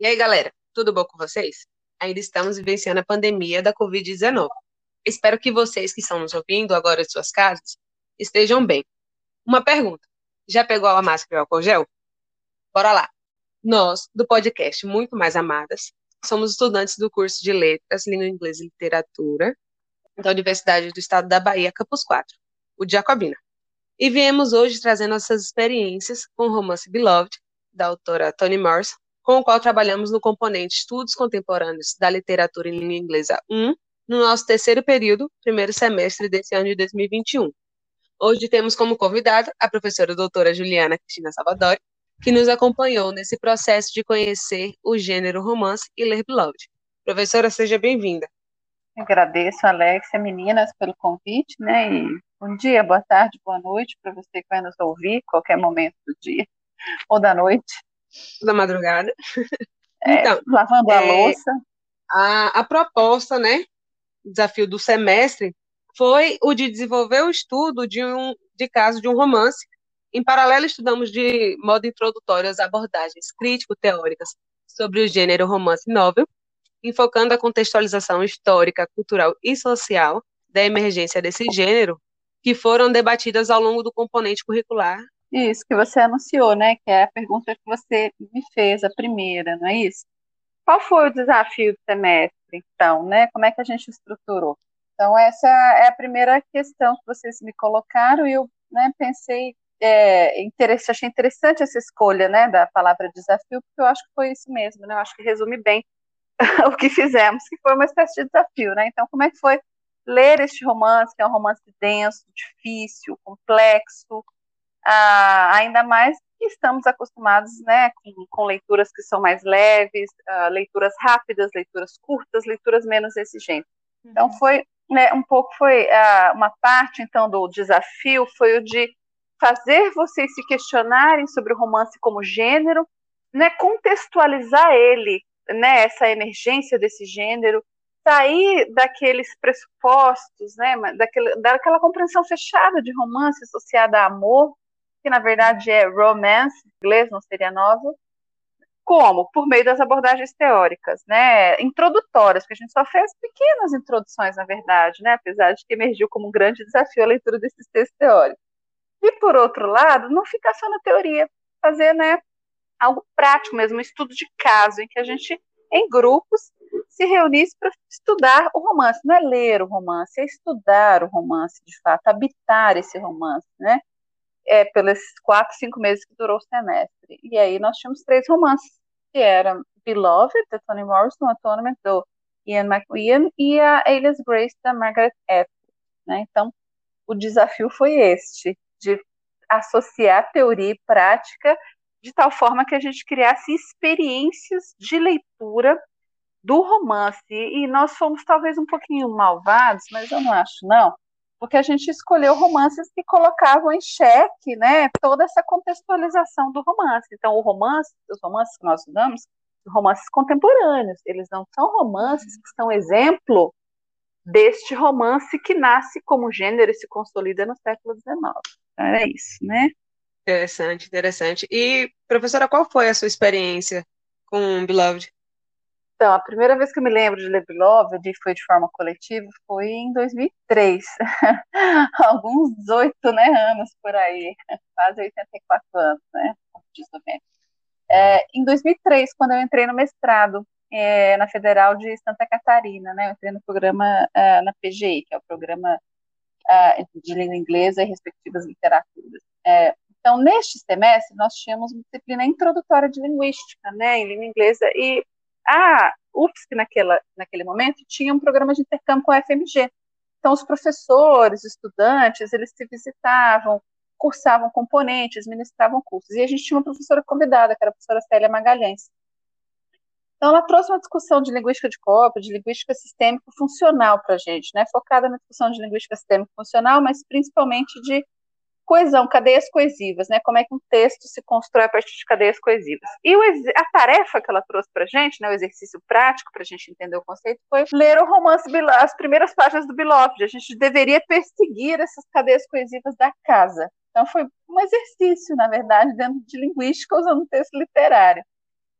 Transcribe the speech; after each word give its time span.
E 0.00 0.06
aí, 0.06 0.14
galera, 0.14 0.54
tudo 0.72 0.92
bom 0.92 1.04
com 1.04 1.18
vocês? 1.18 1.66
Ainda 1.98 2.20
estamos 2.20 2.56
vivenciando 2.56 3.00
a 3.00 3.04
pandemia 3.04 3.60
da 3.60 3.74
Covid-19. 3.74 4.48
Espero 5.04 5.40
que 5.40 5.50
vocês 5.50 5.92
que 5.92 6.00
estão 6.00 6.20
nos 6.20 6.32
ouvindo 6.34 6.72
agora 6.72 7.02
de 7.02 7.10
suas 7.10 7.32
casas 7.32 7.76
estejam 8.16 8.64
bem. 8.64 8.84
Uma 9.44 9.64
pergunta: 9.64 10.06
já 10.48 10.64
pegou 10.64 10.88
a 10.88 11.02
máscara 11.02 11.34
e 11.34 11.36
o 11.38 11.40
álcool 11.40 11.62
gel? 11.62 11.84
Bora 12.72 12.92
lá! 12.92 13.10
Nós, 13.60 14.08
do 14.14 14.24
podcast 14.24 14.86
Muito 14.86 15.16
Mais 15.16 15.34
Amadas, 15.34 15.92
somos 16.24 16.52
estudantes 16.52 16.94
do 16.96 17.10
curso 17.10 17.42
de 17.42 17.52
Letras, 17.52 18.06
Língua 18.06 18.28
Inglesa 18.28 18.62
e 18.62 18.66
Literatura 18.66 19.56
da 20.16 20.30
Universidade 20.30 20.92
do 20.92 20.98
Estado 21.00 21.26
da 21.26 21.40
Bahia, 21.40 21.72
Campus 21.72 22.04
4, 22.04 22.36
o 22.76 22.88
Jacobina. 22.88 23.36
E 23.98 24.08
viemos 24.08 24.52
hoje 24.52 24.80
trazer 24.80 25.08
nossas 25.08 25.42
experiências 25.42 26.24
com 26.36 26.46
o 26.46 26.54
romance 26.54 26.88
Beloved, 26.88 27.36
da 27.72 27.86
autora 27.86 28.32
Toni 28.32 28.58
Morrison, 28.58 28.96
com 29.28 29.40
o 29.40 29.44
qual 29.44 29.60
trabalhamos 29.60 30.10
no 30.10 30.18
componente 30.18 30.76
Estudos 30.76 31.14
Contemporâneos 31.14 31.94
da 32.00 32.08
Literatura 32.08 32.70
em 32.70 32.78
Língua 32.78 32.96
Inglesa 32.96 33.38
1, 33.50 33.74
no 34.08 34.20
nosso 34.20 34.46
terceiro 34.46 34.82
período, 34.82 35.30
primeiro 35.44 35.70
semestre 35.70 36.30
desse 36.30 36.54
ano 36.54 36.64
de 36.64 36.74
2021. 36.76 37.52
Hoje 38.18 38.48
temos 38.48 38.74
como 38.74 38.96
convidada 38.96 39.52
a 39.60 39.68
professora 39.68 40.16
doutora 40.16 40.54
Juliana 40.54 40.96
Cristina 40.96 41.30
Salvadori, 41.30 41.78
que 42.22 42.32
nos 42.32 42.48
acompanhou 42.48 43.12
nesse 43.12 43.38
processo 43.38 43.92
de 43.92 44.02
conhecer 44.02 44.72
o 44.82 44.96
gênero 44.96 45.42
romance 45.42 45.90
e 45.94 46.06
ler 46.06 46.24
Beloved. 46.26 46.66
Professora, 47.04 47.50
seja 47.50 47.78
bem-vinda. 47.78 48.26
Agradeço, 48.96 49.66
Alexia, 49.66 50.18
meninas, 50.18 50.70
pelo 50.78 50.96
convite, 50.96 51.54
né? 51.60 51.92
E 51.92 52.06
bom 52.40 52.56
dia, 52.56 52.82
boa 52.82 53.02
tarde, 53.06 53.38
boa 53.44 53.58
noite 53.58 53.94
para 54.02 54.14
você 54.14 54.40
que 54.40 54.48
vai 54.48 54.62
nos 54.62 54.74
ouvir, 54.80 55.22
qualquer 55.26 55.58
momento 55.58 55.96
do 56.06 56.14
dia 56.18 56.46
ou 57.10 57.20
da 57.20 57.34
noite 57.34 57.74
da 58.42 58.54
madrugada. 58.54 59.12
É, 60.00 60.20
então, 60.20 60.40
lavando 60.46 60.92
a 60.92 61.02
é, 61.02 61.10
louça. 61.10 61.50
A, 62.08 62.60
a 62.60 62.64
proposta, 62.64 63.36
né, 63.36 63.64
desafio 64.24 64.64
do 64.64 64.78
semestre, 64.78 65.52
foi 65.96 66.38
o 66.40 66.54
de 66.54 66.70
desenvolver 66.70 67.22
o 67.22 67.30
estudo 67.30 67.84
de 67.84 68.04
um 68.04 68.32
de 68.54 68.68
caso 68.68 69.00
de 69.00 69.08
um 69.08 69.16
romance. 69.16 69.66
Em 70.12 70.22
paralelo, 70.22 70.66
estudamos 70.66 71.10
de 71.10 71.56
modo 71.58 71.84
introdutório 71.86 72.48
as 72.48 72.60
abordagens 72.60 73.32
crítico-teóricas 73.36 74.36
sobre 74.66 75.02
o 75.02 75.08
gênero 75.08 75.46
romance 75.46 75.92
novel, 75.92 76.26
enfocando 76.82 77.34
a 77.34 77.38
contextualização 77.38 78.22
histórica, 78.22 78.88
cultural 78.94 79.34
e 79.42 79.56
social 79.56 80.22
da 80.48 80.62
emergência 80.62 81.20
desse 81.20 81.44
gênero, 81.52 82.00
que 82.42 82.54
foram 82.54 82.90
debatidas 82.90 83.50
ao 83.50 83.60
longo 83.60 83.82
do 83.82 83.92
componente 83.92 84.44
curricular 84.44 85.00
isso 85.32 85.64
que 85.68 85.74
você 85.74 86.00
anunciou, 86.00 86.54
né? 86.56 86.76
Que 86.76 86.90
é 86.90 87.04
a 87.04 87.10
pergunta 87.12 87.54
que 87.54 87.62
você 87.66 88.12
me 88.32 88.42
fez, 88.54 88.84
a 88.84 88.90
primeira, 88.90 89.56
não 89.58 89.68
é 89.68 89.76
isso? 89.76 90.04
Qual 90.64 90.80
foi 90.80 91.08
o 91.08 91.12
desafio 91.12 91.72
do 91.72 91.78
semestre, 91.88 92.34
então, 92.52 93.04
né? 93.06 93.28
Como 93.32 93.44
é 93.44 93.52
que 93.52 93.60
a 93.60 93.64
gente 93.64 93.88
estruturou? 93.88 94.58
Então, 94.94 95.16
essa 95.18 95.48
é 95.48 95.88
a 95.88 95.92
primeira 95.92 96.42
questão 96.52 96.94
que 96.96 97.02
vocês 97.06 97.38
me 97.40 97.52
colocaram 97.54 98.26
e 98.26 98.32
eu 98.32 98.50
né, 98.70 98.90
pensei, 98.98 99.54
é, 99.80 100.42
interessante, 100.42 100.90
achei 100.90 101.08
interessante 101.08 101.62
essa 101.62 101.78
escolha 101.78 102.28
né, 102.28 102.48
da 102.48 102.66
palavra 102.66 103.10
desafio, 103.14 103.62
porque 103.62 103.80
eu 103.80 103.86
acho 103.86 104.02
que 104.02 104.10
foi 104.14 104.32
isso 104.32 104.50
mesmo, 104.52 104.86
né? 104.86 104.94
Eu 104.94 104.98
acho 104.98 105.14
que 105.16 105.22
resume 105.22 105.56
bem 105.62 105.84
o 106.72 106.76
que 106.76 106.90
fizemos, 106.90 107.44
que 107.48 107.56
foi 107.62 107.74
uma 107.74 107.84
espécie 107.84 108.22
de 108.22 108.28
desafio, 108.30 108.74
né? 108.74 108.88
Então, 108.88 109.06
como 109.10 109.22
é 109.22 109.30
que 109.30 109.38
foi 109.38 109.60
ler 110.06 110.40
este 110.40 110.64
romance, 110.64 111.14
que 111.14 111.22
é 111.22 111.26
um 111.26 111.30
romance 111.32 111.62
denso, 111.80 112.24
difícil, 112.34 113.18
complexo, 113.24 114.24
ah, 114.90 115.54
ainda 115.54 115.82
mais 115.82 116.16
que 116.38 116.46
estamos 116.46 116.86
acostumados 116.86 117.50
né, 117.66 117.90
com, 117.96 118.26
com 118.30 118.44
leituras 118.46 118.90
que 118.90 119.02
são 119.02 119.20
mais 119.20 119.42
leves, 119.42 120.08
uh, 120.30 120.48
leituras 120.50 120.94
rápidas, 120.98 121.50
leituras 121.54 121.98
curtas, 122.00 122.46
leituras 122.46 122.86
menos 122.86 123.14
exigentes. 123.14 123.70
Então 124.02 124.28
uhum. 124.28 124.38
foi 124.38 124.64
né, 124.88 125.12
um 125.12 125.22
pouco 125.22 125.54
foi 125.58 125.84
uh, 125.84 126.34
uma 126.34 126.50
parte 126.62 127.02
então 127.02 127.28
do 127.28 127.46
desafio 127.48 128.26
foi 128.38 128.56
o 128.56 128.64
de 128.64 128.88
fazer 129.38 129.90
vocês 129.90 130.34
se 130.34 130.46
questionarem 130.46 131.26
sobre 131.26 131.52
o 131.52 131.58
romance 131.58 131.98
como 132.00 132.24
gênero, 132.24 132.88
né, 133.30 133.50
contextualizar 133.50 134.72
ele, 134.72 135.22
né, 135.50 135.84
essa 135.84 136.08
emergência 136.08 136.78
desse 136.78 137.04
gênero, 137.04 137.62
sair 138.02 138.72
daqueles 138.72 139.28
pressupostos, 139.38 140.56
né, 140.56 140.76
daquele, 140.96 141.36
daquela 141.42 141.78
compreensão 141.78 142.24
fechada 142.24 142.80
de 142.80 142.90
romance 142.96 143.44
associada 143.44 143.98
a 143.98 144.06
amor 144.06 144.56
que 145.02 145.10
na 145.10 145.18
verdade 145.18 145.70
é 145.70 145.86
romance, 145.88 146.56
em 146.66 146.70
inglês 146.86 147.10
não 147.10 147.20
seria 147.20 147.50
novel, 147.50 147.94
como? 148.84 149.30
Por 149.32 149.46
meio 149.46 149.64
das 149.64 149.80
abordagens 149.80 150.32
teóricas, 150.32 151.02
né, 151.06 151.60
introdutórias, 151.60 152.46
que 152.46 152.54
a 152.54 152.56
gente 152.56 152.72
só 152.72 152.84
fez 152.86 153.12
pequenas 153.20 153.74
introduções, 153.74 154.36
na 154.36 154.46
verdade, 154.46 155.02
né, 155.02 155.12
apesar 155.12 155.52
de 155.52 155.62
que 155.66 155.74
emergiu 155.74 156.08
como 156.08 156.28
um 156.28 156.30
grande 156.30 156.64
desafio 156.64 157.02
a 157.04 157.06
leitura 157.06 157.38
desses 157.38 157.66
textos 157.70 157.94
teóricos. 157.98 158.42
E, 159.02 159.12
por 159.20 159.36
outro 159.36 159.66
lado, 159.68 160.08
não 160.10 160.24
ficar 160.24 160.54
só 160.54 160.68
na 160.70 160.78
teoria, 160.80 161.28
fazer, 161.62 161.92
né, 161.94 162.18
algo 162.80 163.04
prático 163.16 163.56
mesmo, 163.56 163.78
um 163.78 163.80
estudo 163.80 164.14
de 164.14 164.26
caso, 164.38 164.80
em 164.80 164.88
que 164.88 164.98
a 164.98 165.04
gente, 165.04 165.38
em 165.72 165.88
grupos, 165.90 166.50
se 166.88 167.04
reunisse 167.04 167.56
para 167.60 167.70
estudar 167.90 168.50
o 168.54 168.60
romance, 168.60 169.00
não 169.04 169.16
é 169.16 169.20
ler 169.20 169.62
o 169.62 169.66
romance, 169.66 170.20
é 170.20 170.24
estudar 170.24 171.02
o 171.04 171.08
romance, 171.08 171.60
de 171.66 171.78
fato, 171.82 172.06
habitar 172.08 172.76
esse 172.78 172.98
romance, 172.98 173.46
né, 173.60 173.80
é, 174.48 174.64
pelos 174.66 174.98
quatro, 175.22 175.54
cinco 175.56 175.80
meses 175.80 176.04
que 176.04 176.14
durou 176.18 176.38
o 176.38 176.40
semestre. 176.40 177.18
E 177.22 177.38
aí 177.38 177.58
nós 177.58 177.76
tínhamos 177.76 178.02
três 178.02 178.24
romances, 178.28 178.70
que 179.12 179.18
eram 179.18 179.62
Beloved, 179.84 180.32
da 180.50 180.58
Toni 180.66 180.84
Morrison, 180.84 181.28
Atonement, 181.28 181.76
do 181.84 182.06
Ian 182.46 182.66
McEwan, 182.66 183.30
e 183.38 183.60
a 183.60 183.82
Alias 183.86 184.18
Grace, 184.26 184.56
da 184.62 184.74
Margaret 184.74 185.12
Atwood. 185.28 185.48
Né? 186.06 186.24
Então, 186.30 186.52
o 187.06 187.14
desafio 187.14 187.70
foi 187.70 187.94
este, 187.94 188.58
de 188.80 189.00
associar 189.48 190.30
teoria 190.32 190.72
e 190.72 190.80
prática 190.86 191.56
de 192.02 192.12
tal 192.12 192.30
forma 192.30 192.64
que 192.64 192.74
a 192.74 192.80
gente 192.80 193.04
criasse 193.04 193.52
experiências 193.52 194.74
de 194.78 194.98
leitura 194.98 195.78
do 196.42 196.60
romance. 196.60 197.22
E 197.30 197.66
nós 197.66 197.96
fomos 197.96 198.24
talvez 198.24 198.56
um 198.58 198.66
pouquinho 198.66 199.08
malvados, 199.10 199.84
mas 199.90 200.10
eu 200.10 200.20
não 200.20 200.32
acho, 200.32 200.66
não, 200.66 200.94
porque 201.38 201.56
a 201.56 201.62
gente 201.62 201.88
escolheu 201.88 202.34
romances 202.34 202.90
que 202.94 203.02
colocavam 203.04 203.72
em 203.72 203.80
xeque 203.80 204.56
né, 204.56 204.88
toda 205.00 205.24
essa 205.24 205.42
contextualização 205.42 206.50
do 206.52 206.62
romance. 206.62 207.08
Então, 207.12 207.34
o 207.34 207.40
romance, 207.40 207.92
os 208.10 208.18
romances 208.22 208.56
que 208.56 208.64
nós 208.64 208.80
estudamos, 208.80 209.26
romances 209.66 210.08
contemporâneos, 210.10 211.00
eles 211.06 211.28
não 211.30 211.46
são 211.54 211.70
romances 211.78 212.36
que 212.36 212.50
são 212.56 212.72
exemplo 212.72 213.54
deste 214.24 214.74
romance 214.74 215.38
que 215.38 215.54
nasce 215.54 216.00
como 216.04 216.32
gênero 216.32 216.70
e 216.70 216.74
se 216.74 216.88
consolida 216.88 217.46
no 217.46 217.56
século 217.56 217.94
XIX. 217.94 218.18
Então, 218.72 218.86
era 218.86 219.06
isso, 219.06 219.38
né? 219.42 219.70
Interessante, 220.22 220.86
interessante. 220.86 221.46
E, 221.50 221.90
professora, 222.06 222.48
qual 222.48 222.70
foi 222.70 222.88
a 222.88 222.94
sua 222.94 223.08
experiência 223.08 223.86
com 224.26 224.66
Beloved? 224.66 225.10
Então, 225.98 226.12
a 226.12 226.20
primeira 226.20 226.56
vez 226.56 226.72
que 226.72 226.78
eu 226.78 226.82
me 226.84 226.90
lembro 226.90 227.18
de 227.18 227.28
ler 227.28 227.44
Beloved 227.44 228.08
e 228.08 228.12
foi 228.22 228.32
de 228.32 228.44
forma 228.44 228.68
coletiva 228.72 229.26
foi 229.48 229.66
em 229.66 229.92
2003, 229.92 230.84
alguns 232.04 232.54
18 232.54 232.94
né, 233.12 233.24
anos 233.50 233.76
por 233.82 233.96
aí, 233.96 234.36
quase 234.76 235.00
84 235.02 235.64
anos, 235.74 236.00
né, 236.14 236.34
é, 237.90 238.24
em 238.32 238.44
2003, 238.44 239.12
quando 239.14 239.32
eu 239.32 239.40
entrei 239.40 239.66
no 239.66 239.74
mestrado 239.74 240.46
é, 240.72 241.16
na 241.16 241.26
Federal 241.26 241.74
de 241.74 241.96
Santa 241.98 242.24
Catarina, 242.28 242.94
né, 242.94 243.08
eu 243.08 243.12
entrei 243.14 243.32
no 243.32 243.42
programa 243.44 244.08
é, 244.14 244.40
na 244.42 244.52
PGI, 244.62 245.02
que 245.02 245.12
é 245.16 245.18
o 245.18 245.22
Programa 245.26 245.80
é, 246.48 246.84
de 246.94 247.14
Língua 247.14 247.34
Inglesa 247.34 247.82
e 247.82 247.86
Respectivas 247.86 248.46
Literaturas. 248.46 249.22
É, 249.44 249.74
então, 249.98 250.16
neste 250.16 250.60
semestre, 250.60 251.16
nós 251.16 251.34
tínhamos 251.34 251.72
uma 251.72 251.82
disciplina 251.82 252.24
introdutória 252.24 252.88
de 252.88 253.00
linguística, 253.00 253.72
né, 253.72 253.98
em 253.98 254.06
língua 254.06 254.26
inglesa, 254.26 254.64
e 254.76 255.04
a 255.48 255.92
UFSC, 256.14 256.54
naquela, 256.54 257.00
naquele 257.16 257.44
momento, 257.44 257.84
tinha 257.88 258.12
um 258.12 258.20
programa 258.20 258.52
de 258.54 258.62
intercâmbio 258.62 259.04
com 259.04 259.12
a 259.12 259.22
FMG. 259.22 259.70
Então, 260.18 260.32
os 260.32 260.42
professores, 260.42 261.44
estudantes, 261.44 262.32
eles 262.32 262.52
se 262.54 262.66
visitavam, 262.66 263.62
cursavam 263.96 264.50
componentes, 264.50 265.26
ministravam 265.26 265.80
cursos. 265.84 266.10
E 266.10 266.22
a 266.22 266.26
gente 266.26 266.44
tinha 266.44 266.58
uma 266.58 266.64
professora 266.64 267.02
convidada, 267.04 267.54
que 267.54 267.62
era 267.62 267.70
a 267.70 267.72
professora 267.72 268.00
Célia 268.02 268.28
Magalhães. 268.28 268.90
Então, 270.16 270.30
ela 270.30 270.42
trouxe 270.42 270.70
uma 270.72 270.80
discussão 270.80 271.22
de 271.22 271.32
linguística 271.32 271.68
de 271.68 271.78
corpo, 271.78 272.20
de 272.20 272.32
linguística 272.32 272.74
sistêmico-funcional 272.74 274.02
para 274.02 274.16
a 274.16 274.18
gente, 274.18 274.50
né? 274.54 274.64
focada 274.72 275.08
na 275.08 275.16
discussão 275.16 275.50
de 275.50 275.62
linguística 275.62 275.94
sistêmico-funcional, 275.94 276.82
mas 276.82 277.04
principalmente 277.08 277.80
de 277.82 278.04
coesão, 278.68 279.08
cadeias 279.08 279.48
coesivas, 279.48 280.08
né? 280.10 280.20
Como 280.22 280.36
é 280.36 280.44
que 280.44 280.54
um 280.54 280.60
texto 280.68 281.08
se 281.08 281.22
constrói 281.22 281.64
a 281.64 281.68
partir 281.70 281.96
de 281.96 282.04
cadeias 282.04 282.38
coesivas. 282.38 282.88
E 283.02 283.16
o, 283.16 283.20
a 283.56 283.64
tarefa 283.72 284.20
que 284.20 284.30
ela 284.30 284.42
trouxe 284.46 284.68
para 284.74 284.84
gente, 284.84 285.22
né, 285.22 285.30
o 285.30 285.32
exercício 285.32 285.82
prático 285.88 286.30
para 286.30 286.42
a 286.42 286.44
gente 286.44 286.70
entender 286.70 286.96
o 286.98 287.04
conceito, 287.04 287.40
foi 287.48 287.64
ler 287.72 287.96
o 287.98 288.04
romance, 288.04 288.44
as 288.74 288.94
primeiras 288.94 289.34
páginas 289.34 289.66
do 289.66 289.74
Beloved. 289.74 290.22
A 290.22 290.26
gente 290.26 290.54
deveria 290.58 291.00
perseguir 291.08 291.80
essas 291.80 292.04
cadeias 292.12 292.46
coesivas 292.46 292.94
da 292.96 293.10
casa. 293.24 293.70
Então 293.90 294.04
foi 294.04 294.26
um 294.46 294.60
exercício, 294.60 295.34
na 295.34 295.48
verdade, 295.48 295.96
dentro 295.96 296.20
de 296.26 296.38
linguística, 296.38 296.94
usando 296.94 297.22
um 297.22 297.26
texto 297.26 297.58
literário. 297.58 298.22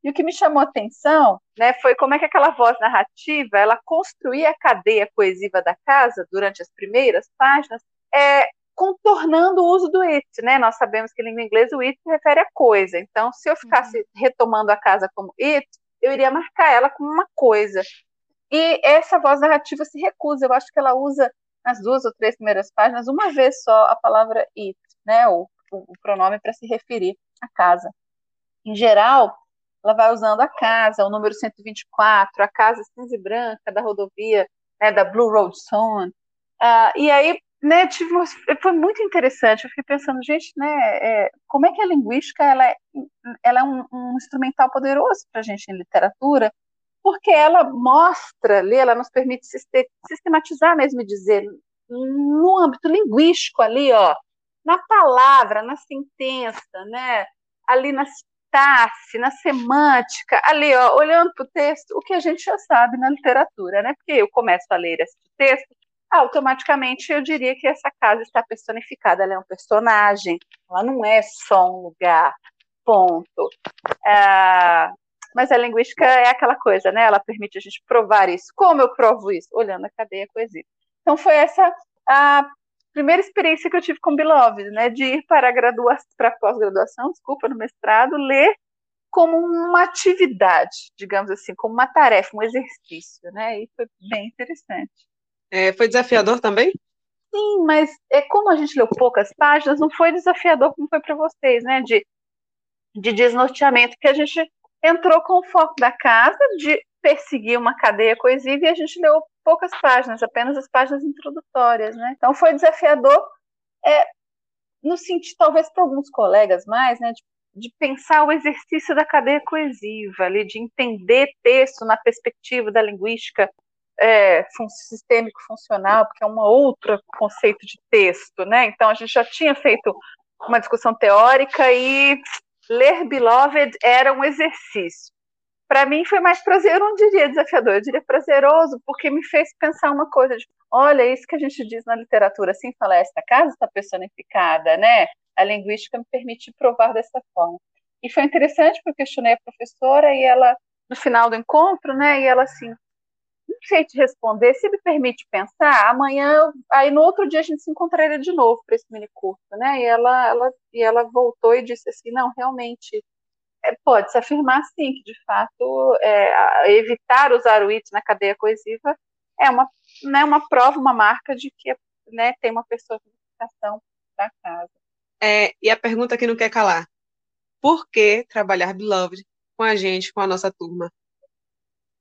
E 0.05 0.11
o 0.11 0.13
que 0.13 0.23
me 0.23 0.35
chamou 0.35 0.61
a 0.61 0.65
atenção 0.65 1.41
né, 1.59 1.73
foi 1.81 1.95
como 1.95 2.13
é 2.13 2.19
que 2.19 2.27
aquela 2.27 2.51
voz 2.51 2.79
narrativa 2.79 3.59
ela 3.59 3.81
construía 3.87 4.51
a 4.51 4.59
cadeia 4.59 5.09
coesiva 5.17 5.63
da 5.63 5.75
casa 5.87 6.29
durante 6.31 6.61
as 6.61 6.71
primeiras 6.71 7.29
páginas, 7.39 7.83
é, 8.15 8.49
contornando 8.79 9.61
o 9.61 9.75
uso 9.75 9.89
do 9.89 10.01
it. 10.03 10.25
Né? 10.41 10.57
Nós 10.57 10.77
sabemos 10.77 11.13
que 11.13 11.21
em 11.21 11.27
língua 11.27 11.43
inglesa 11.43 11.77
o 11.77 11.81
it 11.81 11.99
se 12.01 12.09
refere 12.09 12.41
a 12.41 12.49
coisa. 12.55 12.97
Então, 12.97 13.33
se 13.33 13.51
eu 13.51 13.57
ficasse 13.57 13.99
uhum. 13.99 14.05
retomando 14.15 14.71
a 14.71 14.77
casa 14.77 15.11
como 15.15 15.35
it, 15.41 15.67
eu 16.01 16.13
iria 16.13 16.31
marcar 16.31 16.73
ela 16.73 16.89
como 16.89 17.11
uma 17.11 17.27
coisa. 17.35 17.83
E 18.51 18.81
essa 18.85 19.19
voz 19.19 19.41
narrativa 19.41 19.85
se 19.85 20.01
recusa. 20.01 20.47
Eu 20.47 20.53
acho 20.53 20.69
que 20.73 20.79
ela 20.79 20.95
usa 20.95 21.31
nas 21.65 21.83
duas 21.83 22.05
ou 22.05 22.13
três 22.15 22.37
primeiras 22.37 22.71
páginas 22.73 23.09
uma 23.09 23.33
vez 23.33 23.63
só 23.63 23.87
a 23.87 23.97
palavra 23.97 24.47
it, 24.57 24.79
né? 25.05 25.27
o, 25.27 25.49
o, 25.73 25.79
o 25.79 25.93
pronome 26.01 26.39
para 26.41 26.53
se 26.53 26.65
referir 26.67 27.19
à 27.43 27.49
casa. 27.49 27.91
Em 28.65 28.77
geral, 28.77 29.37
ela 29.85 29.95
vai 29.95 30.13
usando 30.13 30.41
a 30.41 30.49
casa, 30.49 31.05
o 31.05 31.11
número 31.11 31.35
124, 31.35 32.45
a 32.45 32.49
casa 32.49 32.81
cinza 32.95 33.17
e 33.17 33.19
branca 33.19 33.73
da 33.73 33.81
rodovia, 33.81 34.49
né, 34.81 34.93
da 34.93 35.05
Blue 35.05 35.31
Road 35.31 35.57
Zone. 35.69 36.13
Uh, 36.63 36.93
e 36.97 37.11
aí, 37.11 37.39
né, 37.63 37.87
tive, 37.89 38.11
foi 38.63 38.73
muito 38.73 39.03
interessante. 39.03 39.65
Eu 39.65 39.71
fiquei 39.71 39.85
pensando, 39.85 40.21
gente, 40.23 40.53
né, 40.57 40.67
é, 41.27 41.31
como 41.47 41.67
é 41.67 41.73
que 41.73 41.83
a 41.83 41.87
linguística 41.87 42.45
ela 42.45 42.65
é, 42.65 42.75
ela 43.43 43.61
é 43.61 43.63
um, 43.63 43.85
um 43.93 44.17
instrumental 44.17 44.71
poderoso 44.71 45.27
para 45.33 45.41
a 45.41 45.45
gente 45.45 45.65
em 45.69 45.77
literatura, 45.77 46.53
porque 47.03 47.31
ela 47.31 47.65
mostra 47.65 48.59
ali, 48.61 48.77
ela 48.77 48.95
nos 48.95 49.11
permite 49.11 49.47
sistematizar 50.07 50.77
mesmo 50.77 51.01
e 51.03 51.07
dizer, 51.07 51.45
no 51.89 52.59
âmbito 52.59 52.89
linguístico 52.89 53.63
ali, 53.63 53.93
ó, 53.93 54.15
na 54.65 54.79
palavra, 54.79 55.63
na 55.63 55.77
sentença, 55.77 56.85
né, 56.87 57.25
ali 57.67 57.93
nas 57.93 58.11
sintaxe, 58.49 59.19
na 59.19 59.31
semântica, 59.31 60.41
ali, 60.45 60.75
ó, 60.75 60.97
olhando 60.97 61.33
para 61.35 61.45
o 61.45 61.49
texto, 61.49 61.93
o 61.93 62.01
que 62.01 62.15
a 62.15 62.21
gente 62.21 62.43
já 62.43 62.57
sabe 62.59 62.97
na 62.97 63.11
literatura, 63.11 63.83
né? 63.83 63.95
Porque 63.95 64.13
eu 64.13 64.29
começo 64.31 64.67
a 64.71 64.77
ler 64.77 64.99
esse 65.01 65.17
texto, 65.37 65.75
automaticamente 66.11 67.13
eu 67.13 67.23
diria 67.23 67.55
que 67.57 67.67
essa 67.67 67.91
casa 68.01 68.23
está 68.23 68.43
personificada, 68.43 69.23
ela 69.23 69.35
é 69.35 69.39
um 69.39 69.45
personagem, 69.49 70.39
ela 70.71 70.83
não 70.83 71.05
é 71.05 71.21
só 71.23 71.71
um 71.71 71.83
lugar, 71.83 72.35
ponto. 72.85 73.51
É, 74.07 74.91
mas 75.35 75.53
a 75.53 75.57
linguística 75.57 76.05
é 76.05 76.29
aquela 76.29 76.57
coisa, 76.57 76.91
né? 76.91 77.03
Ela 77.05 77.21
permite 77.21 77.59
a 77.59 77.61
gente 77.61 77.83
provar 77.87 78.29
isso. 78.29 78.47
Como 78.57 78.81
eu 78.81 78.95
provo 78.95 79.31
isso? 79.31 79.49
Olhando 79.53 79.85
a 79.85 79.91
cadeia 79.97 80.27
coesiva. 80.33 80.67
Então 81.03 81.17
foi 81.17 81.35
essa 81.35 81.73
a 82.09 82.49
primeira 82.93 83.21
experiência 83.23 83.71
que 83.71 83.77
eu 83.77 83.83
tive 83.83 83.99
com 84.01 84.17
Beloved, 84.17 84.71
né, 84.71 84.89
de 84.89 85.05
ir 85.05 85.25
para 85.27 85.49
a 85.49 85.53
graduação, 85.53 86.09
para 86.17 86.33
pós-graduação, 86.33 87.11
desculpa, 87.13 87.49
no 87.49 87.57
mestrado, 87.57 88.17
ler 88.17 88.55
como 89.11 89.37
uma 89.37 89.85
atividade, 89.85 90.91
digamos 90.97 91.31
assim, 91.31 91.55
como 91.55 91.75
uma 91.75 91.87
tarefa, 91.87 92.31
um 92.37 92.43
exercício, 92.43 93.31
né, 93.33 93.61
e 93.61 93.71
foi 93.77 93.87
bem 94.11 94.27
interessante. 94.29 94.91
É, 95.51 95.73
foi 95.73 95.89
desafiador 95.89 96.41
também? 96.41 96.73
Sim, 97.35 97.65
mas 97.67 97.91
é 98.11 98.23
como 98.23 98.51
a 98.51 98.57
gente 98.57 98.77
leu 98.77 98.89
poucas 98.89 99.33
páginas, 99.37 99.81
não 99.81 99.91
foi 99.91 100.13
desafiador 100.13 100.75
como 100.75 100.89
foi 100.89 101.01
para 101.01 101.15
vocês, 101.15 101.63
né, 101.63 101.83
de, 101.83 102.07
de 102.95 103.13
desnorteamento, 103.13 103.97
que 104.01 104.09
a 104.09 104.15
gente 104.15 104.41
entrou 104.83 105.23
com 105.23 105.41
o 105.41 105.45
foco 105.45 105.75
da 105.79 105.93
casa, 105.93 106.39
de 106.59 106.81
perseguir 107.03 107.59
uma 107.59 107.77
cadeia 107.77 108.17
coesiva, 108.17 108.67
e 108.67 108.69
a 108.69 108.75
gente 108.75 109.01
leu 109.01 109.23
poucas 109.45 109.71
páginas, 109.81 110.23
apenas 110.23 110.57
as 110.57 110.69
páginas 110.69 111.03
introdutórias, 111.03 111.97
né? 111.97 112.15
Então 112.17 112.35
foi 112.35 112.53
desafiador, 112.53 113.19
é, 113.85 114.07
no 114.83 114.97
sentido, 114.97 115.37
talvez 115.39 115.71
para 115.73 115.83
alguns 115.85 116.11
colegas 116.11 116.65
mais, 116.67 117.01
né, 117.01 117.13
de, 117.13 117.23
de, 117.55 117.75
pensar 117.79 118.25
o 118.25 118.33
exercício 118.33 118.95
da 118.95 119.05
cadeia 119.05 119.41
coesiva, 119.45 120.25
ali, 120.25 120.45
de 120.45 120.59
entender 120.61 121.29
texto 121.43 121.85
na 121.85 121.97
perspectiva 121.97 122.71
da 122.71 122.83
linguística 122.83 123.51
é, 124.01 124.47
sistêmico 124.89 125.41
funcional, 125.47 126.07
porque 126.07 126.25
é 126.25 126.27
um 126.27 126.39
outro 126.39 127.01
conceito 127.19 127.67
de 127.67 127.79
texto, 127.91 128.45
né? 128.45 128.67
Então 128.67 128.89
a 128.89 128.95
gente 128.95 129.13
já 129.13 129.25
tinha 129.25 129.55
feito 129.55 129.95
uma 130.47 130.59
discussão 130.59 130.95
teórica 130.95 131.73
e 131.73 132.21
ler 132.71 133.05
Beloved 133.07 133.77
era 133.83 134.13
um 134.13 134.25
exercício 134.25 135.13
para 135.69 135.85
mim 135.85 136.05
foi 136.05 136.19
mais 136.19 136.43
prazeroso, 136.43 136.83
eu 136.83 136.89
não 136.89 136.95
diria 136.95 137.29
desafiador, 137.29 137.75
eu 137.75 137.81
diria 137.83 138.03
prazeroso, 138.03 138.81
porque 138.87 139.11
me 139.11 139.23
fez 139.23 139.51
pensar 139.61 139.93
uma 139.93 140.11
coisa, 140.11 140.35
de, 140.37 140.47
olha, 140.71 141.07
isso 141.13 141.27
que 141.29 141.37
a 141.37 141.39
gente 141.39 141.65
diz 141.67 141.85
na 141.85 141.95
literatura, 141.95 142.53
assim, 142.53 142.73
fala, 142.79 142.97
esta 142.97 143.23
casa 143.23 143.53
está 143.53 143.69
personificada, 143.69 144.79
né? 144.79 145.07
A 145.37 145.45
linguística 145.45 145.99
me 145.99 146.05
permite 146.11 146.53
provar 146.59 146.95
dessa 146.95 147.21
forma. 147.35 147.59
E 148.03 148.11
foi 148.11 148.25
interessante 148.25 148.81
porque 148.83 149.03
eu 149.03 149.07
questionei 149.07 149.35
a 149.35 149.41
professora 149.45 150.15
e 150.15 150.25
ela, 150.25 150.57
no 150.89 150.97
final 150.97 151.29
do 151.29 151.37
encontro, 151.37 151.95
né, 151.95 152.23
e 152.23 152.27
ela 152.27 152.45
assim, 152.45 152.73
sei 153.67 153.85
te 153.85 153.97
responder, 153.97 154.55
se 154.55 154.69
me 154.69 154.79
permite 154.83 155.27
pensar, 155.31 155.91
amanhã, 155.91 156.53
aí 156.73 156.91
no 156.91 157.01
outro 157.01 157.29
dia 157.29 157.41
a 157.41 157.43
gente 157.43 157.63
se 157.63 157.71
encontraria 157.71 158.19
de 158.19 158.33
novo 158.33 158.63
para 158.67 158.77
esse 158.77 158.87
mini 158.91 159.09
curso, 159.15 159.41
né, 159.53 159.81
e 159.81 159.85
ela, 159.85 160.29
ela, 160.29 160.53
e 160.73 160.83
ela 160.83 161.05
voltou 161.05 161.55
e 161.55 161.63
disse 161.63 161.89
assim, 161.89 162.11
não, 162.11 162.33
realmente, 162.37 163.03
é, 163.65 163.77
pode-se 163.85 164.17
afirmar, 164.19 164.63
sim, 164.75 164.93
que 164.95 165.03
de 165.03 165.15
fato 165.25 165.99
é, 166.03 166.79
evitar 166.79 167.33
usar 167.33 167.65
o 167.65 167.71
IT 167.71 167.91
na 167.93 168.03
cadeia 168.03 168.37
coesiva 168.37 168.97
é 169.41 169.51
uma, 169.51 169.69
né, 170.05 170.25
uma 170.25 170.49
prova, 170.49 170.79
uma 170.79 170.93
marca 170.93 171.35
de 171.35 171.53
que 171.57 171.75
né, 172.13 172.33
tem 172.41 172.51
uma 172.51 172.65
personificação 172.65 173.83
da 174.17 174.31
casa. 174.43 174.71
É, 175.21 175.53
e 175.63 175.71
a 175.71 175.77
pergunta 175.77 176.17
que 176.17 176.27
não 176.27 176.37
quer 176.37 176.51
calar: 176.51 176.87
por 177.61 177.89
que 177.89 178.25
trabalhar 178.29 178.75
Beloved 178.75 179.25
com 179.57 179.65
a 179.65 179.77
gente, 179.77 180.13
com 180.13 180.21
a 180.21 180.27
nossa 180.27 180.53
turma? 180.53 180.91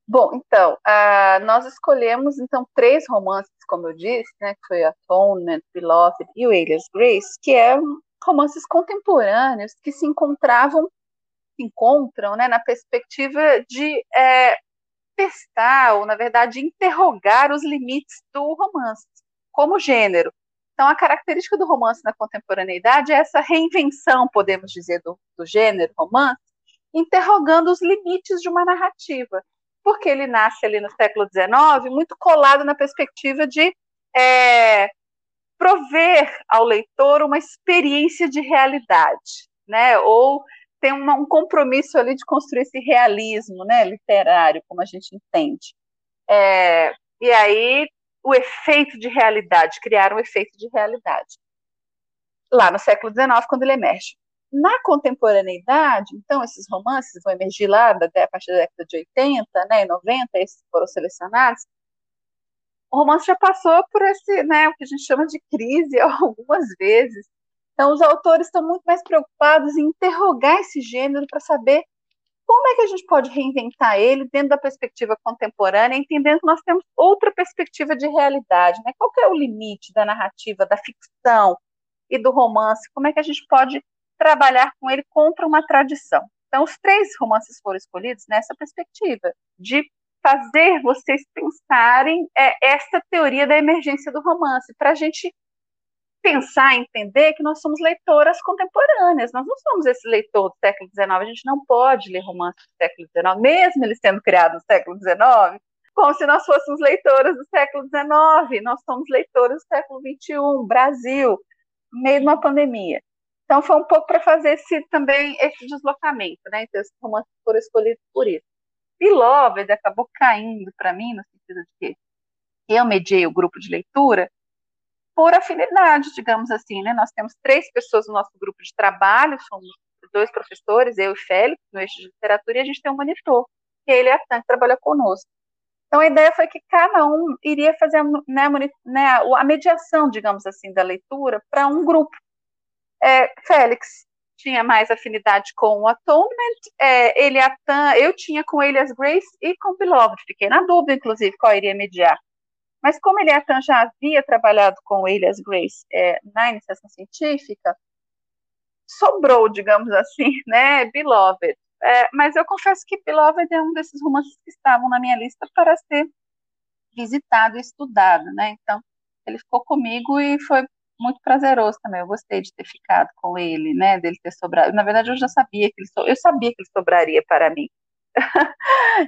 Bom, 0.07 0.31
então, 0.35 0.73
uh, 0.87 1.45
nós 1.45 1.65
escolhemos 1.65 2.39
então 2.39 2.65
três 2.73 3.03
romances, 3.09 3.51
como 3.67 3.89
eu 3.89 3.93
disse, 3.93 4.31
né, 4.39 4.53
que 4.55 4.67
foi 4.67 4.83
Atonement, 4.83 5.61
Beloved 5.73 6.29
e 6.35 6.45
Alias 6.45 6.83
Grace, 6.93 7.37
que 7.41 7.53
é 7.53 7.77
romances 8.23 8.65
contemporâneos 8.65 9.73
que 9.83 9.91
se 9.91 10.05
encontravam 10.05 10.89
se 11.57 11.63
encontram 11.63 12.35
né, 12.35 12.47
na 12.47 12.59
perspectiva 12.59 13.41
de 13.67 14.03
é, 14.15 14.55
testar, 15.15 15.95
ou 15.95 16.05
na 16.05 16.15
verdade 16.15 16.59
interrogar 16.59 17.51
os 17.51 17.63
limites 17.63 18.21
do 18.33 18.53
romance, 18.53 19.07
como 19.51 19.79
gênero. 19.79 20.31
Então, 20.73 20.87
a 20.87 20.95
característica 20.95 21.57
do 21.57 21.65
romance 21.65 22.01
na 22.03 22.13
contemporaneidade 22.13 23.11
é 23.11 23.15
essa 23.15 23.41
reinvenção, 23.41 24.27
podemos 24.31 24.71
dizer, 24.71 25.01
do, 25.03 25.19
do 25.37 25.45
gênero 25.45 25.91
romance, 25.97 26.39
interrogando 26.93 27.71
os 27.71 27.81
limites 27.81 28.39
de 28.41 28.47
uma 28.47 28.63
narrativa, 28.63 29.43
porque 29.87 30.09
ele 30.09 30.27
nasce 30.27 30.65
ali 30.65 30.81
no 30.81 30.91
século 30.91 31.25
XIX, 31.31 31.89
muito 31.89 32.13
colado 32.19 32.65
na 32.65 32.75
perspectiva 32.75 33.47
de 33.47 33.73
é, 34.13 34.89
prover 35.57 36.29
ao 36.49 36.65
leitor 36.65 37.21
uma 37.21 37.37
experiência 37.37 38.27
de 38.27 38.41
realidade, 38.41 39.47
né? 39.65 39.97
Ou 39.99 40.43
tem 40.81 40.91
uma, 40.91 41.13
um 41.13 41.25
compromisso 41.25 41.97
ali 41.97 42.15
de 42.15 42.25
construir 42.25 42.63
esse 42.63 42.77
realismo 42.79 43.63
né, 43.63 43.85
literário, 43.85 44.61
como 44.67 44.81
a 44.81 44.85
gente 44.85 45.15
entende. 45.15 45.73
É, 46.29 46.91
e 47.21 47.31
aí, 47.31 47.87
o 48.21 48.35
efeito 48.35 48.99
de 48.99 49.07
realidade, 49.07 49.79
criar 49.79 50.11
um 50.11 50.19
efeito 50.19 50.57
de 50.57 50.67
realidade. 50.73 51.37
Lá 52.51 52.69
no 52.71 52.77
século 52.77 53.13
XIX, 53.13 53.45
quando 53.47 53.63
ele 53.63 53.71
emerge. 53.71 54.17
Na 54.51 54.71
contemporaneidade, 54.83 56.15
então, 56.15 56.43
esses 56.43 56.65
romances 56.71 57.21
vão 57.23 57.33
emergir 57.33 57.67
lá 57.67 57.91
a 57.91 58.27
partir 58.29 58.51
da 58.51 58.59
década 58.59 58.85
de 58.87 58.97
80, 58.97 59.45
né, 59.69 59.85
90, 59.85 60.27
esses 60.35 60.63
foram 60.71 60.87
selecionados. 60.87 61.65
O 62.91 62.97
romance 62.99 63.25
já 63.25 63.35
passou 63.35 63.83
por 63.91 64.01
esse, 64.03 64.43
né, 64.43 64.67
o 64.69 64.73
que 64.75 64.83
a 64.83 64.87
gente 64.87 65.03
chama 65.03 65.25
de 65.25 65.41
crise 65.51 65.99
algumas 65.99 66.65
vezes, 66.79 67.27
então, 67.77 67.93
os 67.93 68.01
autores 68.01 68.47
estão 68.47 68.67
muito 68.67 68.81
mais 68.87 69.03
preocupados 69.03 69.77
em 69.77 69.85
interrogar 69.85 70.59
esse 70.61 70.81
gênero 70.81 71.27
para 71.29 71.39
saber 71.39 71.83
como 72.45 72.67
é 72.69 72.75
que 72.75 72.81
a 72.83 72.87
gente 72.87 73.05
pode 73.05 73.29
reinventar 73.29 73.99
ele 73.99 74.27
dentro 74.33 74.49
da 74.49 74.57
perspectiva 74.57 75.17
contemporânea, 75.23 75.97
entendendo 75.97 76.39
que 76.39 76.47
nós 76.47 76.61
temos 76.63 76.83
outra 76.95 77.31
perspectiva 77.33 77.95
de 77.95 78.07
realidade, 78.07 78.79
né? 78.85 78.93
Qual 78.97 79.11
é 79.19 79.27
o 79.27 79.35
limite 79.37 79.93
da 79.93 80.05
narrativa, 80.05 80.65
da 80.65 80.77
ficção 80.77 81.57
e 82.09 82.17
do 82.21 82.31
romance? 82.31 82.89
Como 82.93 83.07
é 83.07 83.13
que 83.13 83.19
a 83.19 83.23
gente 83.23 83.45
pode 83.49 83.83
trabalhar 84.17 84.71
com 84.79 84.89
ele 84.89 85.03
contra 85.09 85.45
uma 85.45 85.65
tradição? 85.65 86.23
Então, 86.47 86.63
os 86.63 86.77
três 86.77 87.09
romances 87.19 87.59
foram 87.61 87.77
escolhidos 87.77 88.25
nessa 88.29 88.53
perspectiva 88.57 89.33
de 89.59 89.83
fazer 90.21 90.81
vocês 90.81 91.21
pensarem 91.33 92.27
é, 92.37 92.73
essa 92.73 93.01
teoria 93.09 93.47
da 93.47 93.57
emergência 93.57 94.11
do 94.11 94.21
romance, 94.21 94.73
para 94.77 94.91
a 94.91 94.95
gente 94.95 95.33
pensar, 96.21 96.75
entender 96.75 97.33
que 97.33 97.43
nós 97.43 97.61
somos 97.61 97.79
leitoras 97.79 98.41
contemporâneas, 98.41 99.31
nós 99.31 99.45
não 99.45 99.55
somos 99.59 99.85
esse 99.85 100.07
leitor 100.09 100.49
do 100.49 100.55
século 100.59 100.89
XIX, 100.89 101.09
a 101.09 101.25
gente 101.25 101.45
não 101.45 101.63
pode 101.65 102.11
ler 102.11 102.19
romance 102.19 102.57
do 102.57 102.83
século 102.83 103.07
XIX, 103.07 103.41
mesmo 103.41 103.85
ele 103.85 103.95
sendo 103.95 104.21
criado 104.21 104.55
no 104.55 104.61
século 104.69 104.97
XIX, 104.97 105.61
como 105.93 106.13
se 106.13 106.25
nós 106.25 106.45
fôssemos 106.45 106.79
leitoras 106.81 107.35
do 107.35 107.45
século 107.45 107.85
XIX, 107.85 108.63
nós 108.63 108.81
somos 108.83 109.05
leitoras 109.09 109.63
do 109.63 109.67
século 109.75 110.01
XXI, 110.01 110.67
Brasil, 110.67 111.39
no 111.93 112.01
meio 112.01 112.19
de 112.19 112.25
uma 112.25 112.39
pandemia. 112.39 113.01
Então 113.47 113.61
foi 113.61 113.77
um 113.77 113.85
pouco 113.85 114.05
para 114.05 114.19
fazer 114.19 114.55
esse 114.55 114.85
também 114.89 115.37
esse 115.39 115.65
deslocamento, 115.67 116.41
né? 116.51 116.63
Então 116.63 116.81
esse 116.81 116.91
romance 117.01 117.27
foram 117.45 117.59
escolhidos 117.59 118.03
por 118.13 118.27
isso. 118.27 118.43
Beloved 118.99 119.71
acabou 119.71 120.09
caindo 120.15 120.71
para 120.77 120.91
mim 120.93 121.13
no 121.13 121.23
sentido 121.23 121.63
de 121.63 121.93
que 121.93 121.97
eu 122.69 122.85
mediei 122.85 123.25
o 123.25 123.33
grupo 123.33 123.59
de 123.59 123.69
leitura 123.69 124.29
por 125.15 125.33
afinidade, 125.33 126.13
digamos 126.13 126.51
assim, 126.51 126.81
né? 126.83 126.93
Nós 126.93 127.09
temos 127.11 127.33
três 127.41 127.71
pessoas 127.71 128.07
no 128.07 128.13
nosso 128.13 128.31
grupo 128.39 128.61
de 128.61 128.73
trabalho, 128.75 129.37
somos 129.49 129.67
dois 130.13 130.31
professores, 130.31 130.97
eu 130.97 131.13
e 131.13 131.17
Félix, 131.17 131.61
no 131.73 131.79
eixo 131.79 131.95
de 131.97 132.05
literatura, 132.07 132.57
e 132.57 132.61
a 132.61 132.65
gente 132.65 132.81
tem 132.81 132.91
um 132.91 132.95
monitor, 132.95 133.45
que 133.85 133.91
ele 133.91 134.09
é 134.09 134.13
a 134.13 134.19
Tan, 134.29 134.41
que 134.41 134.47
trabalha 134.47 134.77
conosco. 134.77 135.27
Então, 135.87 136.01
a 136.01 136.07
ideia 136.07 136.31
foi 136.33 136.47
que 136.47 136.59
cada 136.69 137.05
um 137.05 137.35
iria 137.43 137.73
fazer 137.79 138.03
né, 138.27 138.49
né, 138.85 139.07
a 139.37 139.43
mediação, 139.43 140.09
digamos 140.09 140.45
assim, 140.45 140.73
da 140.73 140.83
leitura 140.83 141.41
para 141.49 141.67
um 141.67 141.85
grupo. 141.85 142.15
É, 143.03 143.31
Félix 143.45 144.07
tinha 144.37 144.63
mais 144.63 144.89
afinidade 144.91 145.51
com 145.55 145.81
o 145.81 145.87
Atonement, 145.87 146.59
é, 146.79 147.25
ele 147.25 147.39
eu 147.99 148.15
tinha 148.15 148.43
com 148.45 148.61
ele 148.61 148.77
as 148.77 148.91
Grace 148.91 149.27
e 149.41 149.55
com 149.57 149.75
Beloved. 149.77 150.21
Fiquei 150.25 150.47
na 150.49 150.61
dúvida, 150.61 150.93
inclusive, 150.93 151.35
qual 151.37 151.55
iria 151.55 151.75
mediar. 151.75 152.17
Mas 152.81 152.99
como 152.99 153.19
ele 153.19 153.31
já 153.63 153.81
havia 153.81 154.23
trabalhado 154.23 154.77
com 154.85 155.07
ele 155.07 155.25
as 155.25 155.39
Grace 155.39 155.85
é, 155.91 156.19
na 156.33 156.51
iniciação 156.51 156.89
científica, 156.89 157.75
sobrou, 158.87 159.49
digamos 159.49 159.91
assim, 159.91 160.31
né, 160.47 160.85
Beloved. 160.91 161.57
É, 161.83 162.09
mas 162.13 162.35
eu 162.35 162.45
confesso 162.45 162.83
que 162.87 163.01
Beloved 163.05 163.47
é 163.53 163.61
um 163.61 163.73
desses 163.73 164.01
romances 164.01 164.35
que 164.43 164.51
estavam 164.51 164.89
na 164.89 164.99
minha 164.99 165.17
lista 165.17 165.47
para 165.53 165.75
ser 165.77 166.07
visitado 166.95 167.57
e 167.57 167.61
estudado, 167.61 168.25
né? 168.33 168.55
Então, 168.61 168.81
ele 169.27 169.37
ficou 169.39 169.63
comigo 169.63 170.19
e 170.19 170.39
foi 170.41 170.65
muito 170.99 171.19
prazeroso 171.23 171.77
também. 171.81 172.01
Eu 172.01 172.07
gostei 172.07 172.41
de 172.41 172.53
ter 172.53 172.65
ficado 172.65 173.09
com 173.15 173.37
ele, 173.37 173.73
né? 173.73 173.99
Dele 173.99 174.17
ter 174.21 174.31
sobrado. 174.31 174.73
Na 174.73 174.83
verdade, 174.83 175.11
eu 175.11 175.17
já 175.17 175.27
sabia 175.27 175.67
que 175.69 175.81
ele 175.81 175.87
so... 175.87 176.01
eu 176.07 176.15
sabia 176.15 176.49
que 176.49 176.61
ele 176.61 176.69
sobraria 176.75 177.23
para 177.27 177.49
mim. 177.49 177.67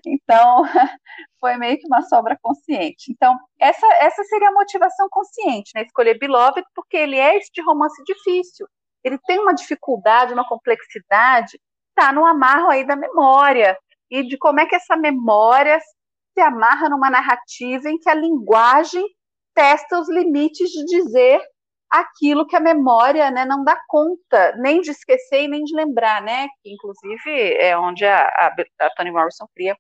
então, 0.05 0.63
foi 1.39 1.57
meio 1.57 1.77
que 1.79 1.87
uma 1.87 2.01
sobra 2.03 2.37
consciente. 2.41 3.11
Então, 3.11 3.37
essa, 3.59 3.87
essa 4.01 4.23
seria 4.25 4.49
a 4.49 4.53
motivação 4.53 5.07
consciente, 5.09 5.71
né? 5.75 5.83
Escolher 5.83 6.17
Beloved, 6.19 6.65
porque 6.75 6.97
ele 6.97 7.17
é 7.17 7.37
este 7.37 7.61
romance 7.61 8.01
difícil. 8.03 8.67
Ele 9.03 9.17
tem 9.25 9.39
uma 9.39 9.53
dificuldade, 9.53 10.33
uma 10.33 10.47
complexidade 10.47 11.59
está 11.99 12.13
no 12.13 12.25
amarro 12.25 12.69
aí 12.69 12.85
da 12.85 12.95
memória 12.95 13.77
e 14.09 14.23
de 14.23 14.37
como 14.37 14.59
é 14.59 14.65
que 14.65 14.75
essa 14.75 14.95
memória 14.95 15.79
se 16.33 16.41
amarra 16.41 16.89
numa 16.89 17.09
narrativa 17.09 17.89
em 17.89 17.97
que 17.99 18.09
a 18.09 18.15
linguagem 18.15 19.05
testa 19.53 19.99
os 19.99 20.09
limites 20.09 20.69
de 20.69 20.85
dizer 20.85 21.41
aquilo 21.89 22.45
que 22.45 22.55
a 22.55 22.59
memória 22.59 23.31
né, 23.31 23.45
não 23.45 23.63
dá 23.63 23.79
conta 23.87 24.55
nem 24.57 24.81
de 24.81 24.91
esquecer 24.91 25.43
e 25.43 25.47
nem 25.47 25.63
de 25.63 25.75
lembrar, 25.75 26.21
né? 26.21 26.47
Que 26.61 26.71
inclusive 26.71 27.53
é 27.55 27.77
onde 27.77 28.05
a, 28.05 28.23
a, 28.25 28.55
a 28.81 28.89
Toni 28.91 29.11
Morrison 29.11 29.47
cria 29.55 29.75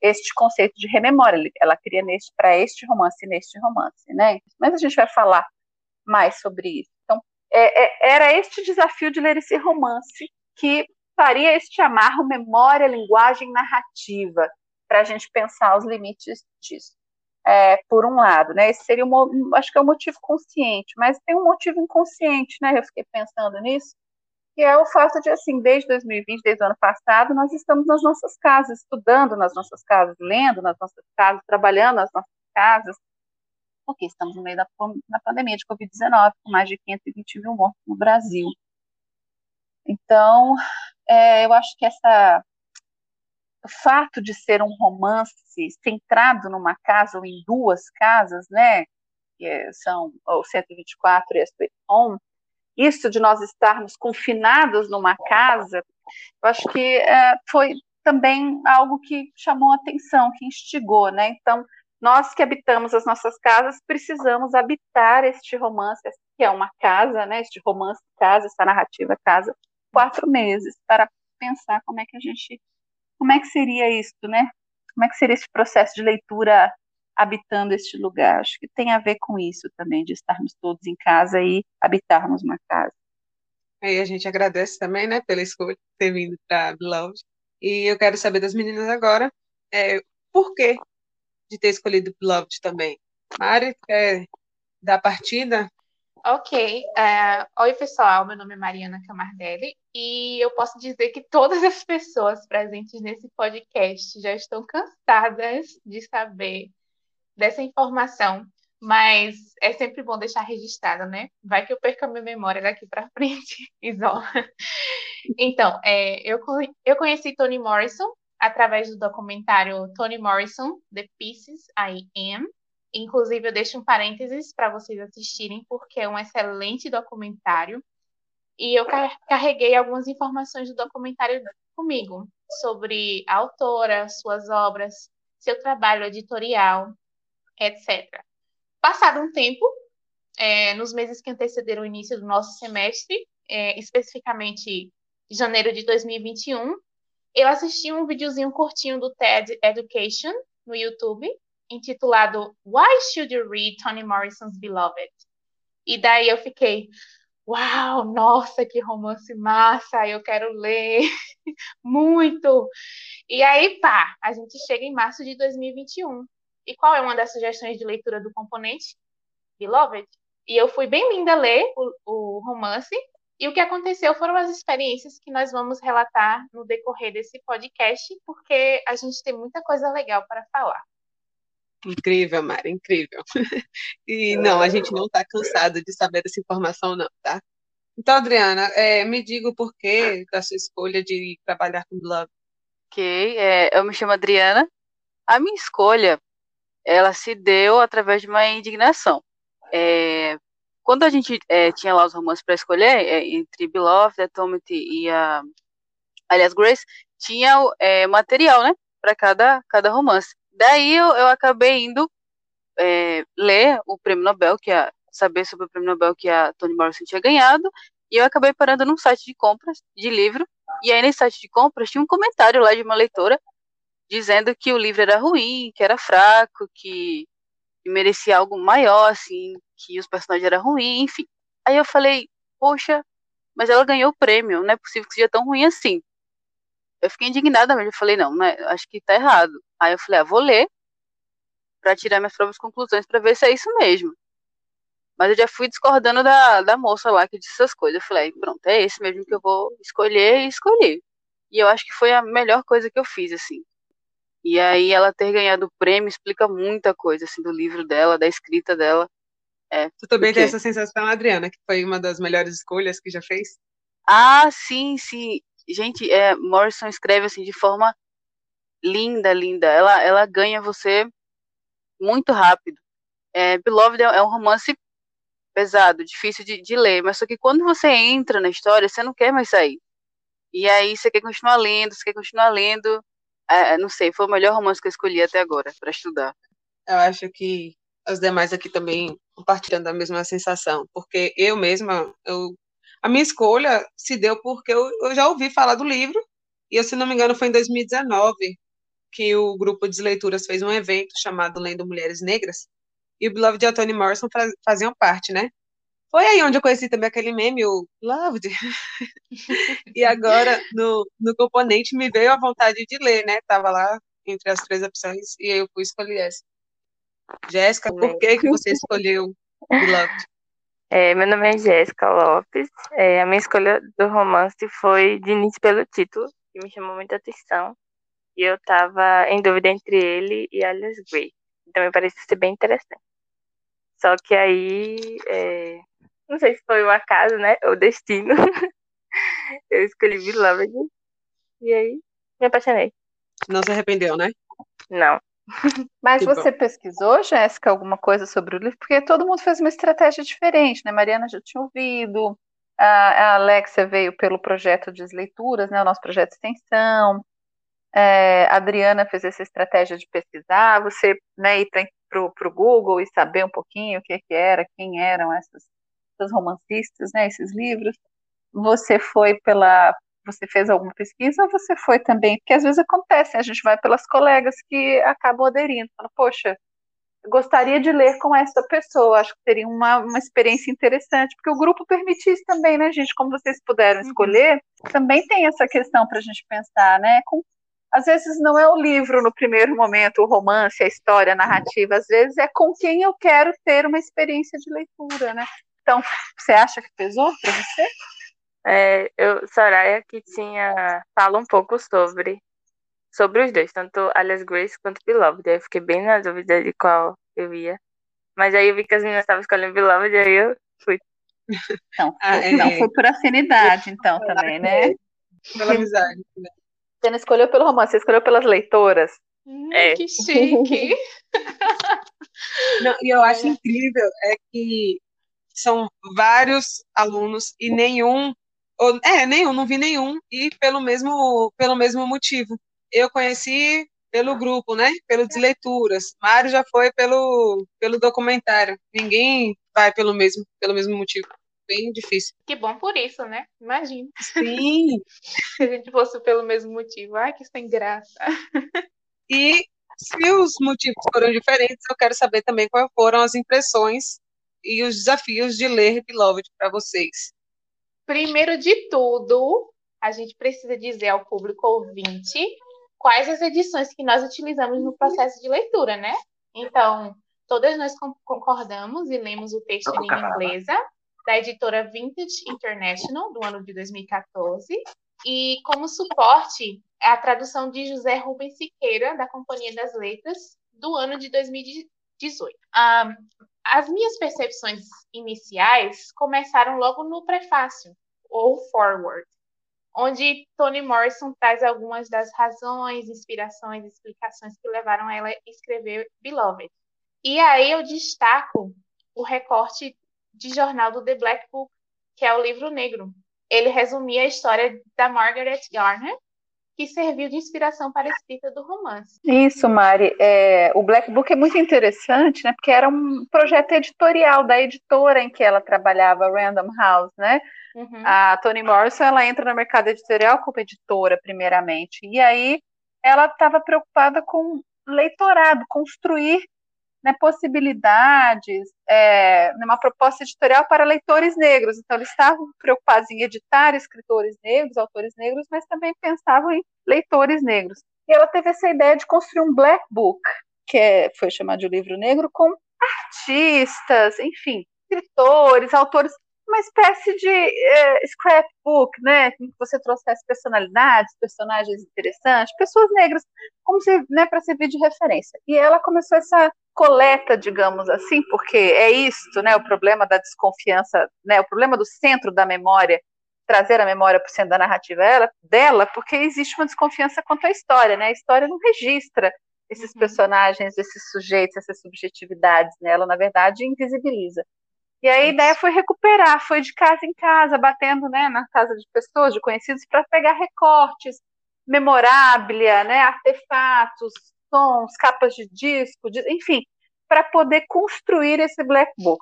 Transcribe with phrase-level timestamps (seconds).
[0.00, 1.50] este conceito de rememória.
[1.60, 2.02] Ela cria
[2.36, 4.38] para este romance neste romance, né?
[4.58, 5.46] Mas a gente vai falar
[6.06, 6.90] mais sobre isso.
[7.04, 7.20] Então,
[7.52, 10.86] é, é, era este desafio de ler esse romance que
[11.16, 14.48] faria este amarro memória, linguagem, narrativa,
[14.88, 16.92] para a gente pensar os limites disso.
[17.46, 18.70] É, por um lado, né?
[18.70, 22.78] Esse seria um, acho que é um motivo consciente, mas tem um motivo inconsciente, né?
[22.78, 23.94] Eu fiquei pensando nisso,
[24.54, 28.02] que é o fato de, assim, desde 2020, desde o ano passado, nós estamos nas
[28.02, 32.96] nossas casas, estudando nas nossas casas, lendo nas nossas casas, trabalhando nas nossas casas,
[33.86, 34.66] porque estamos no meio da,
[35.08, 38.48] da pandemia de Covid-19, com mais de 520 mil mortos no Brasil.
[39.86, 40.54] Então,
[41.08, 42.42] é, eu acho que essa
[43.68, 45.34] fato de ser um romance
[45.82, 48.84] centrado numa casa ou em duas casas, né,
[49.38, 51.44] que são o 124 e a
[51.88, 52.18] Home,
[52.76, 55.82] isso de nós estarmos confinados numa casa,
[56.42, 61.30] eu acho que é, foi também algo que chamou a atenção, que instigou, né?
[61.30, 61.64] Então,
[62.00, 66.02] nós que habitamos as nossas casas precisamos habitar este romance,
[66.36, 67.40] que é uma casa, né?
[67.40, 69.56] Este romance casa, essa narrativa casa,
[69.92, 72.60] quatro meses para pensar como é que a gente,
[73.24, 74.50] como é que seria isso, né?
[74.94, 76.70] Como é que seria esse processo de leitura
[77.16, 78.40] habitando este lugar?
[78.40, 82.42] Acho que tem a ver com isso também, de estarmos todos em casa e habitarmos
[82.42, 82.92] uma casa.
[83.82, 87.18] Aí a gente agradece também, né, pela escolha de ter vindo para Beloved.
[87.62, 89.32] E eu quero saber das meninas agora,
[89.72, 90.00] é,
[90.30, 90.76] por que
[91.50, 93.00] de ter escolhido Beloved também?
[93.40, 94.26] Mari, quer
[94.82, 95.66] dar partida?
[96.26, 96.84] Ok.
[96.96, 98.26] Uh, oi, pessoal.
[98.26, 103.28] Meu nome é Mariana Camardelli e eu posso dizer que todas as pessoas presentes nesse
[103.36, 106.70] podcast já estão cansadas de saber
[107.36, 108.46] dessa informação,
[108.80, 111.28] mas é sempre bom deixar registrado, né?
[111.42, 114.24] Vai que eu perco a minha memória daqui para frente, isola.
[115.38, 116.40] Então, é, eu,
[116.86, 122.46] eu conheci Toni Morrison através do documentário Toni Morrison, The Pieces I Am,
[122.94, 127.82] Inclusive, eu deixo um parênteses para vocês assistirem, porque é um excelente documentário.
[128.56, 128.86] E eu
[129.28, 131.42] carreguei algumas informações do documentário
[131.74, 132.28] comigo,
[132.60, 135.10] sobre a autora, suas obras,
[135.40, 136.92] seu trabalho editorial,
[137.58, 138.08] etc.
[138.80, 139.66] Passado um tempo,
[140.38, 143.16] é, nos meses que antecederam o início do nosso semestre,
[143.48, 144.92] é, especificamente
[145.28, 146.76] janeiro de 2021,
[147.34, 150.32] eu assisti um videozinho curtinho do TED Education
[150.64, 151.28] no YouTube,
[151.74, 155.10] intitulado Why Should You Read Toni Morrison's Beloved?
[155.86, 156.88] E daí eu fiquei,
[157.46, 161.02] uau, nossa, que romance massa, eu quero ler
[161.82, 162.68] muito.
[163.28, 166.24] E aí, pá, a gente chega em março de 2021.
[166.66, 168.96] E qual é uma das sugestões de leitura do componente?
[169.58, 170.08] Beloved.
[170.48, 172.94] E eu fui bem linda ler o, o romance.
[173.38, 178.14] E o que aconteceu foram as experiências que nós vamos relatar no decorrer desse podcast,
[178.24, 180.82] porque a gente tem muita coisa legal para falar.
[181.86, 183.22] Incrível, Mara, incrível.
[184.06, 187.40] E não, a gente não está cansado de saber dessa informação, não, tá?
[187.96, 192.28] Então, Adriana, é, me diga o porquê da sua escolha de trabalhar com blog.
[192.90, 194.68] Ok, é, eu me chamo Adriana.
[195.26, 196.20] A minha escolha,
[196.84, 199.22] ela se deu através de uma indignação.
[199.72, 200.38] É,
[200.82, 205.08] quando a gente é, tinha lá os romances para escolher, é, entre Beloved, Atomic e
[205.08, 205.42] a
[206.28, 206.84] Alias Grace,
[207.18, 210.34] tinha é, material, né, para cada, cada romance.
[210.54, 212.10] Daí eu, eu acabei indo
[212.78, 216.74] é, ler o prêmio Nobel, que a, saber sobre o prêmio Nobel que a Toni
[216.74, 217.68] Morrison tinha ganhado,
[218.10, 220.46] e eu acabei parando num site de compras de livro,
[220.82, 223.40] e aí nesse site de compras tinha um comentário lá de uma leitora
[224.08, 227.26] dizendo que o livro era ruim, que era fraco, que,
[227.82, 231.26] que merecia algo maior, assim, que os personagens eram ruins, enfim.
[231.66, 232.28] Aí eu falei,
[232.60, 233.04] poxa,
[233.56, 236.02] mas ela ganhou o prêmio, não é possível que seja tão ruim assim.
[237.02, 239.52] Eu fiquei indignada mesmo, eu falei, não, né, acho que tá errado.
[239.84, 240.66] Aí eu falei, ah, vou ler
[241.82, 244.14] para tirar minhas próprias conclusões para ver se é isso mesmo.
[245.18, 248.00] Mas eu já fui discordando da, da moça lá que disse essas coisas.
[248.00, 251.02] Eu falei, pronto, é esse mesmo que eu vou escolher e escolhi.
[251.52, 253.62] E eu acho que foi a melhor coisa que eu fiz, assim.
[254.42, 258.26] E aí ela ter ganhado o prêmio explica muita coisa, assim, do livro dela, da
[258.26, 259.08] escrita dela.
[259.70, 263.20] É, tu também tem essa sensação, Adriana, que foi uma das melhores escolhas que já
[263.20, 263.58] fez?
[264.06, 265.40] Ah, sim, sim.
[265.68, 267.94] Gente, é, Morrison escreve assim de forma
[268.84, 269.66] linda, linda.
[269.66, 271.08] Ela, ela ganha você
[272.00, 272.78] muito rápido.
[273.32, 274.76] É, Beloved é, é um romance
[275.54, 279.14] pesado, difícil de, de, ler, mas só que quando você entra na história, você não
[279.14, 279.80] quer mais sair.
[280.52, 283.02] E aí você quer continuar lendo, você quer continuar lendo.
[283.50, 286.34] É, não sei, foi o melhor romance que eu escolhi até agora para estudar.
[286.88, 287.74] Eu acho que
[288.08, 292.54] os demais aqui também compartilhando a mesma sensação, porque eu mesma, eu,
[293.02, 296.20] a minha escolha se deu porque eu, eu já ouvi falar do livro,
[296.70, 298.58] e se não me engano foi em 2019
[299.14, 302.66] que o grupo de leituras fez um evento chamado Lendo Mulheres Negras,
[303.20, 304.28] e o Beloved e a Toni Morrison
[304.64, 305.48] faziam parte, né?
[306.10, 308.48] Foi aí onde eu conheci também aquele meme, o Loved.
[309.96, 313.40] e agora, no, no componente, me veio a vontade de ler, né?
[313.46, 316.42] Tava lá entre as três opções e eu fui escolher essa.
[317.50, 319.34] Jéssica, por que, que você escolheu
[319.68, 320.24] Beloved?
[320.90, 322.68] É, meu nome é Jéssica Lopes.
[322.92, 327.16] É, a minha escolha do romance foi de início pelo título, que me chamou muita
[327.16, 327.76] atenção.
[328.36, 331.32] E eu estava em dúvida entre ele e Alice Gray.
[331.68, 333.00] Então me parecia ser bem interessante.
[334.00, 335.80] Só que aí, é,
[336.28, 337.56] não sei se foi o acaso, né?
[337.64, 338.34] Ou o destino.
[339.70, 340.72] eu escolhi Beloved.
[341.60, 342.00] E aí,
[342.40, 342.92] me apaixonei.
[343.48, 344.28] Não se arrependeu, né?
[344.90, 345.20] Não.
[346.02, 346.58] Mas que você bom.
[346.58, 348.78] pesquisou, Jéssica, alguma coisa sobre o livro?
[348.78, 350.92] Porque todo mundo fez uma estratégia diferente, né?
[350.92, 352.38] Mariana já tinha ouvido,
[352.78, 355.80] a, a Alexia veio pelo projeto de leituras, né?
[355.80, 357.24] O nosso projeto de extensão.
[357.94, 361.68] É, a Adriana fez essa estratégia de pesquisar, você né, ir
[362.08, 365.62] para o Google e saber um pouquinho o que, que era, quem eram essas,
[366.18, 367.96] essas romancistas, né, esses livros.
[368.52, 369.94] Você foi pela,
[370.26, 372.38] você fez alguma pesquisa ou você foi também?
[372.38, 376.56] Porque às vezes acontece, a gente vai pelas colegas que acabam aderindo, fala, poxa,
[377.28, 381.58] gostaria de ler com essa pessoa, acho que teria uma, uma experiência interessante, porque o
[381.58, 383.14] grupo permite isso também, né, gente?
[383.14, 384.06] Como vocês puderam uhum.
[384.08, 384.60] escolher,
[384.92, 387.20] também tem essa questão para a gente pensar, né?
[387.26, 387.42] Com
[387.92, 391.96] às vezes não é o livro no primeiro momento, o romance, a história, a narrativa,
[391.96, 395.44] às vezes é com quem eu quero ter uma experiência de leitura, né?
[395.82, 396.02] Então,
[396.38, 397.88] você acha que pesou para você?
[398.66, 402.38] É, eu, Soraya que tinha fala um pouco sobre
[403.12, 405.48] sobre os dois, tanto Alias Grace quanto Beloved.
[405.48, 407.78] Aí eu fiquei bem na dúvida de qual eu ia.
[408.36, 410.98] Mas aí eu vi que as meninas estavam escolhendo Beloved, aí eu fui.
[411.92, 414.94] Então, ah, é, não foi por afinidade, então, também, né?
[415.56, 416.20] Pela amizade.
[416.36, 416.50] Né?
[417.04, 419.12] Você não escolheu pelo romance, você escolheu pelas leitoras.
[419.46, 419.92] Hum, é.
[419.92, 420.96] Que chique!
[422.80, 424.98] não, e eu acho incrível é que
[425.50, 425.86] são
[426.16, 428.32] vários alunos e nenhum,
[428.80, 432.58] ou, é, nenhum, não vi nenhum, e pelo mesmo, pelo mesmo motivo.
[432.90, 434.90] Eu conheci pelo grupo, né?
[435.06, 436.14] Pelo de leituras.
[436.22, 438.78] Mário já foi pelo, pelo documentário.
[438.94, 441.28] Ninguém vai pelo mesmo, pelo mesmo motivo
[441.66, 442.34] bem difícil.
[442.46, 443.46] Que bom por isso, né?
[443.60, 444.08] Imagina.
[444.20, 445.00] Sim.
[445.56, 447.16] Se a gente fosse pelo mesmo motivo.
[447.16, 448.14] Ai, que sem graça.
[449.30, 449.64] E
[449.96, 454.20] se os motivos foram diferentes, eu quero saber também quais foram as impressões
[454.62, 457.32] e os desafios de ler Beloved para vocês.
[458.06, 462.44] Primeiro de tudo, a gente precisa dizer ao público ouvinte
[462.98, 466.14] quais as edições que nós utilizamos no processo de leitura, né?
[466.54, 467.14] Então,
[467.46, 470.74] todas nós concordamos e lemos o texto em língua inglesa,
[471.26, 474.66] da editora Vintage International, do ano de 2014.
[475.26, 480.94] E como suporte, é a tradução de José Rubens Siqueira, da Companhia das Letras, do
[480.96, 482.54] ano de 2018.
[482.76, 483.14] Um,
[483.64, 487.96] as minhas percepções iniciais começaram logo no prefácio,
[488.28, 489.26] ou forward,
[489.96, 496.70] onde Toni Morrison traz algumas das razões, inspirações, explicações que levaram ela a escrever Beloved.
[497.22, 498.74] E aí eu destaco
[499.14, 499.96] o recorte
[500.34, 501.70] de jornal do The Black Book,
[502.16, 503.10] que é o livro negro.
[503.50, 506.16] Ele resumia a história da Margaret Garner,
[506.76, 509.20] que serviu de inspiração para a escrita do romance.
[509.24, 510.14] Isso, Mari.
[510.18, 512.52] É, o Black Book é muito interessante, né?
[512.52, 517.40] Porque era um projeto editorial da editora em que ela trabalhava, Random House, né?
[517.76, 518.02] Uhum.
[518.04, 522.00] A Toni Morrison, ela entra no mercado editorial como editora, primeiramente.
[522.02, 522.60] E aí
[523.04, 526.42] ela estava preocupada com leitorado, construir
[527.04, 531.78] né, possibilidades, é, numa proposta editorial para leitores negros.
[531.78, 537.42] Então, eles estavam preocupados em editar escritores negros, autores negros, mas também pensavam em leitores
[537.42, 537.82] negros.
[538.08, 540.20] E ela teve essa ideia de construir um black book,
[540.66, 546.12] que é, foi chamado de livro negro, com artistas, enfim, escritores, autores,
[546.48, 553.22] uma espécie de é, scrapbook, né, em que você trouxesse personalidades, personagens interessantes, pessoas negras,
[553.64, 555.38] como se, né, para servir de referência.
[555.48, 561.08] E ela começou essa coleta, digamos assim, porque é isto, né, o problema da desconfiança,
[561.24, 563.00] né, o problema do centro da memória,
[563.46, 567.46] trazer a memória para o centro da narrativa ela, dela, porque existe uma desconfiança quanto
[567.46, 569.32] à história, né, a história não registra
[569.70, 570.00] esses uhum.
[570.00, 574.44] personagens, esses sujeitos, essas subjetividades, né, ela, na verdade, invisibiliza.
[575.02, 578.86] E a ideia foi recuperar, foi de casa em casa, batendo né, na casa de
[578.92, 581.16] pessoas, de conhecidos, para pegar recortes,
[581.66, 584.12] memoráblia, né, artefatos,
[584.54, 586.62] sons, capas de disco, de, enfim,
[587.08, 589.20] para poder construir esse black book.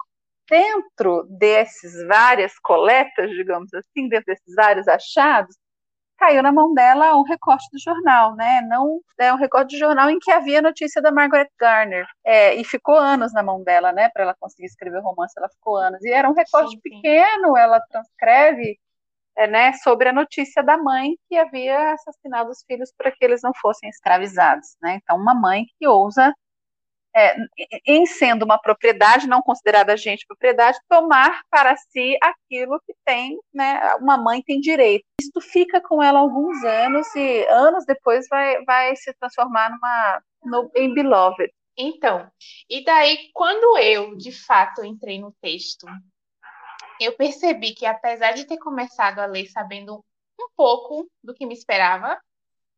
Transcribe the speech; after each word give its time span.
Dentro 0.50 1.24
desses 1.30 2.06
várias 2.06 2.52
coletas, 2.58 3.30
digamos 3.30 3.72
assim, 3.72 4.08
dentro 4.08 4.26
desses 4.26 4.54
vários 4.54 4.86
achados, 4.86 5.56
caiu 6.18 6.42
na 6.42 6.52
mão 6.52 6.74
dela 6.74 7.16
um 7.16 7.22
recorte 7.22 7.66
do 7.72 7.80
jornal, 7.80 8.36
né? 8.36 8.60
Não 8.68 9.00
é 9.18 9.32
um 9.32 9.36
recorte 9.36 9.74
do 9.74 9.78
jornal 9.78 10.10
em 10.10 10.18
que 10.20 10.30
havia 10.30 10.58
a 10.58 10.62
notícia 10.62 11.00
da 11.00 11.10
Margaret 11.10 11.48
Garner 11.58 12.06
é, 12.24 12.54
e 12.54 12.64
ficou 12.64 12.96
anos 12.96 13.32
na 13.32 13.42
mão 13.42 13.62
dela, 13.64 13.92
né? 13.92 14.08
Para 14.10 14.24
ela 14.24 14.36
conseguir 14.38 14.66
escrever 14.66 14.98
o 14.98 15.02
romance, 15.02 15.34
ela 15.36 15.48
ficou 15.48 15.76
anos 15.76 16.02
e 16.04 16.10
era 16.12 16.28
um 16.28 16.34
recorte 16.34 16.70
sim, 16.70 16.80
sim. 16.82 17.02
pequeno. 17.02 17.56
Ela 17.56 17.80
transcreve 17.90 18.78
é, 19.36 19.46
né, 19.46 19.72
sobre 19.74 20.08
a 20.08 20.12
notícia 20.12 20.62
da 20.62 20.76
mãe 20.76 21.16
que 21.28 21.36
havia 21.36 21.92
assassinado 21.92 22.50
os 22.50 22.62
filhos 22.66 22.92
para 22.96 23.10
que 23.10 23.24
eles 23.24 23.42
não 23.42 23.52
fossem 23.60 23.88
escravizados. 23.88 24.76
Né? 24.82 25.00
Então, 25.02 25.16
uma 25.16 25.34
mãe 25.34 25.64
que 25.78 25.86
ousa, 25.86 26.34
é, 27.14 27.36
em 27.86 28.06
sendo 28.06 28.44
uma 28.44 28.58
propriedade, 28.58 29.26
não 29.26 29.42
considerada 29.42 29.96
gente 29.96 30.26
propriedade, 30.26 30.78
tomar 30.88 31.42
para 31.50 31.76
si 31.76 32.16
aquilo 32.22 32.80
que 32.86 32.94
tem, 33.04 33.38
né, 33.52 33.94
uma 33.96 34.16
mãe 34.16 34.42
tem 34.42 34.60
direito. 34.60 35.04
Isso 35.20 35.40
fica 35.40 35.80
com 35.80 36.02
ela 36.02 36.18
alguns 36.20 36.64
anos 36.64 37.06
e 37.14 37.46
anos 37.48 37.84
depois 37.84 38.26
vai, 38.28 38.64
vai 38.64 38.96
se 38.96 39.12
transformar 39.14 39.70
numa, 39.70 40.22
no, 40.44 40.70
em 40.74 40.94
Beloved. 40.94 41.52
Então, 41.76 42.30
e 42.68 42.84
daí, 42.84 43.30
quando 43.32 43.78
eu, 43.78 44.16
de 44.16 44.32
fato, 44.32 44.84
entrei 44.84 45.18
no 45.18 45.32
texto 45.40 45.86
eu 47.04 47.16
percebi 47.16 47.74
que, 47.74 47.86
apesar 47.86 48.32
de 48.32 48.46
ter 48.46 48.58
começado 48.58 49.18
a 49.18 49.26
ler 49.26 49.46
sabendo 49.48 50.04
um 50.40 50.48
pouco 50.56 51.08
do 51.22 51.34
que 51.34 51.46
me 51.46 51.54
esperava, 51.54 52.20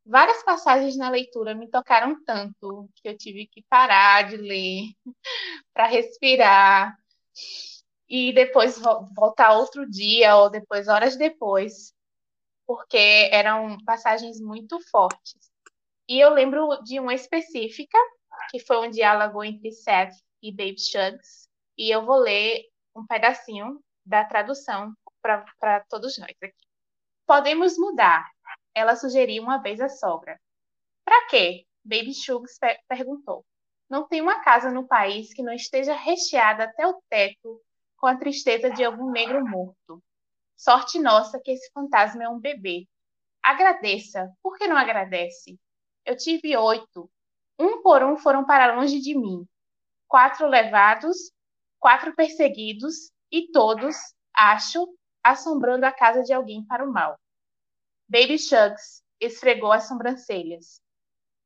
várias 0.05 0.43
passagens 0.43 0.95
na 0.95 1.09
leitura 1.09 1.55
me 1.55 1.69
tocaram 1.69 2.23
tanto 2.23 2.89
que 2.95 3.09
eu 3.09 3.17
tive 3.17 3.47
que 3.47 3.63
parar 3.63 4.29
de 4.29 4.37
ler 4.37 4.93
para 5.73 5.87
respirar 5.87 6.97
e 8.07 8.31
depois 8.33 8.79
voltar 9.15 9.57
outro 9.57 9.89
dia 9.89 10.37
ou 10.37 10.49
depois 10.49 10.87
horas 10.87 11.17
depois, 11.17 11.93
porque 12.67 13.29
eram 13.31 13.77
passagens 13.85 14.39
muito 14.39 14.79
fortes. 14.89 15.51
E 16.07 16.19
eu 16.19 16.29
lembro 16.29 16.81
de 16.83 16.99
uma 16.99 17.15
específica, 17.15 17.97
que 18.51 18.59
foi 18.59 18.87
um 18.87 18.91
diálogo 18.91 19.43
entre 19.43 19.71
Seth 19.71 20.13
e 20.41 20.51
Babe 20.51 20.79
Shugs, 20.79 21.49
e 21.77 21.89
eu 21.89 22.05
vou 22.05 22.17
ler 22.17 22.63
um 22.95 23.05
pedacinho 23.05 23.83
da 24.05 24.23
tradução 24.23 24.93
para 25.21 25.79
todos 25.89 26.17
nós 26.17 26.35
aqui. 26.41 26.53
Podemos 27.25 27.77
mudar, 27.77 28.29
ela 28.73 28.95
sugeriu 28.95 29.41
uma 29.41 29.57
vez 29.57 29.81
à 29.81 29.89
sogra. 29.89 30.39
Para 31.03 31.27
quê? 31.27 31.65
Baby 31.83 32.13
Shugs 32.13 32.57
perguntou. 32.87 33.45
Não 33.89 34.07
tem 34.07 34.21
uma 34.21 34.43
casa 34.43 34.71
no 34.71 34.87
país 34.87 35.33
que 35.33 35.43
não 35.43 35.53
esteja 35.53 35.95
recheada 35.95 36.65
até 36.65 36.85
o 36.87 37.01
teto 37.09 37.61
com 37.97 38.07
a 38.07 38.17
tristeza 38.17 38.69
de 38.69 38.83
algum 38.83 39.11
negro 39.11 39.43
morto. 39.47 40.03
Sorte 40.55 40.99
nossa 40.99 41.39
que 41.39 41.51
esse 41.51 41.71
fantasma 41.71 42.23
é 42.23 42.29
um 42.29 42.39
bebê. 42.39 42.87
Agradeça. 43.41 44.31
Por 44.41 44.57
que 44.57 44.67
não 44.67 44.77
agradece? 44.77 45.59
Eu 46.03 46.17
tive 46.17 46.55
oito. 46.57 47.09
Um 47.59 47.81
por 47.81 48.03
um 48.03 48.17
foram 48.17 48.45
para 48.45 48.75
longe 48.75 48.99
de 48.99 49.17
mim. 49.17 49.47
Quatro 50.07 50.47
levados, 50.47 51.31
quatro 51.79 52.15
perseguidos 52.15 53.11
e 53.31 53.51
todos, 53.51 53.95
acho, 54.33 54.87
assombrando 55.23 55.85
a 55.85 55.91
casa 55.91 56.23
de 56.23 56.33
alguém 56.33 56.65
para 56.65 56.85
o 56.85 56.91
mal. 56.91 57.19
Baby 58.07 58.37
Shugs 58.37 59.03
esfregou 59.19 59.71
as 59.71 59.87
sobrancelhas. 59.87 60.81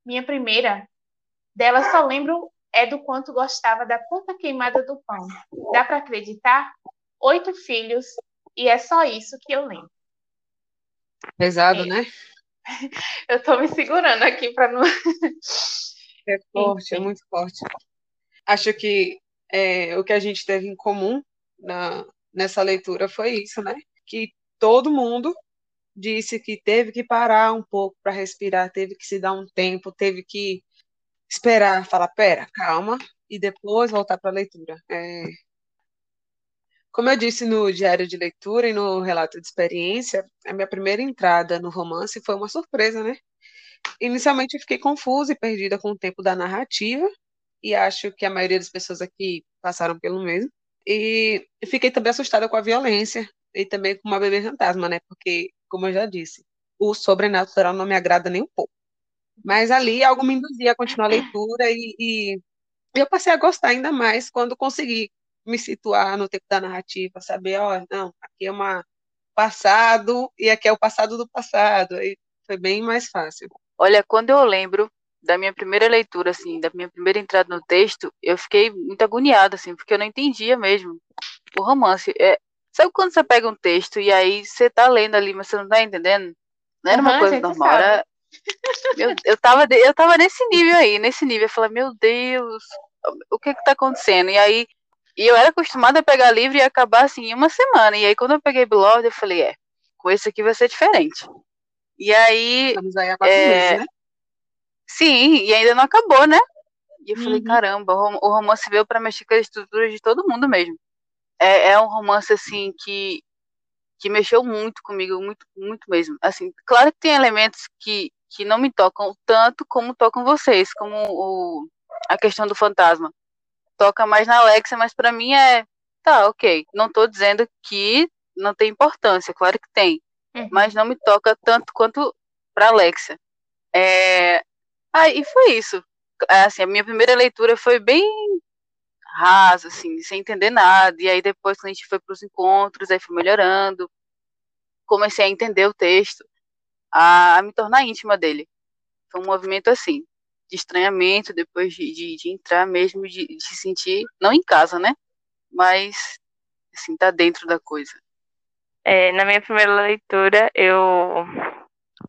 Minha 0.06 0.26
primeira, 0.26 0.88
dela 1.56 1.90
só 1.92 2.06
lembro 2.06 2.52
é 2.72 2.86
do 2.86 3.00
quanto 3.04 3.34
gostava 3.34 3.86
da 3.86 3.98
ponta 3.98 4.38
queimada 4.38 4.86
do 4.86 5.02
pão. 5.06 5.28
Dá 5.72 5.84
para 5.84 5.98
acreditar? 5.98 6.74
Oito 7.22 7.54
filhos, 7.54 8.06
e 8.56 8.68
é 8.68 8.78
só 8.78 9.04
isso 9.04 9.38
que 9.42 9.54
eu 9.54 9.66
lembro. 9.66 9.92
Pesado, 11.38 11.84
é. 11.84 11.86
né? 11.86 12.06
Eu 13.28 13.42
tô 13.42 13.60
me 13.60 13.68
segurando 13.68 14.24
aqui 14.24 14.54
para 14.54 14.72
não. 14.72 14.82
É 16.28 16.38
forte, 16.52 16.94
é 16.94 16.96
Enfim. 16.96 16.96
é 16.96 17.00
muito 17.00 17.22
forte. 17.28 17.60
Acho 18.46 18.74
que 18.74 19.20
é, 19.52 19.98
o 19.98 20.04
que 20.04 20.14
a 20.14 20.20
gente 20.20 20.46
teve 20.46 20.68
em 20.68 20.76
comum 20.76 21.24
na, 21.60 22.06
nessa 22.34 22.62
leitura 22.62 23.10
foi 23.10 23.32
isso, 23.44 23.62
né? 23.62 23.76
Que 24.06 24.32
todo 24.60 24.92
mundo 24.92 25.34
disse 25.96 26.40
que 26.40 26.62
teve 26.62 26.92
que 26.92 27.04
parar 27.04 27.54
um 27.54 27.64
pouco 27.64 27.98
para 28.04 28.12
respirar, 28.14 28.72
teve 28.72 28.96
que 28.96 29.06
se 29.06 29.20
dar 29.20 29.34
um 29.34 29.46
tempo, 29.54 29.92
teve 29.92 30.24
que 30.24 30.64
esperar, 31.30 31.86
falar, 31.86 32.08
pera, 32.10 32.48
calma, 32.54 32.98
e 33.30 33.40
depois 33.40 33.92
voltar 33.92 34.18
para 34.18 34.32
a 34.32 34.34
leitura. 34.34 34.76
É... 34.90 35.24
Como 36.92 37.10
eu 37.10 37.18
disse 37.18 37.46
no 37.46 37.72
diário 37.72 38.08
de 38.08 38.18
leitura 38.18 38.68
e 38.70 38.74
no 38.74 39.02
relato 39.02 39.40
de 39.40 39.48
experiência, 39.48 40.26
a 40.46 40.54
minha 40.54 40.68
primeira 40.68 41.02
entrada 41.02 41.60
no 41.60 41.70
romance 41.70 42.22
foi 42.26 42.36
uma 42.36 42.48
surpresa, 42.50 43.04
né? 43.04 43.16
Inicialmente 44.02 44.56
eu 44.56 44.62
fiquei 44.62 44.78
confusa 44.80 45.34
e 45.34 45.40
perdida 45.40 45.78
com 45.78 45.92
o 45.92 45.98
tempo 45.98 46.24
da 46.24 46.36
narrativa, 46.36 47.08
e 47.64 47.76
acho 47.76 48.12
que 48.14 48.26
a 48.26 48.30
maioria 48.30 48.58
das 48.60 48.70
pessoas 48.70 49.02
aqui 49.02 49.46
passaram 49.62 50.00
pelo 50.00 50.24
mesmo. 50.24 50.52
E 50.92 51.48
fiquei 51.68 51.92
também 51.92 52.10
assustada 52.10 52.50
com 52.50 52.56
a 52.56 52.62
violência 52.62 53.30
e 53.54 53.64
também 53.64 53.96
com 53.96 54.10
uma 54.10 54.20
bebê 54.20 54.42
fantasma, 54.42 54.90
né? 54.90 55.00
Porque, 55.08 55.52
como 55.70 55.86
eu 55.86 55.94
já 55.94 56.08
disse, 56.08 56.44
o 56.80 56.96
sobrenatural 56.96 57.74
não 57.74 57.86
me 57.86 57.96
agrada 57.96 58.28
nem 58.28 58.42
um 58.42 58.48
pouco. 58.56 58.72
Mas 59.46 59.70
ali 59.70 60.04
algo 60.04 60.26
me 60.26 60.34
induzia 60.34 60.72
a 60.72 60.76
continuar 60.76 61.06
a 61.06 61.10
leitura 61.10 61.70
e, 61.70 61.96
e 62.00 62.42
eu 62.96 63.08
passei 63.08 63.32
a 63.32 63.38
gostar 63.38 63.70
ainda 63.70 63.92
mais 63.92 64.32
quando 64.32 64.58
consegui 64.58 65.12
me 65.46 65.60
situar 65.60 66.18
no 66.18 66.28
tempo 66.28 66.46
da 66.50 66.60
narrativa, 66.60 67.22
saber, 67.22 67.60
ó, 67.60 67.86
não, 67.92 68.12
aqui 68.20 68.48
é 68.48 68.52
uma 68.52 68.84
passado 69.36 70.32
e 70.40 70.50
aqui 70.50 70.68
é 70.68 70.72
o 70.72 70.78
passado 70.78 71.20
do 71.20 71.30
passado. 71.30 71.98
Foi 72.48 72.58
bem 72.58 72.82
mais 72.82 73.10
fácil. 73.10 73.48
Olha, 73.78 74.04
quando 74.08 74.32
eu 74.32 74.44
lembro 74.44 74.92
da 75.22 75.38
minha 75.38 75.54
primeira 75.54 75.88
leitura, 75.88 76.32
assim, 76.32 76.60
da 76.60 76.72
minha 76.74 76.90
primeira 76.90 77.20
entrada 77.20 77.54
no 77.54 77.62
texto, 77.62 78.14
eu 78.22 78.38
fiquei 78.38 78.72
muito 78.72 79.02
agoniada, 79.02 79.56
assim, 79.56 79.76
porque 79.76 79.94
eu 79.94 80.00
não 80.00 80.06
entendia 80.06 80.58
mesmo 80.58 80.98
o 81.58 81.64
romance. 81.64 82.14
É, 82.20 82.40
sabe 82.72 82.92
quando 82.94 83.14
você 83.14 83.24
pega 83.24 83.50
um 83.50 83.56
texto 83.56 84.00
e 84.00 84.12
aí 84.12 84.46
você 84.46 84.70
tá 84.70 84.88
lendo 84.88 85.16
ali, 85.16 85.34
mas 85.34 85.48
você 85.48 85.58
não 85.58 85.68
tá 85.68 85.82
entendendo? 85.82 86.34
Não 86.84 86.92
era 86.92 87.02
uma 87.02 87.14
uhum, 87.14 87.20
coisa 87.20 87.40
normal, 87.40 87.72
era... 87.72 88.06
eu, 88.98 89.14
eu, 89.26 89.38
tava, 89.38 89.68
eu 89.70 89.94
tava 89.94 90.18
nesse 90.18 90.46
nível 90.48 90.78
aí, 90.78 91.00
nesse 91.00 91.26
nível. 91.26 91.46
Eu 91.46 91.50
falei, 91.50 91.72
meu 91.72 91.94
Deus, 92.00 92.64
o 93.32 93.40
que 93.40 93.54
que 93.54 93.64
tá 93.64 93.72
acontecendo? 93.74 94.30
E 94.30 94.38
aí, 94.38 94.68
E 95.18 95.28
eu 95.28 95.36
era 95.36 95.50
acostumada 95.50 96.00
a 96.00 96.04
pegar 96.04 96.32
livro 96.32 96.58
e 96.58 96.62
acabar 96.62 97.04
assim 97.04 97.26
em 97.26 97.34
uma 97.34 97.50
semana. 97.50 97.98
E 97.98 98.06
aí 98.06 98.16
quando 98.16 98.32
eu 98.34 98.42
peguei 98.42 98.66
Beloved, 98.66 99.06
eu 99.06 99.12
falei, 99.12 99.42
é, 99.42 99.56
com 99.98 100.10
esse 100.10 100.30
aqui 100.30 100.42
vai 100.42 100.54
ser 100.54 100.70
diferente. 100.70 101.28
E 101.98 102.14
aí. 102.14 102.70
Estamos 102.70 102.96
aí 102.96 103.10
há 103.10 103.18
quatro 103.18 103.36
é... 103.36 103.48
meses, 103.48 103.80
né? 103.80 103.86
Sim, 104.90 105.36
e 105.46 105.54
ainda 105.56 105.76
não 105.76 105.86
acabou, 105.86 106.28
né? 106.28 106.40
E 107.06 107.12
eu 107.14 107.18
Uhum. 107.18 107.24
falei, 107.26 107.42
caramba, 107.44 107.94
o 107.94 107.98
rom- 107.98 108.20
o 108.24 108.30
romance 108.36 108.70
veio 108.70 108.86
pra 108.88 109.00
mexer 109.02 109.26
com 109.26 109.36
a 109.36 109.40
estrutura 109.40 109.90
de 109.90 110.00
todo 110.02 110.28
mundo 110.28 110.50
mesmo. 110.50 110.78
É, 111.40 111.72
é 111.72 111.80
um 111.82 111.88
romance, 111.88 112.34
assim, 112.34 112.74
que, 112.84 113.24
que 114.00 114.10
mexeu 114.10 114.44
muito 114.44 114.82
comigo, 114.84 115.22
muito, 115.22 115.46
muito 115.58 115.86
mesmo. 115.90 116.18
Assim, 116.22 116.54
claro 116.66 116.92
que 116.94 117.00
tem 117.02 117.14
elementos 117.16 117.68
que, 117.80 118.12
que 118.30 118.46
não 118.46 118.58
me 118.60 118.72
tocam 118.74 119.14
tanto 119.26 119.66
como 119.70 119.96
tocam 119.96 120.26
vocês, 120.26 120.74
como 120.74 120.96
o, 121.10 121.68
a 122.10 122.18
questão 122.18 122.48
do 122.48 122.56
fantasma. 122.56 123.12
Toca 123.78 124.06
mais 124.08 124.28
na 124.28 124.40
Alexa, 124.40 124.78
mas 124.78 124.94
pra 124.94 125.12
mim 125.12 125.34
é, 125.34 125.66
tá, 126.04 126.28
ok. 126.30 126.66
Não 126.74 126.92
tô 126.92 127.08
dizendo 127.08 127.48
que 127.64 128.10
não 128.38 128.54
tem 128.56 128.70
importância, 128.72 129.34
claro 129.34 129.60
que 129.60 129.70
tem 129.74 130.02
Uhum. 130.36 130.50
mas 130.52 130.74
não 130.76 130.86
me 130.86 130.96
toca 130.96 131.36
tanto 131.44 131.74
quanto 131.74 132.16
para 132.56 132.70
Alexa. 132.70 133.18
É... 133.76 134.44
Ah, 134.94 135.10
e 135.10 135.24
foi 135.26 135.54
isso. 135.58 135.84
É, 136.30 136.44
Assim, 136.46 136.64
a 136.64 136.68
minha 136.68 136.84
primeira 136.84 137.16
leitura 137.16 137.56
foi 137.58 137.80
bem 137.80 138.04
rasa, 139.18 139.68
assim, 139.68 140.00
sem 140.02 140.20
entender 140.20 140.50
nada. 140.50 140.96
E 141.02 141.10
aí 141.10 141.22
depois, 141.22 141.58
quando 141.58 141.72
a 141.72 141.74
gente 141.74 141.88
foi 141.88 142.00
para 142.00 142.14
os 142.14 142.24
encontros, 142.24 142.90
aí 142.92 143.00
foi 143.00 143.16
melhorando. 143.16 143.90
Comecei 144.86 145.26
a 145.26 145.30
entender 145.30 145.68
o 145.68 145.74
texto, 145.74 146.26
a, 146.94 147.38
a 147.40 147.44
me 147.44 147.54
tornar 147.54 147.84
íntima 147.84 148.18
dele. 148.18 148.48
Foi 149.12 149.22
um 149.22 149.26
movimento 149.26 149.70
assim, 149.70 150.04
de 150.50 150.58
estranhamento, 150.58 151.34
depois 151.34 151.74
de, 151.74 151.94
de, 151.94 152.18
de 152.18 152.32
entrar 152.32 152.68
mesmo, 152.68 153.04
de, 153.08 153.28
de 153.28 153.44
se 153.44 153.56
sentir, 153.58 154.06
não 154.22 154.34
em 154.34 154.44
casa, 154.44 154.80
né? 154.80 154.94
Mas, 155.52 156.20
assim, 156.76 156.98
tá 156.98 157.12
dentro 157.12 157.48
da 157.48 157.60
coisa. 157.60 157.92
É, 158.86 159.12
na 159.14 159.26
minha 159.26 159.42
primeira 159.42 159.76
leitura, 159.84 160.52
eu 160.56 161.26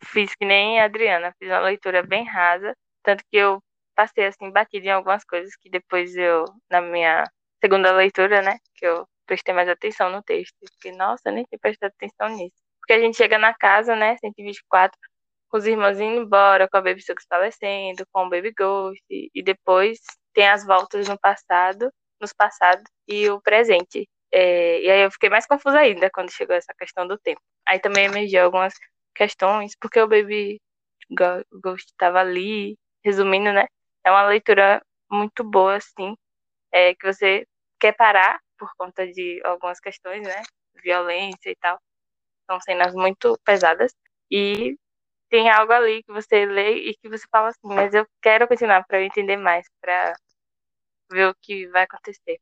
fiz 0.05 0.35
que 0.35 0.45
nem 0.45 0.81
a 0.81 0.85
Adriana, 0.85 1.35
fiz 1.39 1.49
uma 1.49 1.61
leitura 1.61 2.03
bem 2.03 2.25
rasa, 2.25 2.75
tanto 3.03 3.25
que 3.31 3.37
eu 3.37 3.63
passei 3.95 4.27
assim, 4.27 4.51
batido 4.51 4.87
em 4.87 4.91
algumas 4.91 5.25
coisas 5.25 5.55
que 5.57 5.69
depois 5.71 6.17
eu, 6.17 6.45
na 6.71 6.81
minha 6.81 7.25
segunda 7.61 7.93
leitura, 7.93 8.43
né, 8.43 8.59
que 8.75 8.87
eu 8.87 9.07
prestei 9.27 9.55
mais 9.55 9.69
atenção 9.69 10.11
no 10.11 10.23
texto, 10.23 10.55
e 10.63 10.69
fiquei, 10.73 10.93
nossa, 10.93 11.31
nem 11.31 11.45
tinha 11.45 11.59
prestado 11.59 11.93
atenção 11.93 12.29
nisso. 12.37 12.57
Porque 12.81 12.95
a 12.95 12.99
gente 12.99 13.17
chega 13.17 13.39
na 13.39 13.55
casa, 13.55 13.95
né, 13.95 14.17
124, 14.19 14.99
com 15.49 15.59
os 15.59 15.67
irmãos 15.67 16.01
indo 16.01 16.23
embora, 16.23 16.69
com 16.69 16.77
a 16.79 16.81
Baby 16.81 17.03
Sucks 17.03 17.27
falecendo, 17.29 18.05
com 18.13 18.27
o 18.27 18.31
Baby 18.31 18.53
Ghost, 18.53 19.03
e 19.11 19.43
depois 19.43 19.99
tem 20.33 20.49
as 20.49 20.65
voltas 20.65 21.09
no 21.09 21.19
passado, 21.19 21.93
nos 22.21 22.33
passados, 22.33 22.85
e 23.07 23.29
o 23.29 23.41
presente. 23.41 24.09
É, 24.33 24.81
e 24.81 24.91
aí 24.91 25.03
eu 25.03 25.11
fiquei 25.11 25.29
mais 25.29 25.47
confusa 25.47 25.79
ainda 25.79 26.09
quando 26.11 26.31
chegou 26.33 26.55
essa 26.55 26.73
questão 26.79 27.07
do 27.07 27.19
tempo. 27.19 27.41
Aí 27.67 27.81
também 27.81 28.07
emergiu 28.07 28.45
algumas 28.45 28.75
questões, 29.15 29.75
porque 29.81 30.01
o 30.01 30.09
Baby 30.09 30.61
Ghost 31.63 31.87
estava 31.93 32.21
ali, 32.21 32.77
resumindo, 33.05 33.53
né? 33.53 33.67
É 34.05 34.11
uma 34.11 34.27
leitura 34.29 34.83
muito 35.11 35.45
boa, 35.45 35.77
assim, 35.77 36.17
é, 36.73 36.95
que 36.95 37.07
você 37.13 37.47
quer 37.81 37.95
parar 37.97 38.41
por 38.59 38.71
conta 38.79 39.07
de 39.07 39.41
algumas 39.45 39.81
questões, 39.81 40.23
né? 40.27 40.43
Violência 40.85 41.51
e 41.51 41.57
tal. 41.57 41.79
São 42.51 42.61
cenas 42.61 42.95
muito 42.95 43.39
pesadas. 43.45 43.93
E 44.31 44.77
tem 45.31 45.51
algo 45.51 45.73
ali 45.73 46.03
que 46.05 46.13
você 46.13 46.47
lê 46.47 46.77
e 46.91 46.97
que 46.97 47.09
você 47.09 47.27
fala 47.31 47.49
assim, 47.51 47.61
mas 47.75 47.95
eu 47.95 48.07
quero 48.23 48.49
continuar 48.49 48.85
para 48.87 49.01
eu 49.01 49.05
entender 49.07 49.37
mais, 49.37 49.67
para 49.81 50.15
ver 51.13 51.29
o 51.29 51.35
que 51.43 51.69
vai 51.69 51.85
acontecer. 51.85 52.41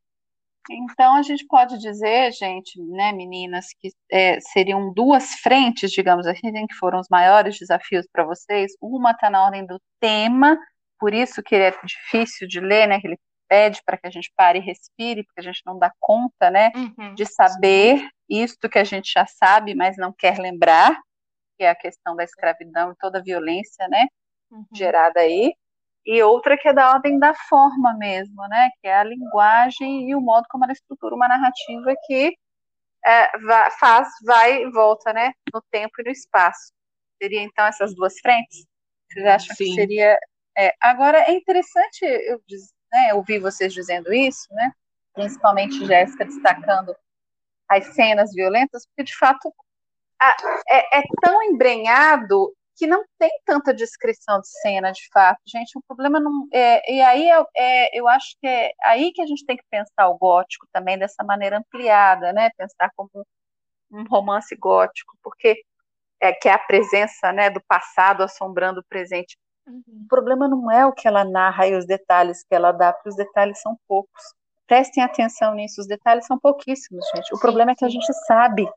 Então, 0.70 1.14
a 1.14 1.22
gente 1.22 1.46
pode 1.46 1.78
dizer, 1.78 2.32
gente, 2.32 2.80
né, 2.82 3.12
meninas, 3.12 3.66
que 3.80 3.90
é, 4.10 4.38
seriam 4.40 4.92
duas 4.92 5.34
frentes, 5.36 5.90
digamos 5.90 6.26
assim, 6.26 6.52
que 6.66 6.74
foram 6.74 7.00
os 7.00 7.08
maiores 7.10 7.58
desafios 7.58 8.06
para 8.12 8.24
vocês. 8.24 8.72
Uma 8.80 9.12
está 9.12 9.30
na 9.30 9.44
ordem 9.44 9.64
do 9.66 9.80
tema, 10.00 10.58
por 10.98 11.14
isso 11.14 11.42
que 11.42 11.54
é 11.54 11.72
difícil 11.84 12.46
de 12.48 12.60
ler, 12.60 12.86
né, 12.88 13.00
que 13.00 13.06
ele 13.06 13.18
pede 13.48 13.80
para 13.84 13.96
que 13.96 14.06
a 14.06 14.10
gente 14.10 14.30
pare 14.36 14.58
e 14.58 14.62
respire, 14.62 15.24
porque 15.24 15.40
a 15.40 15.42
gente 15.44 15.62
não 15.64 15.78
dá 15.78 15.90
conta, 15.98 16.50
né, 16.50 16.70
Uhum. 16.76 17.14
de 17.14 17.24
saber 17.24 18.06
isto 18.28 18.68
que 18.68 18.78
a 18.78 18.84
gente 18.84 19.10
já 19.12 19.24
sabe, 19.26 19.74
mas 19.74 19.96
não 19.96 20.12
quer 20.12 20.38
lembrar, 20.38 20.94
que 21.56 21.64
é 21.64 21.70
a 21.70 21.74
questão 21.74 22.14
da 22.14 22.24
escravidão 22.24 22.92
e 22.92 22.96
toda 23.00 23.18
a 23.18 23.22
violência, 23.22 23.88
né, 23.88 24.06
Uhum. 24.50 24.64
gerada 24.74 25.20
aí, 25.20 25.54
e 26.06 26.22
outra 26.22 26.56
que 26.56 26.68
é 26.68 26.72
da 26.72 26.90
ordem 26.92 27.18
da 27.18 27.34
forma 27.34 27.94
mesmo, 27.98 28.46
né, 28.48 28.70
que 28.80 28.88
é 28.88 28.94
a 28.96 29.04
linguagem 29.04 30.08
e 30.08 30.14
o 30.14 30.20
modo 30.20 30.46
como 30.48 30.64
ela 30.64 30.72
estrutura 30.72 31.14
uma 31.14 31.28
narrativa 31.28 31.94
que 32.06 32.36
é, 33.04 33.70
faz, 33.78 34.08
vai 34.24 34.62
e 34.62 34.70
volta, 34.70 35.12
né, 35.12 35.32
no 35.52 35.62
tempo 35.70 35.92
e 36.00 36.04
no 36.04 36.10
espaço. 36.10 36.72
Seria 37.22 37.42
então 37.42 37.66
essas 37.66 37.94
duas 37.94 38.18
frentes? 38.20 38.64
Vocês 39.12 39.26
acham 39.26 39.56
que 39.56 39.64
Sim. 39.66 39.74
seria? 39.74 40.18
é, 40.56 40.74
agora 40.80 41.18
é 41.20 41.32
interessante 41.32 42.04
eu 42.04 42.40
né, 42.92 43.14
ouvir 43.14 43.38
vocês 43.38 43.72
dizendo 43.72 44.12
isso, 44.12 44.52
né, 44.52 44.72
principalmente 45.14 45.84
Jéssica 45.84 46.24
destacando 46.24 46.94
as 47.68 47.84
cenas 47.94 48.32
violentas, 48.32 48.86
porque 48.86 49.04
de 49.04 49.16
fato 49.16 49.52
a- 50.20 50.36
é, 50.68 50.98
é 51.00 51.02
tão 51.22 51.42
embrenhado 51.42 52.52
que 52.78 52.86
não 52.86 53.04
tem 53.18 53.30
tanta 53.44 53.74
descrição 53.74 54.40
de 54.40 54.48
cena, 54.62 54.92
de 54.92 55.08
fato, 55.12 55.40
gente. 55.46 55.76
O 55.76 55.82
problema 55.86 56.20
não 56.20 56.48
é. 56.52 56.92
E 56.92 57.00
aí 57.02 57.28
é, 57.30 57.44
é- 57.56 57.98
eu 57.98 58.08
acho 58.08 58.36
que 58.40 58.46
é 58.46 58.72
aí 58.84 59.12
que 59.12 59.20
a 59.22 59.26
gente 59.26 59.44
tem 59.44 59.56
que 59.56 59.64
pensar 59.70 60.08
o 60.08 60.16
gótico 60.18 60.66
também 60.72 60.98
dessa 60.98 61.24
maneira 61.24 61.58
ampliada, 61.58 62.32
né? 62.32 62.50
Pensar 62.56 62.90
como 62.96 63.10
um 63.90 64.04
romance 64.08 64.54
gótico, 64.56 65.14
porque 65.22 65.62
é 66.20 66.32
que 66.32 66.48
é 66.48 66.52
a 66.52 66.58
presença, 66.58 67.32
né, 67.32 67.50
do 67.50 67.60
passado 67.68 68.22
assombrando 68.22 68.80
o 68.80 68.84
presente. 68.88 69.36
Uhum. 69.66 69.82
O 70.04 70.08
problema 70.08 70.48
não 70.48 70.70
é 70.70 70.86
o 70.86 70.92
que 70.92 71.06
ela 71.06 71.24
narra 71.24 71.66
e 71.66 71.76
os 71.76 71.86
detalhes 71.86 72.42
que 72.42 72.54
ela 72.54 72.72
dá, 72.72 72.92
porque 72.92 73.08
os 73.10 73.16
detalhes 73.16 73.60
são 73.60 73.76
poucos. 73.86 74.22
Prestem 74.66 75.02
atenção 75.02 75.54
nisso, 75.54 75.80
os 75.80 75.86
detalhes 75.86 76.26
são 76.26 76.38
pouquíssimos, 76.38 77.04
gente. 77.14 77.32
O 77.32 77.36
Sim, 77.36 77.42
problema 77.42 77.72
é 77.72 77.74
que 77.74 77.84
a 77.84 77.88
gente 77.88 78.12
sabe, 78.26 78.68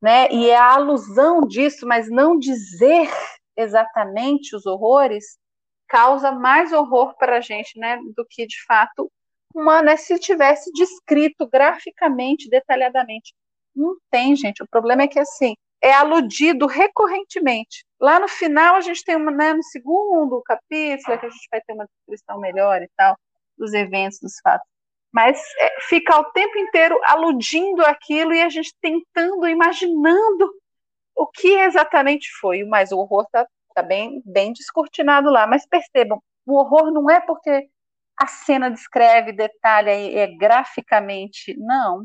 né? 0.00 0.28
E 0.30 0.50
é 0.50 0.56
a 0.56 0.74
alusão 0.74 1.40
disso, 1.40 1.86
mas 1.86 2.10
não 2.10 2.38
dizer 2.38 3.08
exatamente 3.56 4.54
os 4.54 4.66
horrores 4.66 5.38
causa 5.88 6.32
mais 6.32 6.72
horror 6.72 7.16
para 7.16 7.38
a 7.38 7.40
gente, 7.40 7.78
né, 7.78 7.98
do 8.14 8.26
que 8.28 8.46
de 8.46 8.62
fato 8.64 9.10
uma, 9.54 9.82
né, 9.82 9.96
se 9.96 10.18
tivesse 10.18 10.70
descrito 10.72 11.48
graficamente, 11.48 12.48
detalhadamente. 12.50 13.34
Não 13.74 13.96
tem, 14.10 14.36
gente. 14.36 14.62
O 14.62 14.68
problema 14.68 15.02
é 15.02 15.08
que 15.08 15.18
assim 15.18 15.54
é 15.82 15.92
aludido 15.92 16.66
recorrentemente. 16.66 17.84
Lá 18.00 18.18
no 18.18 18.28
final 18.28 18.76
a 18.76 18.80
gente 18.80 19.04
tem 19.04 19.16
uma, 19.16 19.30
né, 19.30 19.52
no 19.54 19.62
segundo 19.62 20.42
capítulo 20.42 21.14
é 21.14 21.18
que 21.18 21.26
a 21.26 21.30
gente 21.30 21.48
vai 21.50 21.60
ter 21.60 21.72
uma 21.72 21.86
descrição 21.86 22.40
melhor 22.40 22.82
e 22.82 22.88
tal 22.96 23.16
dos 23.56 23.72
eventos, 23.72 24.18
dos 24.20 24.34
fatos. 24.42 24.66
Mas 25.12 25.40
é, 25.58 25.80
fica 25.88 26.18
o 26.18 26.24
tempo 26.32 26.58
inteiro 26.58 26.98
aludindo 27.04 27.82
aquilo 27.86 28.34
e 28.34 28.42
a 28.42 28.48
gente 28.48 28.74
tentando, 28.82 29.48
imaginando 29.48 30.52
o 31.16 31.26
que 31.28 31.48
exatamente 31.48 32.28
foi. 32.40 32.64
Mas 32.64 32.92
o 32.92 32.98
horror 32.98 33.22
está 33.24 33.46
tá 33.74 33.82
bem, 33.82 34.22
bem 34.24 34.52
descortinado 34.52 35.30
lá. 35.30 35.46
Mas 35.46 35.66
percebam, 35.66 36.22
o 36.46 36.54
horror 36.58 36.92
não 36.92 37.10
é 37.10 37.20
porque 37.20 37.68
a 38.18 38.26
cena 38.26 38.70
descreve, 38.70 39.32
detalha 39.32 39.94
e 39.94 40.16
é 40.16 40.26
graficamente. 40.36 41.56
Não. 41.58 42.04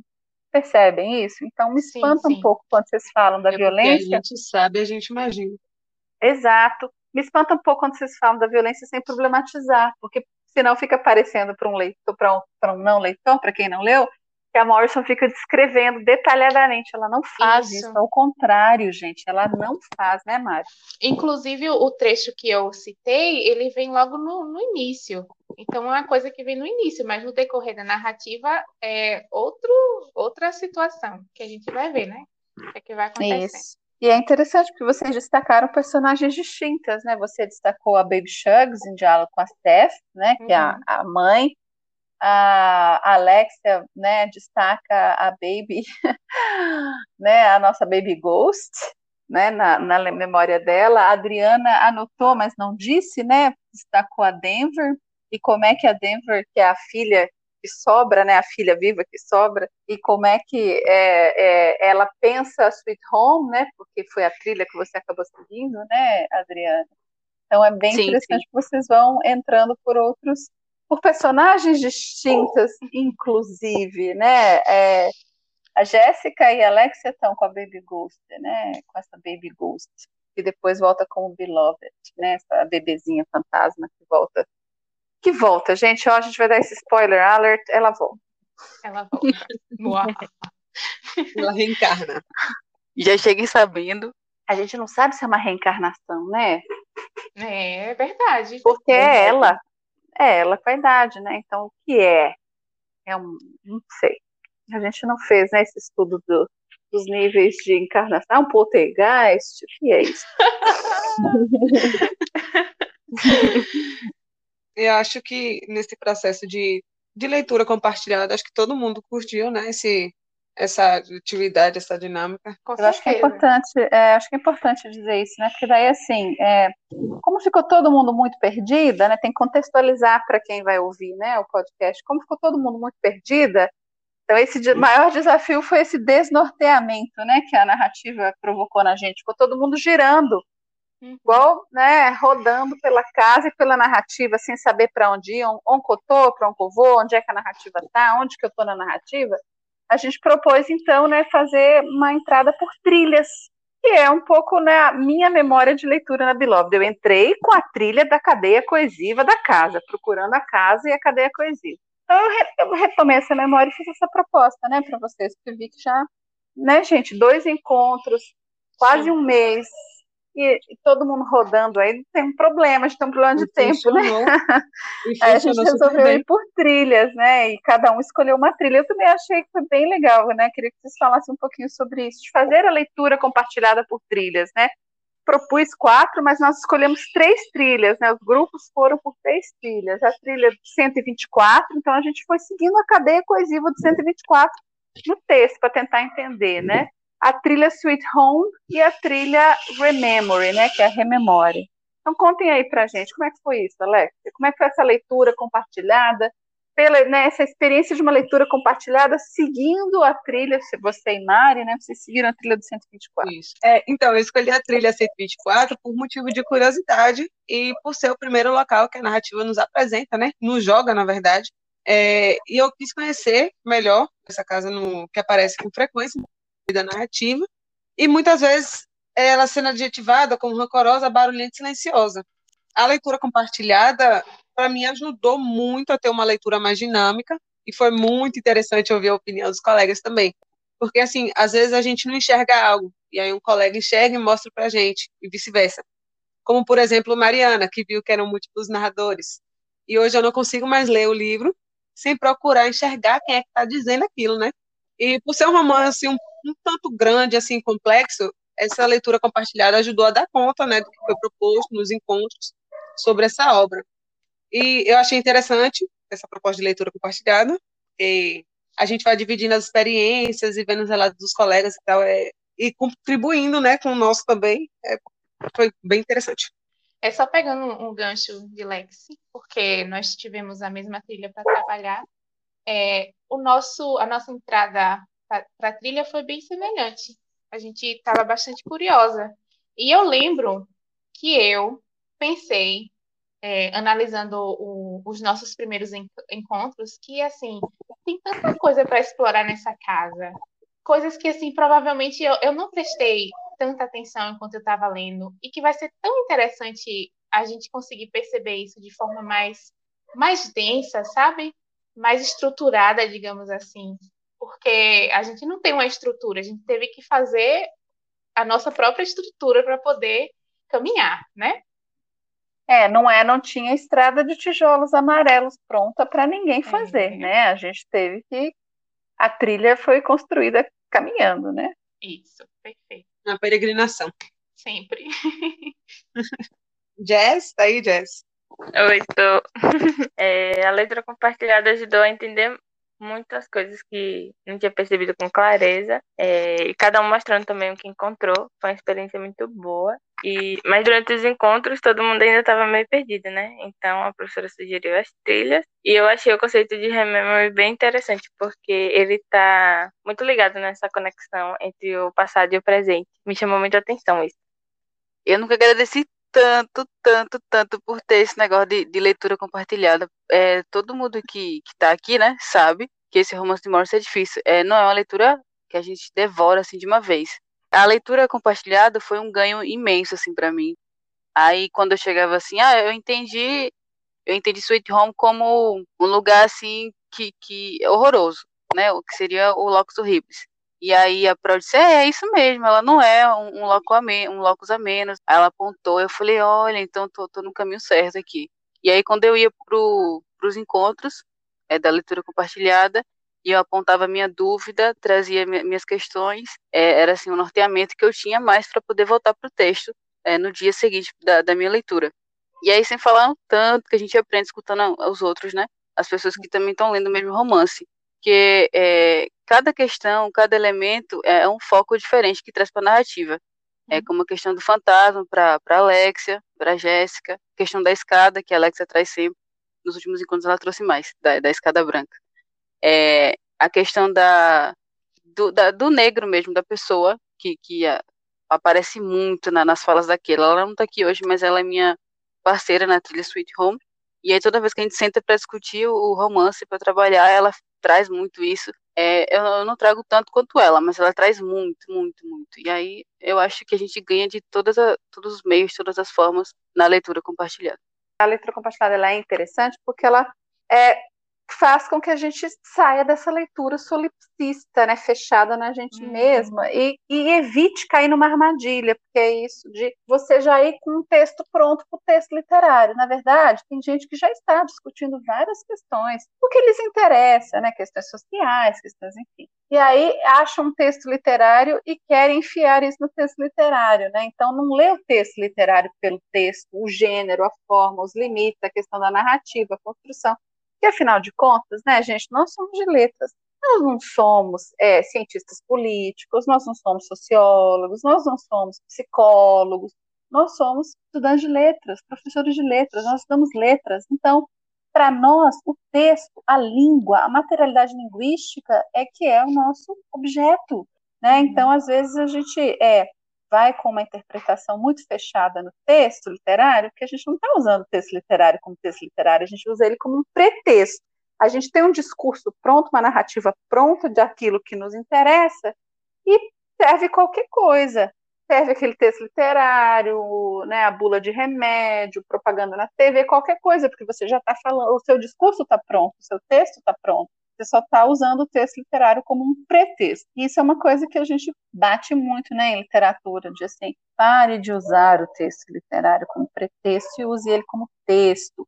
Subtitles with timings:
[0.52, 1.46] Percebem isso?
[1.46, 2.42] Então me Sim, espanta um sim.
[2.42, 4.06] pouco quando vocês falam da É porque a violência.
[4.08, 5.56] gente sabe, a gente imagina.
[6.22, 6.92] Exato.
[7.14, 11.56] Me espanta um pouco quando vocês falam da violência sem problematizar, porque senão fica parecendo
[11.56, 14.08] para um leitor, para um, para um não leitor, para quem não leu,
[14.52, 16.92] que a Morrison fica descrevendo detalhadamente.
[16.94, 17.88] Ela não faz Isso.
[17.88, 19.24] isso, ao contrário, gente.
[19.28, 20.66] Ela não faz, né, Mari?
[21.02, 25.26] Inclusive, o trecho que eu citei, ele vem logo no, no início.
[25.58, 29.72] Então, é uma coisa que vem no início, mas no decorrer da narrativa é outro,
[30.14, 32.24] outra situação que a gente vai ver, né?
[32.58, 33.46] O que, é que vai acontecer.
[33.46, 33.82] Isso.
[34.02, 37.16] E é interessante porque vocês destacaram personagens distintas, né?
[37.18, 40.36] Você destacou a Baby Shugs em diálogo com a Steph, né?
[40.38, 40.82] Que é a, Uhum.
[40.88, 41.50] a mãe.
[42.22, 44.28] A Alexia, né?
[44.28, 45.82] Destaca a Baby,
[47.20, 47.48] né?
[47.50, 48.72] A nossa Baby Ghost,
[49.30, 49.50] né?
[49.52, 51.02] Na, na memória dela.
[51.02, 53.54] A Adriana anotou, mas não disse, né?
[53.74, 54.96] Destacou a Denver.
[55.32, 57.30] E como é que a Denver, que é a filha
[57.62, 62.10] que sobra, né, a filha viva que sobra, e como é que é, é, ela
[62.20, 66.88] pensa Sweet Home, né, porque foi a trilha que você acabou seguindo, né, Adriana?
[67.46, 68.48] Então é bem sim, interessante sim.
[68.48, 70.50] que vocês vão entrando por outros,
[70.92, 74.58] por personagens distintas, inclusive, né?
[74.68, 75.10] É,
[75.74, 78.74] a Jéssica e a Alexia estão com a Baby Ghost, né?
[78.86, 79.90] Com essa Baby Ghost,
[80.36, 82.34] que depois volta como Beloved, né?
[82.34, 84.46] Essa bebezinha fantasma que volta
[85.22, 86.10] que volta, gente.
[86.10, 87.62] Ó, a gente vai dar esse spoiler alert.
[87.70, 88.20] Ela volta.
[88.84, 89.48] Ela volta.
[89.80, 90.08] Boa.
[91.38, 92.22] ela reencarna.
[92.98, 94.12] Já cheguei sabendo.
[94.46, 96.62] A gente não sabe se é uma reencarnação, né?
[97.36, 98.60] É, é verdade.
[98.62, 99.58] Porque é ela.
[100.20, 101.42] É ela com a idade, né?
[101.46, 102.34] Então, o que é?
[103.06, 103.38] É um.
[103.64, 104.18] Não sei.
[104.74, 106.50] A gente não fez, né, esse estudo do,
[106.92, 108.26] dos níveis de encarnação.
[108.30, 109.64] É um poltergeist?
[109.64, 110.26] O que é isso?
[114.76, 116.84] eu acho que nesse processo de,
[117.16, 120.14] de leitura compartilhada, acho que todo mundo curtiu, né, esse,
[120.64, 122.56] essa atividade, essa dinâmica.
[122.64, 125.50] Com eu acho que é importante, é, acho que é importante dizer isso, né?
[125.50, 126.70] Porque daí assim, é,
[127.22, 129.18] como ficou todo mundo muito perdida, né?
[129.18, 132.04] Tem que contextualizar para quem vai ouvir, né, o podcast.
[132.06, 133.70] Como ficou todo mundo muito perdida,
[134.24, 139.20] então esse maior desafio foi esse desnorteamento, né, que a narrativa provocou na gente.
[139.20, 140.42] Ficou todo mundo girando
[141.02, 141.18] Uhum.
[141.24, 145.96] Igual, né, rodando pela casa e pela narrativa, sem saber para onde ir, onde eu
[145.96, 148.66] estou, para onde eu vou, onde é que a narrativa está, onde que eu estou
[148.66, 149.36] na narrativa.
[149.92, 153.28] A gente propôs, então, né, fazer uma entrada por trilhas,
[153.84, 156.74] que é um pouco né, a minha memória de leitura na Beloved.
[156.74, 161.00] Eu entrei com a trilha da cadeia coesiva da casa, procurando a casa e a
[161.00, 161.78] cadeia coesiva.
[162.06, 162.18] Então,
[162.60, 165.82] eu retomei essa memória e fiz essa proposta, né, para vocês, porque eu vi que
[165.82, 166.06] já,
[166.56, 168.22] né, gente, dois encontros,
[168.78, 169.68] quase um mês,
[170.36, 173.44] e, e, todo mundo rodando aí, tem um problema, a gente tem um problema de
[173.44, 174.02] e tempo, né?
[175.22, 177.52] a gente resolveu ir por trilhas, né?
[177.52, 178.78] E cada um escolheu uma trilha.
[178.78, 180.50] Eu também achei que foi bem legal, né?
[180.54, 184.50] Queria que vocês falassem um pouquinho sobre isso, de fazer a leitura compartilhada por trilhas,
[184.56, 184.70] né?
[185.26, 188.14] Propus quatro, mas nós escolhemos três trilhas, né?
[188.14, 190.02] Os grupos foram por três trilhas.
[190.02, 194.50] A trilha 124, então a gente foi seguindo a cadeia coesiva do 124
[195.08, 196.88] no texto para tentar entender, né?
[197.22, 201.70] A trilha Sweet Home e a trilha Rememory, né, que é a Rememore.
[202.02, 204.12] Então contem aí pra gente, como é que foi isso, Alex?
[204.34, 206.32] Como é que foi essa leitura compartilhada,
[206.76, 211.76] pela, né, essa experiência de uma leitura compartilhada seguindo a trilha, você e Mari, né,
[211.80, 213.32] vocês seguiram a trilha do 124.
[213.34, 213.54] Isso.
[213.64, 218.18] É, então, eu escolhi a trilha 124 por motivo de curiosidade e por ser o
[218.18, 221.52] primeiro local que a narrativa nos apresenta, né, nos joga, na verdade,
[221.88, 226.22] é, e eu quis conhecer melhor essa casa no, que aparece com frequência
[226.74, 227.46] da narrativa,
[227.98, 232.26] e muitas vezes ela sendo adjetivada como rancorosa, barulhenta e silenciosa.
[232.74, 234.24] A leitura compartilhada,
[234.56, 239.10] para mim, ajudou muito a ter uma leitura mais dinâmica, e foi muito interessante ouvir
[239.10, 240.34] a opinião dos colegas também.
[240.80, 244.20] Porque, assim, às vezes a gente não enxerga algo, e aí um colega enxerga e
[244.20, 245.84] mostra para a gente, e vice-versa.
[246.44, 249.42] Como, por exemplo, Mariana, que viu que eram múltiplos narradores.
[249.88, 251.56] E hoje eu não consigo mais ler o livro
[251.94, 254.52] sem procurar enxergar quem é que está dizendo aquilo, né?
[254.98, 260.06] E por ser um romance um um tanto grande, assim, complexo, essa leitura compartilhada ajudou
[260.06, 262.54] a dar conta, né, do que foi proposto nos encontros
[262.98, 263.84] sobre essa obra.
[264.52, 267.58] E eu achei interessante essa proposta de leitura compartilhada,
[268.00, 268.46] e
[268.78, 272.32] a gente vai dividindo as experiências e vendo os relatos dos colegas e tal, é,
[272.58, 274.98] e contribuindo, né, com o nosso também, é,
[275.56, 276.52] foi bem interessante.
[277.02, 282.04] É só pegando um gancho de Lexi, porque nós tivemos a mesma trilha para trabalhar.
[282.68, 285.04] É, o nosso, a nossa entrada
[285.58, 287.18] para a trilha foi bem semelhante.
[287.52, 289.34] A gente estava bastante curiosa.
[289.78, 290.68] E eu lembro
[291.14, 291.82] que eu
[292.20, 292.92] pensei,
[293.42, 295.92] é, analisando o, os nossos primeiros
[296.30, 297.60] encontros, que assim
[298.06, 300.34] tem tanta coisa para explorar nessa casa,
[300.84, 305.50] coisas que assim provavelmente eu, eu não prestei tanta atenção enquanto eu estava lendo e
[305.50, 309.72] que vai ser tão interessante a gente conseguir perceber isso de forma mais
[310.16, 311.54] mais densa, sabe?
[311.96, 313.98] Mais estruturada, digamos assim
[314.42, 317.68] porque a gente não tem uma estrutura, a gente teve que fazer
[318.34, 320.32] a nossa própria estrutura para poder
[320.68, 321.62] caminhar, né?
[322.68, 327.18] É, não é, não tinha estrada de tijolos amarelos pronta para ninguém fazer, é.
[327.18, 327.42] né?
[327.50, 328.52] A gente teve que
[329.16, 331.72] a trilha foi construída caminhando, né?
[332.02, 333.06] Isso, perfeito.
[333.24, 334.12] Na peregrinação.
[334.56, 335.06] Sempre.
[336.98, 338.26] Jess, tá aí, Jess?
[338.60, 339.44] Oi, estou.
[340.18, 342.60] É, a letra compartilhada ajudou a entender
[343.02, 347.76] muitas coisas que não tinha percebido com clareza, é, e cada um mostrando também o
[347.76, 348.50] que encontrou.
[348.62, 349.98] Foi uma experiência muito boa.
[350.24, 353.50] E, mas durante os encontros, todo mundo ainda estava meio perdido, né?
[353.62, 358.30] Então a professora sugeriu as trilhas, e eu achei o conceito de Remember bem interessante,
[358.38, 363.10] porque ele está muito ligado nessa conexão entre o passado e o presente.
[363.26, 364.38] Me chamou muita atenção isso.
[365.26, 370.08] Eu nunca agradeci tanto, tanto, tanto por ter esse negócio de, de leitura compartilhada.
[370.32, 374.00] É, todo mundo que, que tá aqui, né, sabe que esse romance de Morse é
[374.00, 374.42] difícil.
[374.46, 377.40] É, não é uma leitura que a gente devora assim de uma vez.
[377.72, 380.76] A leitura compartilhada foi um ganho imenso assim para mim.
[381.36, 383.72] Aí quando eu chegava assim, ah, eu entendi,
[384.26, 388.92] eu entendi Sweet Home como um lugar assim que, que é horroroso, né?
[388.92, 390.48] O que seria o Locus Horribilis.
[390.82, 393.80] E aí a Pro disse, é, é isso mesmo, ela não é um, um, a
[394.30, 395.20] um locus a menos.
[395.28, 398.50] Aí ela apontou, eu falei, olha, então tô, tô no caminho certo aqui.
[398.84, 401.24] E aí quando eu ia pro, pros encontros
[401.70, 403.06] é, da leitura compartilhada,
[403.46, 408.12] e eu apontava minha dúvida, trazia minhas questões, é, era assim um norteamento que eu
[408.12, 412.12] tinha mais para poder voltar pro texto é, no dia seguinte da, da minha leitura.
[412.64, 415.66] E aí sem falar tanto que a gente aprende escutando os outros, né?
[415.96, 417.86] As pessoas que também estão lendo o mesmo romance
[418.22, 423.38] porque é, cada questão, cada elemento é um foco diferente que traz para a narrativa.
[423.90, 424.04] É uhum.
[424.08, 428.86] como a questão do fantasma para Alexia, para Jéssica, questão da escada, que a Alexia
[428.88, 429.38] traz sempre.
[429.84, 432.18] Nos últimos encontros ela trouxe mais, da, da escada branca.
[432.82, 434.74] É, a questão da
[435.26, 438.02] do, da, do negro mesmo, da pessoa, que, que a,
[438.50, 440.46] aparece muito na, nas falas daquela.
[440.46, 441.98] Ela não está aqui hoje, mas ela é minha
[442.42, 443.80] parceira na trilha Sweet Home.
[444.24, 447.52] E aí toda vez que a gente senta para discutir o romance, para trabalhar, ela
[447.82, 448.72] traz muito isso.
[448.98, 452.60] É, eu, não trago tanto quanto ela, mas ela traz muito, muito, muito.
[452.60, 455.98] E aí eu acho que a gente ganha de todas a, todos os meios, todas
[455.98, 457.80] as formas na leitura compartilhada.
[458.20, 460.32] A leitura compartilhada é interessante porque ela
[460.72, 460.96] é,
[461.54, 466.12] faz com que a gente saia dessa leitura solipsista, né, fechada na gente uhum.
[466.12, 471.00] mesma e, e, evite cair numa armadilha, porque é isso de você já ir com
[471.00, 472.96] um texto pronto para o texto literário.
[472.96, 477.72] Na verdade, tem gente que já está discutindo várias questões, o que lhes interessa, né,
[477.72, 479.48] questões sociais, questões, enfim.
[479.72, 484.26] E aí acham um texto literário e querem enfiar isso no texto literário, né?
[484.26, 488.70] Então não lê o texto literário pelo texto, o gênero, a forma, os limites, a
[488.70, 490.36] questão da narrativa, a construção
[490.82, 493.32] porque, afinal de contas, né, gente, nós somos de letras.
[493.62, 499.94] Nós não somos é, cientistas políticos, nós não somos sociólogos, nós não somos psicólogos,
[500.32, 504.06] nós somos estudantes de letras, professores de letras, nós estudamos letras.
[504.12, 504.48] Então,
[504.92, 510.88] para nós, o texto, a língua, a materialidade linguística é que é o nosso objeto.
[511.22, 511.42] Né?
[511.42, 513.06] Então, às vezes, a gente é,
[513.52, 517.82] vai com uma interpretação muito fechada no texto literário, que a gente não está usando
[517.82, 521.04] o texto literário como texto literário, a gente usa ele como um pretexto.
[521.40, 525.76] A gente tem um discurso pronto, uma narrativa pronta de aquilo que nos interessa
[526.26, 526.40] e
[526.82, 528.12] serve qualquer coisa.
[528.50, 534.06] Serve aquele texto literário, né, a bula de remédio, propaganda na TV, qualquer coisa, porque
[534.06, 537.30] você já está falando, o seu discurso está pronto, o seu texto está pronto.
[537.58, 540.28] Você só está usando o texto literário como um pretexto.
[540.36, 543.94] E isso é uma coisa que a gente bate muito né, em literatura, de assim,
[544.16, 548.68] pare de usar o texto literário como pretexto e use ele como texto.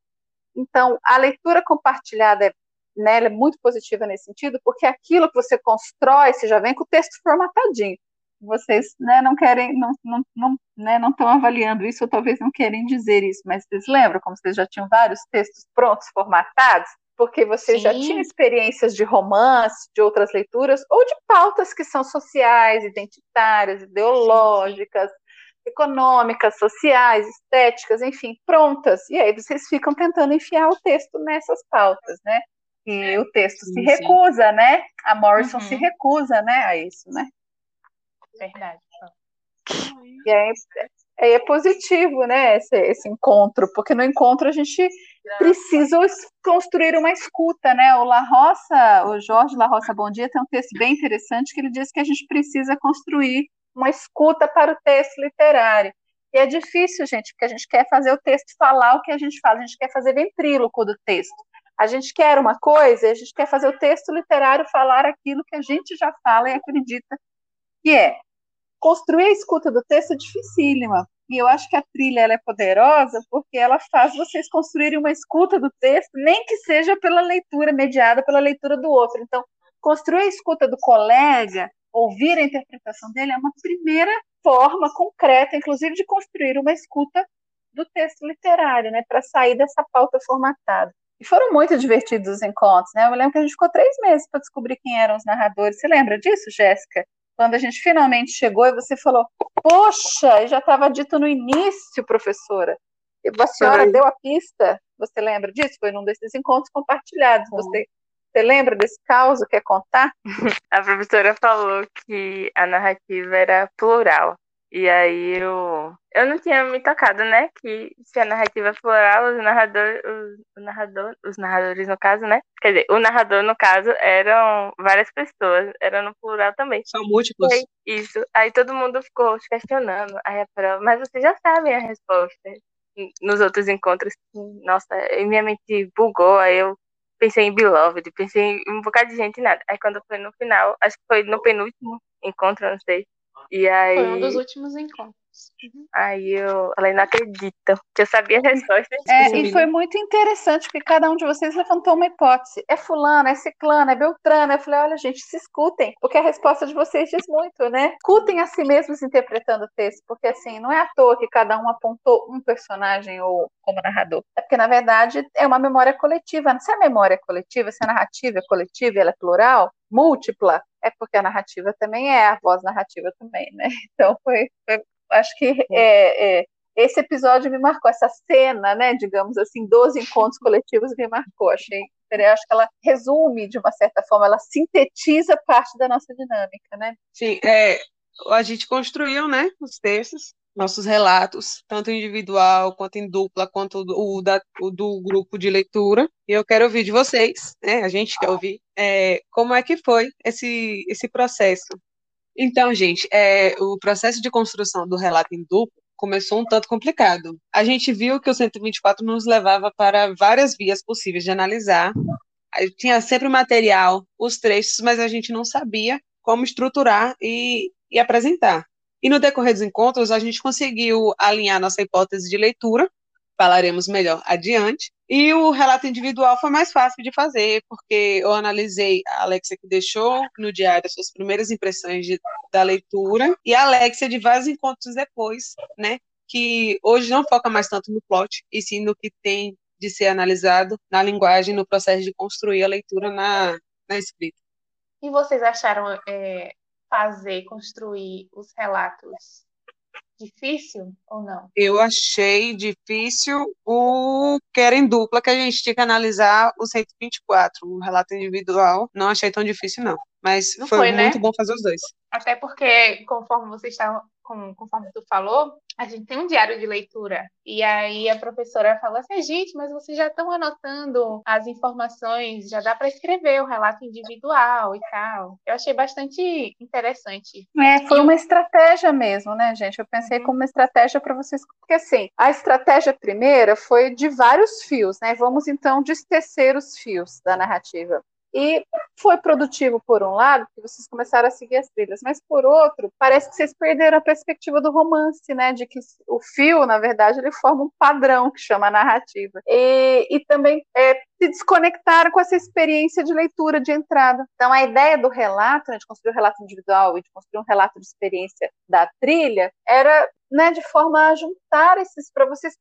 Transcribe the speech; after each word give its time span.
Então, 0.55 0.97
a 1.03 1.17
leitura 1.17 1.63
compartilhada 1.63 2.45
é, 2.45 2.53
né, 2.95 3.25
é 3.25 3.29
muito 3.29 3.57
positiva 3.61 4.05
nesse 4.05 4.25
sentido, 4.25 4.59
porque 4.63 4.85
aquilo 4.85 5.27
que 5.29 5.35
você 5.35 5.57
constrói, 5.57 6.33
você 6.33 6.47
já 6.47 6.59
vem 6.59 6.75
com 6.75 6.83
o 6.83 6.87
texto 6.87 7.19
formatadinho. 7.23 7.97
Vocês 8.41 8.87
né, 8.99 9.21
não 9.21 9.35
querem, 9.35 9.73
não 9.77 9.91
estão 9.91 10.23
não, 10.35 10.49
não, 10.49 10.57
né, 10.77 10.99
não 10.99 11.13
avaliando 11.27 11.85
isso, 11.85 12.03
ou 12.03 12.09
talvez 12.09 12.39
não 12.39 12.51
querem 12.51 12.85
dizer 12.85 13.23
isso, 13.23 13.41
mas 13.45 13.65
vocês 13.65 13.85
lembram 13.87 14.19
como 14.21 14.35
vocês 14.37 14.55
já 14.55 14.67
tinham 14.67 14.87
vários 14.89 15.19
textos 15.31 15.65
prontos, 15.73 16.07
formatados? 16.13 16.89
Porque 17.17 17.45
você 17.45 17.73
Sim. 17.73 17.79
já 17.79 17.91
tinha 17.93 18.21
experiências 18.21 18.95
de 18.95 19.03
romance, 19.03 19.89
de 19.95 20.01
outras 20.01 20.31
leituras, 20.33 20.83
ou 20.89 21.05
de 21.05 21.15
pautas 21.27 21.73
que 21.73 21.83
são 21.83 22.03
sociais, 22.03 22.83
identitárias, 22.83 23.83
ideológicas, 23.83 25.11
econômicas, 25.65 26.57
sociais, 26.57 27.27
estéticas, 27.27 28.01
enfim, 28.01 28.35
prontas. 28.45 29.09
E 29.09 29.17
aí 29.17 29.33
vocês 29.33 29.67
ficam 29.67 29.93
tentando 29.93 30.33
enfiar 30.33 30.69
o 30.69 30.79
texto 30.81 31.19
nessas 31.19 31.63
pautas, 31.69 32.19
né? 32.25 32.39
E 32.85 33.17
o 33.17 33.31
texto 33.31 33.65
sim, 33.65 33.73
se 33.73 33.81
recusa, 33.81 34.49
sim. 34.49 34.55
né? 34.55 34.83
A 35.05 35.15
Morrison 35.15 35.57
uhum. 35.57 35.63
se 35.63 35.75
recusa, 35.75 36.41
né, 36.41 36.63
a 36.65 36.75
isso, 36.75 37.09
né? 37.11 37.25
Verdade. 38.37 38.79
E 40.25 40.31
aí, 40.31 40.53
aí 41.19 41.31
é 41.33 41.39
positivo, 41.39 42.25
né, 42.25 42.57
esse, 42.57 42.75
esse 42.75 43.07
encontro, 43.07 43.71
porque 43.73 43.93
no 43.93 44.03
encontro 44.03 44.49
a 44.49 44.51
gente 44.51 44.89
precisa 45.37 45.99
construir 46.43 46.97
uma 46.97 47.11
escuta, 47.11 47.73
né? 47.73 47.95
O 47.95 48.03
La 48.03 48.21
Roça, 48.21 49.05
o 49.07 49.19
Jorge 49.19 49.55
La 49.55 49.67
Roça 49.67 49.93
Bom 49.93 50.09
Dia 50.11 50.29
tem 50.29 50.41
um 50.41 50.45
texto 50.45 50.77
bem 50.77 50.93
interessante 50.93 51.53
que 51.53 51.61
ele 51.61 51.71
diz 51.71 51.91
que 51.91 51.99
a 51.99 52.03
gente 52.03 52.25
precisa 52.27 52.77
construir 52.79 53.47
uma 53.75 53.89
escuta 53.89 54.47
para 54.47 54.73
o 54.73 54.77
texto 54.83 55.19
literário. 55.19 55.93
E 56.33 56.37
é 56.39 56.45
difícil, 56.45 57.05
gente, 57.05 57.31
porque 57.33 57.45
a 57.45 57.47
gente 57.47 57.67
quer 57.67 57.87
fazer 57.89 58.11
o 58.11 58.17
texto 58.17 58.55
falar 58.57 58.95
o 58.95 59.01
que 59.01 59.11
a 59.11 59.17
gente 59.17 59.39
fala, 59.39 59.59
a 59.59 59.61
gente 59.61 59.77
quer 59.77 59.91
fazer 59.91 60.13
ventríloco 60.13 60.83
do 60.85 60.95
texto. 61.05 61.35
A 61.79 61.87
gente 61.87 62.13
quer 62.13 62.37
uma 62.39 62.57
coisa, 62.59 63.09
a 63.11 63.13
gente 63.13 63.33
quer 63.33 63.47
fazer 63.47 63.67
o 63.67 63.77
texto 63.77 64.11
literário 64.11 64.65
falar 64.71 65.05
aquilo 65.05 65.43
que 65.47 65.55
a 65.55 65.61
gente 65.61 65.95
já 65.95 66.13
fala 66.23 66.49
e 66.49 66.53
acredita 66.53 67.17
que 67.83 67.91
é. 67.91 68.17
Construir 68.79 69.25
a 69.25 69.31
escuta 69.31 69.71
do 69.71 69.81
texto 69.87 70.13
é 70.13 70.17
dificílima, 70.17 71.07
e 71.29 71.37
eu 71.41 71.47
acho 71.47 71.69
que 71.69 71.75
a 71.75 71.83
trilha 71.93 72.21
ela 72.21 72.33
é 72.33 72.39
poderosa 72.45 73.19
porque 73.29 73.57
ela 73.57 73.79
faz 73.91 74.15
vocês 74.15 74.49
construírem 74.49 74.99
uma 74.99 75.11
escuta 75.11 75.59
do 75.59 75.71
texto, 75.79 76.11
nem 76.15 76.45
que 76.45 76.57
seja 76.57 76.97
pela 76.97 77.21
leitura, 77.21 77.73
mediada 77.73 78.23
pela 78.23 78.39
leitura 78.39 78.77
do 78.77 78.89
outro. 78.89 79.21
Então, 79.21 79.43
construir 79.81 80.23
a 80.23 80.27
escuta 80.27 80.67
do 80.67 80.77
colega, 80.79 81.69
ouvir 81.91 82.37
a 82.37 82.43
interpretação 82.43 83.11
dele, 83.13 83.31
é 83.31 83.37
uma 83.37 83.51
primeira 83.61 84.11
forma 84.43 84.93
concreta, 84.93 85.55
inclusive, 85.55 85.95
de 85.95 86.05
construir 86.05 86.57
uma 86.57 86.73
escuta 86.73 87.25
do 87.73 87.85
texto 87.93 88.25
literário, 88.27 88.91
né, 88.91 89.03
para 89.07 89.21
sair 89.21 89.55
dessa 89.55 89.83
pauta 89.91 90.19
formatada. 90.25 90.91
E 91.19 91.25
foram 91.25 91.53
muito 91.53 91.77
divertidos 91.77 92.27
os 92.27 92.41
encontros, 92.41 92.91
né? 92.93 93.05
Eu 93.07 93.11
lembro 93.11 93.31
que 93.31 93.37
a 93.37 93.41
gente 93.41 93.51
ficou 93.51 93.69
três 93.69 93.95
meses 94.01 94.27
para 94.29 94.41
descobrir 94.41 94.77
quem 94.83 94.99
eram 94.99 95.15
os 95.15 95.23
narradores. 95.25 95.79
Você 95.79 95.87
lembra 95.87 96.19
disso, 96.19 96.51
Jéssica? 96.51 97.05
Quando 97.35 97.55
a 97.55 97.57
gente 97.57 97.79
finalmente 97.81 98.31
chegou 98.31 98.65
e 98.65 98.73
você 98.73 98.95
falou, 98.95 99.25
poxa, 99.61 100.47
já 100.47 100.59
estava 100.59 100.89
dito 100.89 101.19
no 101.19 101.27
início, 101.27 102.05
professora. 102.05 102.77
E 103.23 103.29
a 103.41 103.47
senhora 103.47 103.91
deu 103.91 104.05
a 104.05 104.11
pista. 104.21 104.79
Você 104.97 105.21
lembra 105.21 105.51
disso? 105.51 105.77
Foi 105.79 105.91
num 105.91 106.03
desses 106.03 106.35
encontros 106.35 106.69
compartilhados. 106.71 107.49
Você, 107.49 107.85
você 108.31 108.43
lembra 108.43 108.75
desse 108.75 108.99
caos? 109.05 109.39
Quer 109.49 109.61
contar? 109.61 110.11
A 110.69 110.81
professora 110.81 111.35
falou 111.39 111.85
que 112.05 112.51
a 112.55 112.65
narrativa 112.65 113.35
era 113.35 113.69
plural. 113.77 114.35
E 114.75 114.89
aí 114.89 115.37
eu, 115.37 115.93
eu 116.15 116.25
não 116.25 116.39
tinha 116.39 116.63
me 116.63 116.81
tocado, 116.81 117.23
né? 117.23 117.47
Que 117.61 117.95
se 118.03 118.19
a 118.19 118.25
narrativa 118.25 118.69
é 118.69 118.73
plural, 118.73 119.31
os, 119.31 119.37
narrador, 119.37 120.01
os, 120.03 120.39
o 120.57 120.65
narrador, 120.65 121.15
os 121.23 121.37
narradores, 121.37 121.87
no 121.87 121.95
caso, 121.95 122.23
né? 122.23 122.41
Quer 122.59 122.69
dizer, 122.69 122.85
o 122.89 122.97
narrador, 122.97 123.43
no 123.43 123.55
caso, 123.55 123.91
eram 123.99 124.73
várias 124.79 125.11
pessoas, 125.11 125.71
era 125.79 126.01
no 126.01 126.15
plural 126.19 126.55
também. 126.55 126.81
São 126.87 127.03
múltiplos. 127.03 127.53
Aí, 127.53 127.63
isso. 127.85 128.19
Aí 128.33 128.51
todo 128.51 128.73
mundo 128.73 128.99
ficou 129.03 129.37
questionando. 129.47 130.19
Aí 130.25 130.41
a 130.41 130.47
prova, 130.55 130.83
mas 130.83 130.99
vocês 130.99 131.23
já 131.23 131.37
sabem 131.45 131.75
a 131.75 131.79
resposta. 131.79 132.49
Nos 133.21 133.41
outros 133.41 133.67
encontros, 133.67 134.15
nossa, 134.63 134.95
minha 135.27 135.43
mente 135.43 135.91
bugou, 135.95 136.39
aí 136.39 136.57
eu 136.57 136.75
pensei 137.19 137.43
em 137.45 137.53
Beloved, 137.53 138.11
pensei 138.15 138.41
em 138.41 138.63
um 138.67 138.81
bocado 138.81 139.09
de 139.09 139.17
gente 139.17 139.37
e 139.37 139.43
nada. 139.43 139.61
Aí 139.69 139.77
quando 139.77 140.01
foi 140.07 140.17
no 140.17 140.31
final, 140.33 140.75
acho 140.81 140.95
que 140.97 141.03
foi 141.07 141.21
no 141.21 141.39
penúltimo 141.43 142.01
encontro, 142.23 142.67
não 142.67 142.79
sei 142.79 143.05
e 143.51 143.67
aí... 143.67 143.97
Foi 143.97 144.07
um 144.07 144.19
dos 144.19 144.35
últimos 144.35 144.75
encontros. 144.75 145.22
Uhum. 145.63 145.87
Aí 145.93 146.31
eu 146.31 146.71
falei, 146.75 146.93
não 146.93 147.03
acredito, 147.03 147.79
que 147.95 148.01
eu 148.01 148.05
sabia 148.05 148.39
a 148.39 148.49
resposta. 148.49 148.95
É, 149.07 149.37
e 149.37 149.51
foi 149.51 149.65
muito 149.65 149.97
interessante, 149.97 150.63
porque 150.63 150.81
cada 150.81 151.09
um 151.09 151.15
de 151.15 151.25
vocês 151.25 151.55
levantou 151.55 151.95
uma 151.95 152.05
hipótese. 152.05 152.63
É 152.67 152.77
fulano, 152.77 153.29
é 153.29 153.35
ciclano, 153.35 153.91
é 153.91 153.95
beltrano. 153.95 154.53
Eu 154.53 154.59
falei, 154.59 154.79
olha, 154.81 154.97
gente, 154.97 155.19
se 155.19 155.37
escutem, 155.37 155.93
porque 155.99 156.17
a 156.17 156.21
resposta 156.21 156.65
de 156.65 156.73
vocês 156.73 157.09
diz 157.09 157.23
muito, 157.27 157.69
né? 157.69 157.93
Escutem 157.95 158.39
a 158.39 158.47
si 158.47 158.63
mesmos 158.63 159.01
interpretando 159.01 159.65
o 159.65 159.69
texto, 159.75 160.03
porque 160.07 160.27
assim, 160.27 160.59
não 160.59 160.71
é 160.71 160.81
à 160.81 160.89
toa 160.95 161.17
que 161.17 161.27
cada 161.27 161.57
um 161.59 161.69
apontou 161.69 162.27
um 162.29 162.41
personagem 162.41 163.21
ou 163.21 163.49
como 163.61 163.81
narrador. 163.81 164.23
É 164.37 164.41
porque, 164.41 164.57
na 164.57 164.67
verdade, 164.67 165.25
é 165.35 165.47
uma 165.47 165.59
memória 165.59 165.93
coletiva. 165.93 166.57
Se 166.59 166.71
a 166.71 166.77
memória 166.77 167.15
é 167.15 167.19
coletiva, 167.25 167.71
se 167.71 167.83
a 167.83 167.87
narrativa 167.87 168.39
é 168.39 168.47
coletiva 168.47 168.97
e 168.97 168.99
ela 168.99 169.11
é 169.11 169.15
plural, 169.19 169.71
múltipla, 169.89 170.61
é 170.83 170.91
porque 170.99 171.17
a 171.17 171.21
narrativa 171.21 171.73
também 171.79 172.09
é, 172.09 172.27
a 172.27 172.39
voz 172.41 172.61
narrativa 172.63 173.11
também, 173.19 173.49
né? 173.53 173.67
Então 173.93 174.17
foi, 174.23 174.49
foi 174.67 174.83
acho 175.13 175.37
que 175.37 175.65
é, 175.71 176.39
é, 176.39 176.45
esse 176.75 176.99
episódio 176.99 177.51
me 177.51 177.59
marcou, 177.59 177.89
essa 177.89 178.09
cena, 178.29 178.75
né, 178.75 178.93
digamos 178.95 179.37
assim, 179.37 179.67
dos 179.67 179.95
encontros 179.95 180.37
coletivos 180.39 180.93
me 180.97 181.07
marcou, 181.07 181.49
achei, 181.49 181.81
acho 182.11 182.47
que 182.47 182.53
ela 182.53 182.67
resume, 182.83 183.47
de 183.47 183.57
uma 183.57 183.71
certa 183.71 184.03
forma, 184.07 184.25
ela 184.25 184.39
sintetiza 184.39 185.35
parte 185.45 185.77
da 185.77 185.87
nossa 185.87 186.13
dinâmica, 186.13 186.77
né? 186.77 186.95
Sim, 187.11 187.39
é, 187.43 187.79
a 188.29 188.43
gente 188.43 188.67
construiu, 188.67 189.27
né, 189.27 189.49
os 189.59 189.79
textos, 189.79 190.33
nossos 190.55 190.85
relatos, 190.85 191.63
tanto 191.67 191.89
individual 191.89 192.75
quanto 192.75 192.97
em 192.97 193.09
dupla, 193.09 193.49
quanto 193.49 193.83
o, 193.87 194.21
da, 194.21 194.41
o 194.61 194.69
do 194.69 195.01
grupo 195.01 195.37
de 195.37 195.49
leitura. 195.49 196.07
E 196.27 196.31
eu 196.31 196.45
quero 196.45 196.65
ouvir 196.65 196.83
de 196.83 196.91
vocês, 196.91 197.55
né? 197.63 197.83
A 197.83 197.89
gente 197.89 198.17
quer 198.19 198.29
ouvir 198.29 198.61
é, 198.77 199.21
como 199.31 199.53
é 199.53 199.63
que 199.63 199.77
foi 199.77 200.09
esse, 200.23 200.85
esse 200.87 201.09
processo. 201.09 201.67
Então, 202.37 202.73
gente, 202.73 203.07
é, 203.11 203.55
o 203.59 203.77
processo 203.77 204.21
de 204.21 204.29
construção 204.29 204.87
do 204.87 204.97
relato 204.97 205.29
em 205.33 205.45
dupla 205.49 205.83
começou 205.95 206.41
um 206.41 206.45
tanto 206.45 206.67
complicado. 206.67 207.39
A 207.53 207.63
gente 207.63 207.93
viu 207.93 208.19
que 208.19 208.29
o 208.29 208.33
124 208.33 209.05
nos 209.05 209.25
levava 209.25 209.71
para 209.75 210.13
várias 210.15 210.55
vias 210.57 210.83
possíveis 210.83 211.23
de 211.23 211.31
analisar. 211.31 211.93
Tinha 212.77 212.99
sempre 213.01 213.27
o 213.27 213.31
material, 213.31 214.05
os 214.17 214.37
trechos, 214.37 214.79
mas 214.81 214.99
a 214.99 215.07
gente 215.07 215.31
não 215.31 215.45
sabia 215.45 215.99
como 216.21 216.43
estruturar 216.43 217.15
e, 217.21 217.71
e 217.91 217.99
apresentar. 217.99 218.65
E 219.01 219.09
no 219.09 219.19
decorrer 219.19 219.53
dos 219.53 219.61
encontros, 219.61 220.11
a 220.11 220.19
gente 220.19 220.41
conseguiu 220.41 221.13
alinhar 221.17 221.59
nossa 221.59 221.81
hipótese 221.81 222.29
de 222.29 222.37
leitura, 222.37 222.89
falaremos 223.37 223.87
melhor 223.87 224.21
adiante. 224.25 224.91
E 225.09 225.33
o 225.33 225.51
relato 225.51 225.85
individual 225.85 226.37
foi 226.39 226.49
mais 226.49 226.71
fácil 226.71 227.03
de 227.03 227.11
fazer, 227.11 227.61
porque 227.69 228.19
eu 228.23 228.31
analisei 228.31 229.01
a 229.07 229.23
Alexia 229.23 229.57
que 229.57 229.67
deixou 229.67 230.25
no 230.37 230.51
diário 230.51 230.83
as 230.85 230.93
suas 230.93 231.11
primeiras 231.11 231.51
impressões 231.51 232.05
de, 232.05 232.19
da 232.51 232.63
leitura, 232.63 233.37
e 233.45 233.53
a 233.53 233.63
Alexia 233.63 234.09
de 234.09 234.17
vários 234.17 234.47
encontros 234.47 234.95
depois, 234.95 235.55
né? 235.77 235.99
Que 236.27 236.79
hoje 236.81 237.09
não 237.09 237.23
foca 237.23 237.49
mais 237.49 237.67
tanto 237.67 237.91
no 237.91 238.01
plot, 238.07 238.43
e 238.51 238.61
sim 238.61 238.83
no 238.83 238.95
que 238.95 239.11
tem 239.21 239.57
de 239.79 239.89
ser 239.89 240.07
analisado 240.07 240.79
na 240.89 241.03
linguagem, 241.03 241.53
no 241.53 241.67
processo 241.67 242.03
de 242.03 242.13
construir 242.13 242.63
a 242.63 242.67
leitura 242.67 243.11
na, 243.11 243.57
na 243.89 243.97
escrita. 243.97 244.37
E 245.01 245.09
vocês 245.09 245.43
acharam 245.43 245.99
é, 246.07 246.53
fazer, 246.89 247.43
construir 247.43 248.29
os 248.31 248.53
relatos 248.57 249.45
difícil 250.23 250.93
ou 251.07 251.21
não? 251.21 251.49
Eu 251.55 251.79
achei 251.79 252.55
difícil 252.55 253.45
o 253.65 254.37
querem 254.53 254.87
dupla, 254.87 255.21
que 255.21 255.29
a 255.29 255.35
gente 255.35 255.61
tinha 255.61 255.75
que 255.75 255.81
analisar 255.81 256.51
o 256.59 256.65
124, 256.65 257.67
o 257.67 257.79
relato 257.79 258.13
individual. 258.13 258.89
Não 258.93 259.09
achei 259.09 259.31
tão 259.31 259.43
difícil, 259.43 259.83
não. 259.83 259.97
Mas 260.21 260.53
foi, 260.53 260.67
foi, 260.67 260.91
muito 260.91 261.15
né? 261.15 261.19
bom 261.19 261.31
fazer 261.35 261.53
os 261.53 261.61
dois. 261.61 261.81
Até 262.11 262.35
porque, 262.35 263.03
conforme 263.05 263.49
vocês 263.49 263.73
estavam 263.73 264.01
como, 264.23 264.55
conforme 264.55 264.89
tu 264.93 265.03
falou, 265.07 265.53
a 265.77 265.85
gente 265.85 266.05
tem 266.05 266.17
um 266.17 266.27
diário 266.27 266.59
de 266.59 266.65
leitura. 266.65 267.27
E 267.45 267.61
aí 267.61 268.09
a 268.09 268.17
professora 268.17 268.79
falou 268.79 268.97
assim: 268.97 269.21
gente, 269.21 269.55
mas 269.55 269.71
vocês 269.71 269.97
já 269.97 270.07
estão 270.07 270.31
anotando 270.31 271.21
as 271.25 271.47
informações, 271.47 272.49
já 272.49 272.61
dá 272.61 272.75
para 272.75 272.87
escrever 272.87 273.41
o 273.41 273.45
relato 273.45 273.83
individual 273.83 274.75
e 274.75 274.79
tal. 274.91 275.37
Eu 275.45 275.55
achei 275.55 275.73
bastante 275.73 276.55
interessante. 276.59 277.47
É, 277.57 277.87
foi 277.87 277.99
uma 277.99 278.13
estratégia 278.13 278.93
mesmo, 278.93 279.35
né, 279.35 279.53
gente? 279.55 279.79
Eu 279.79 279.85
pensei 279.85 280.19
uhum. 280.19 280.25
como 280.25 280.39
uma 280.39 280.45
estratégia 280.45 281.01
para 281.01 281.15
vocês. 281.15 281.41
Porque 281.59 281.73
assim, 281.73 282.09
a 282.17 282.29
estratégia 282.29 282.93
primeira 282.93 283.55
foi 283.55 283.93
de 283.93 284.09
vários 284.09 284.63
fios, 284.63 284.97
né? 285.01 285.15
Vamos 285.15 285.47
então 285.47 285.83
destecer 285.83 286.55
os 286.55 286.77
fios 286.77 287.19
da 287.25 287.35
narrativa. 287.35 288.03
E 288.33 288.65
foi 288.99 289.17
produtivo 289.17 289.81
por 289.85 290.01
um 290.01 290.11
lado, 290.11 290.45
porque 290.47 290.67
vocês 290.67 290.87
começaram 290.87 291.27
a 291.27 291.31
seguir 291.31 291.57
as 291.57 291.69
trilhas, 291.69 291.99
mas 292.03 292.19
por 292.27 292.45
outro, 292.45 292.91
parece 292.97 293.29
que 293.29 293.35
vocês 293.35 293.53
perderam 293.53 293.97
a 293.97 294.01
perspectiva 294.01 294.59
do 294.59 294.71
romance, 294.71 295.33
né? 295.33 295.53
De 295.53 295.67
que 295.67 295.79
o 296.07 296.19
fio, 296.19 296.65
na 296.65 296.79
verdade, 296.79 297.19
ele 297.19 297.31
forma 297.31 297.65
um 297.65 297.69
padrão 297.77 298.31
que 298.31 298.39
chama 298.39 298.71
narrativa. 298.71 299.39
E, 299.47 300.07
e 300.09 300.25
também 300.25 300.65
é, 300.75 300.95
se 301.21 301.27
desconectaram 301.27 302.11
com 302.11 302.19
essa 302.19 302.35
experiência 302.35 303.03
de 303.03 303.13
leitura 303.13 303.59
de 303.59 303.71
entrada. 303.71 304.25
Então, 304.35 304.51
a 304.51 304.63
ideia 304.63 304.97
do 304.97 305.09
relato, 305.09 305.71
né, 305.71 305.77
de 305.77 305.85
construir 305.85 306.11
um 306.11 306.15
relato 306.15 306.41
individual 306.43 306.97
e 306.97 307.01
de 307.01 307.09
construir 307.13 307.41
um 307.41 307.45
relato 307.47 307.79
de 307.79 307.85
experiência 307.85 308.49
da 308.67 308.89
trilha, 308.99 309.51
era 309.67 310.09
né, 310.31 310.51
de 310.51 310.61
forma 310.69 311.09
a 311.09 311.15
juntar 311.15 311.77
esses 311.77 312.11
para 312.11 312.25
vocês 312.25 312.55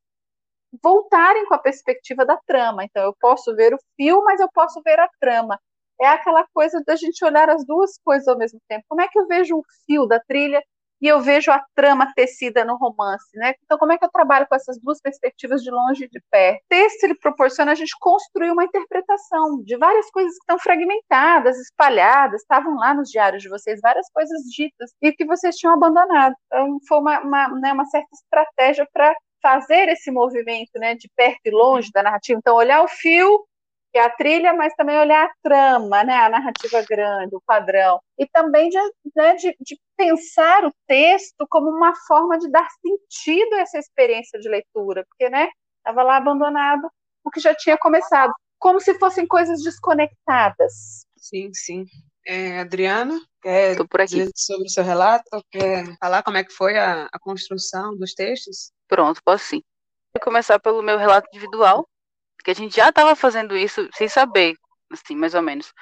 voltarem 0.82 1.46
com 1.46 1.54
a 1.54 1.58
perspectiva 1.58 2.24
da 2.24 2.36
trama. 2.46 2.84
Então, 2.84 3.02
eu 3.02 3.14
posso 3.20 3.54
ver 3.54 3.74
o 3.74 3.78
fio, 3.96 4.22
mas 4.24 4.40
eu 4.40 4.48
posso 4.52 4.80
ver 4.82 4.98
a 5.00 5.08
trama. 5.20 5.58
É 6.00 6.06
aquela 6.08 6.44
coisa 6.52 6.82
da 6.86 6.96
gente 6.96 7.24
olhar 7.24 7.48
as 7.50 7.64
duas 7.66 7.98
coisas 8.04 8.26
ao 8.28 8.38
mesmo 8.38 8.60
tempo. 8.68 8.84
Como 8.88 9.00
é 9.00 9.08
que 9.08 9.18
eu 9.18 9.26
vejo 9.26 9.56
o 9.58 9.64
fio 9.86 10.06
da 10.06 10.20
trilha 10.20 10.62
e 11.02 11.08
eu 11.08 11.20
vejo 11.20 11.50
a 11.50 11.60
trama 11.74 12.12
tecida 12.14 12.64
no 12.64 12.76
romance, 12.76 13.36
né? 13.36 13.54
Então, 13.64 13.76
como 13.76 13.90
é 13.92 13.98
que 13.98 14.04
eu 14.04 14.10
trabalho 14.10 14.46
com 14.48 14.54
essas 14.54 14.78
duas 14.80 15.00
perspectivas 15.00 15.60
de 15.60 15.68
longe 15.68 16.04
e 16.04 16.08
de 16.08 16.22
perto? 16.30 16.60
O 16.60 16.68
texto 16.68 17.02
ele 17.02 17.16
proporciona 17.16 17.72
a 17.72 17.74
gente 17.74 17.96
construir 17.98 18.52
uma 18.52 18.64
interpretação 18.64 19.60
de 19.64 19.76
várias 19.76 20.08
coisas 20.12 20.32
que 20.34 20.42
estão 20.42 20.60
fragmentadas, 20.60 21.58
espalhadas, 21.58 22.42
estavam 22.42 22.76
lá 22.76 22.94
nos 22.94 23.10
diários 23.10 23.42
de 23.42 23.48
vocês, 23.48 23.80
várias 23.82 24.08
coisas 24.12 24.42
ditas 24.44 24.92
e 25.02 25.12
que 25.12 25.24
vocês 25.26 25.56
tinham 25.56 25.74
abandonado. 25.74 26.36
Então, 26.46 26.78
foi 26.86 26.98
uma, 26.98 27.20
uma, 27.20 27.48
né, 27.60 27.72
uma 27.72 27.84
certa 27.86 28.08
estratégia 28.14 28.86
para 28.92 29.12
fazer 29.43 29.88
esse 29.88 30.11
movimento 30.11 30.70
né, 30.76 30.95
de 30.95 31.11
perto 31.16 31.40
e 31.45 31.51
longe 31.51 31.90
da 31.93 32.03
narrativa. 32.03 32.38
Então, 32.38 32.55
olhar 32.55 32.82
o 32.82 32.88
fio, 32.88 33.45
que 33.93 33.99
é 33.99 34.05
a 34.05 34.11
trilha, 34.11 34.55
mas 34.55 34.72
também 34.74 34.97
olhar 34.97 35.26
a 35.26 35.32
trama, 35.43 36.03
né, 36.05 36.14
a 36.14 36.30
narrativa 36.30 36.82
grande, 36.88 37.36
o 37.36 37.43
padrão. 37.45 38.01
E 38.18 38.26
também 38.26 38.70
de, 38.70 38.78
né, 39.14 39.34
de, 39.34 39.55
de 39.61 39.78
pensar 39.97 40.64
o 40.64 40.72
texto 40.86 41.47
como 41.51 41.68
uma 41.68 41.95
forma 42.07 42.38
de 42.38 42.51
dar 42.51 42.66
sentido 42.80 43.55
a 43.55 43.61
essa 43.61 43.78
experiência 43.78 44.38
de 44.38 44.49
leitura, 44.49 45.05
porque 45.09 45.28
né, 45.28 45.49
estava 45.78 46.03
lá 46.03 46.16
abandonado 46.16 46.88
o 47.24 47.30
que 47.30 47.40
já 47.40 47.55
tinha 47.55 47.76
começado, 47.76 48.32
como 48.59 48.80
se 48.80 48.99
fossem 48.99 49.26
coisas 49.26 49.62
desconectadas. 49.62 51.05
Sim, 51.18 51.51
sim. 51.53 51.84
É, 52.26 52.61
Adriana, 52.61 53.20
quer 53.43 53.76
Tô 53.76 53.86
por 53.86 54.01
aqui. 54.01 54.16
dizer 54.16 54.30
sobre 54.34 54.66
o 54.66 54.70
seu 54.70 54.84
relato? 54.84 55.24
Quer 55.51 55.97
falar 55.99 56.22
como 56.22 56.36
é 56.36 56.45
que 56.45 56.53
foi 56.53 56.78
a, 56.78 57.09
a 57.12 57.18
construção 57.18 57.97
dos 57.97 58.14
textos? 58.14 58.72
Pronto, 58.93 59.22
posso 59.24 59.47
sim. 59.47 59.62
Vou 60.14 60.22
começar 60.22 60.59
pelo 60.61 60.82
meu 60.82 60.99
relato 60.99 61.26
individual, 61.32 61.88
porque 62.36 62.51
a 62.51 62.55
gente 62.55 62.76
já 62.76 62.90
estava 62.90 63.16
fazendo 63.16 63.57
isso 63.57 63.88
sem 63.95 64.07
saber, 64.07 64.55
assim, 64.93 65.16
mais 65.16 65.34
ou 65.34 65.40
menos. 65.40 65.72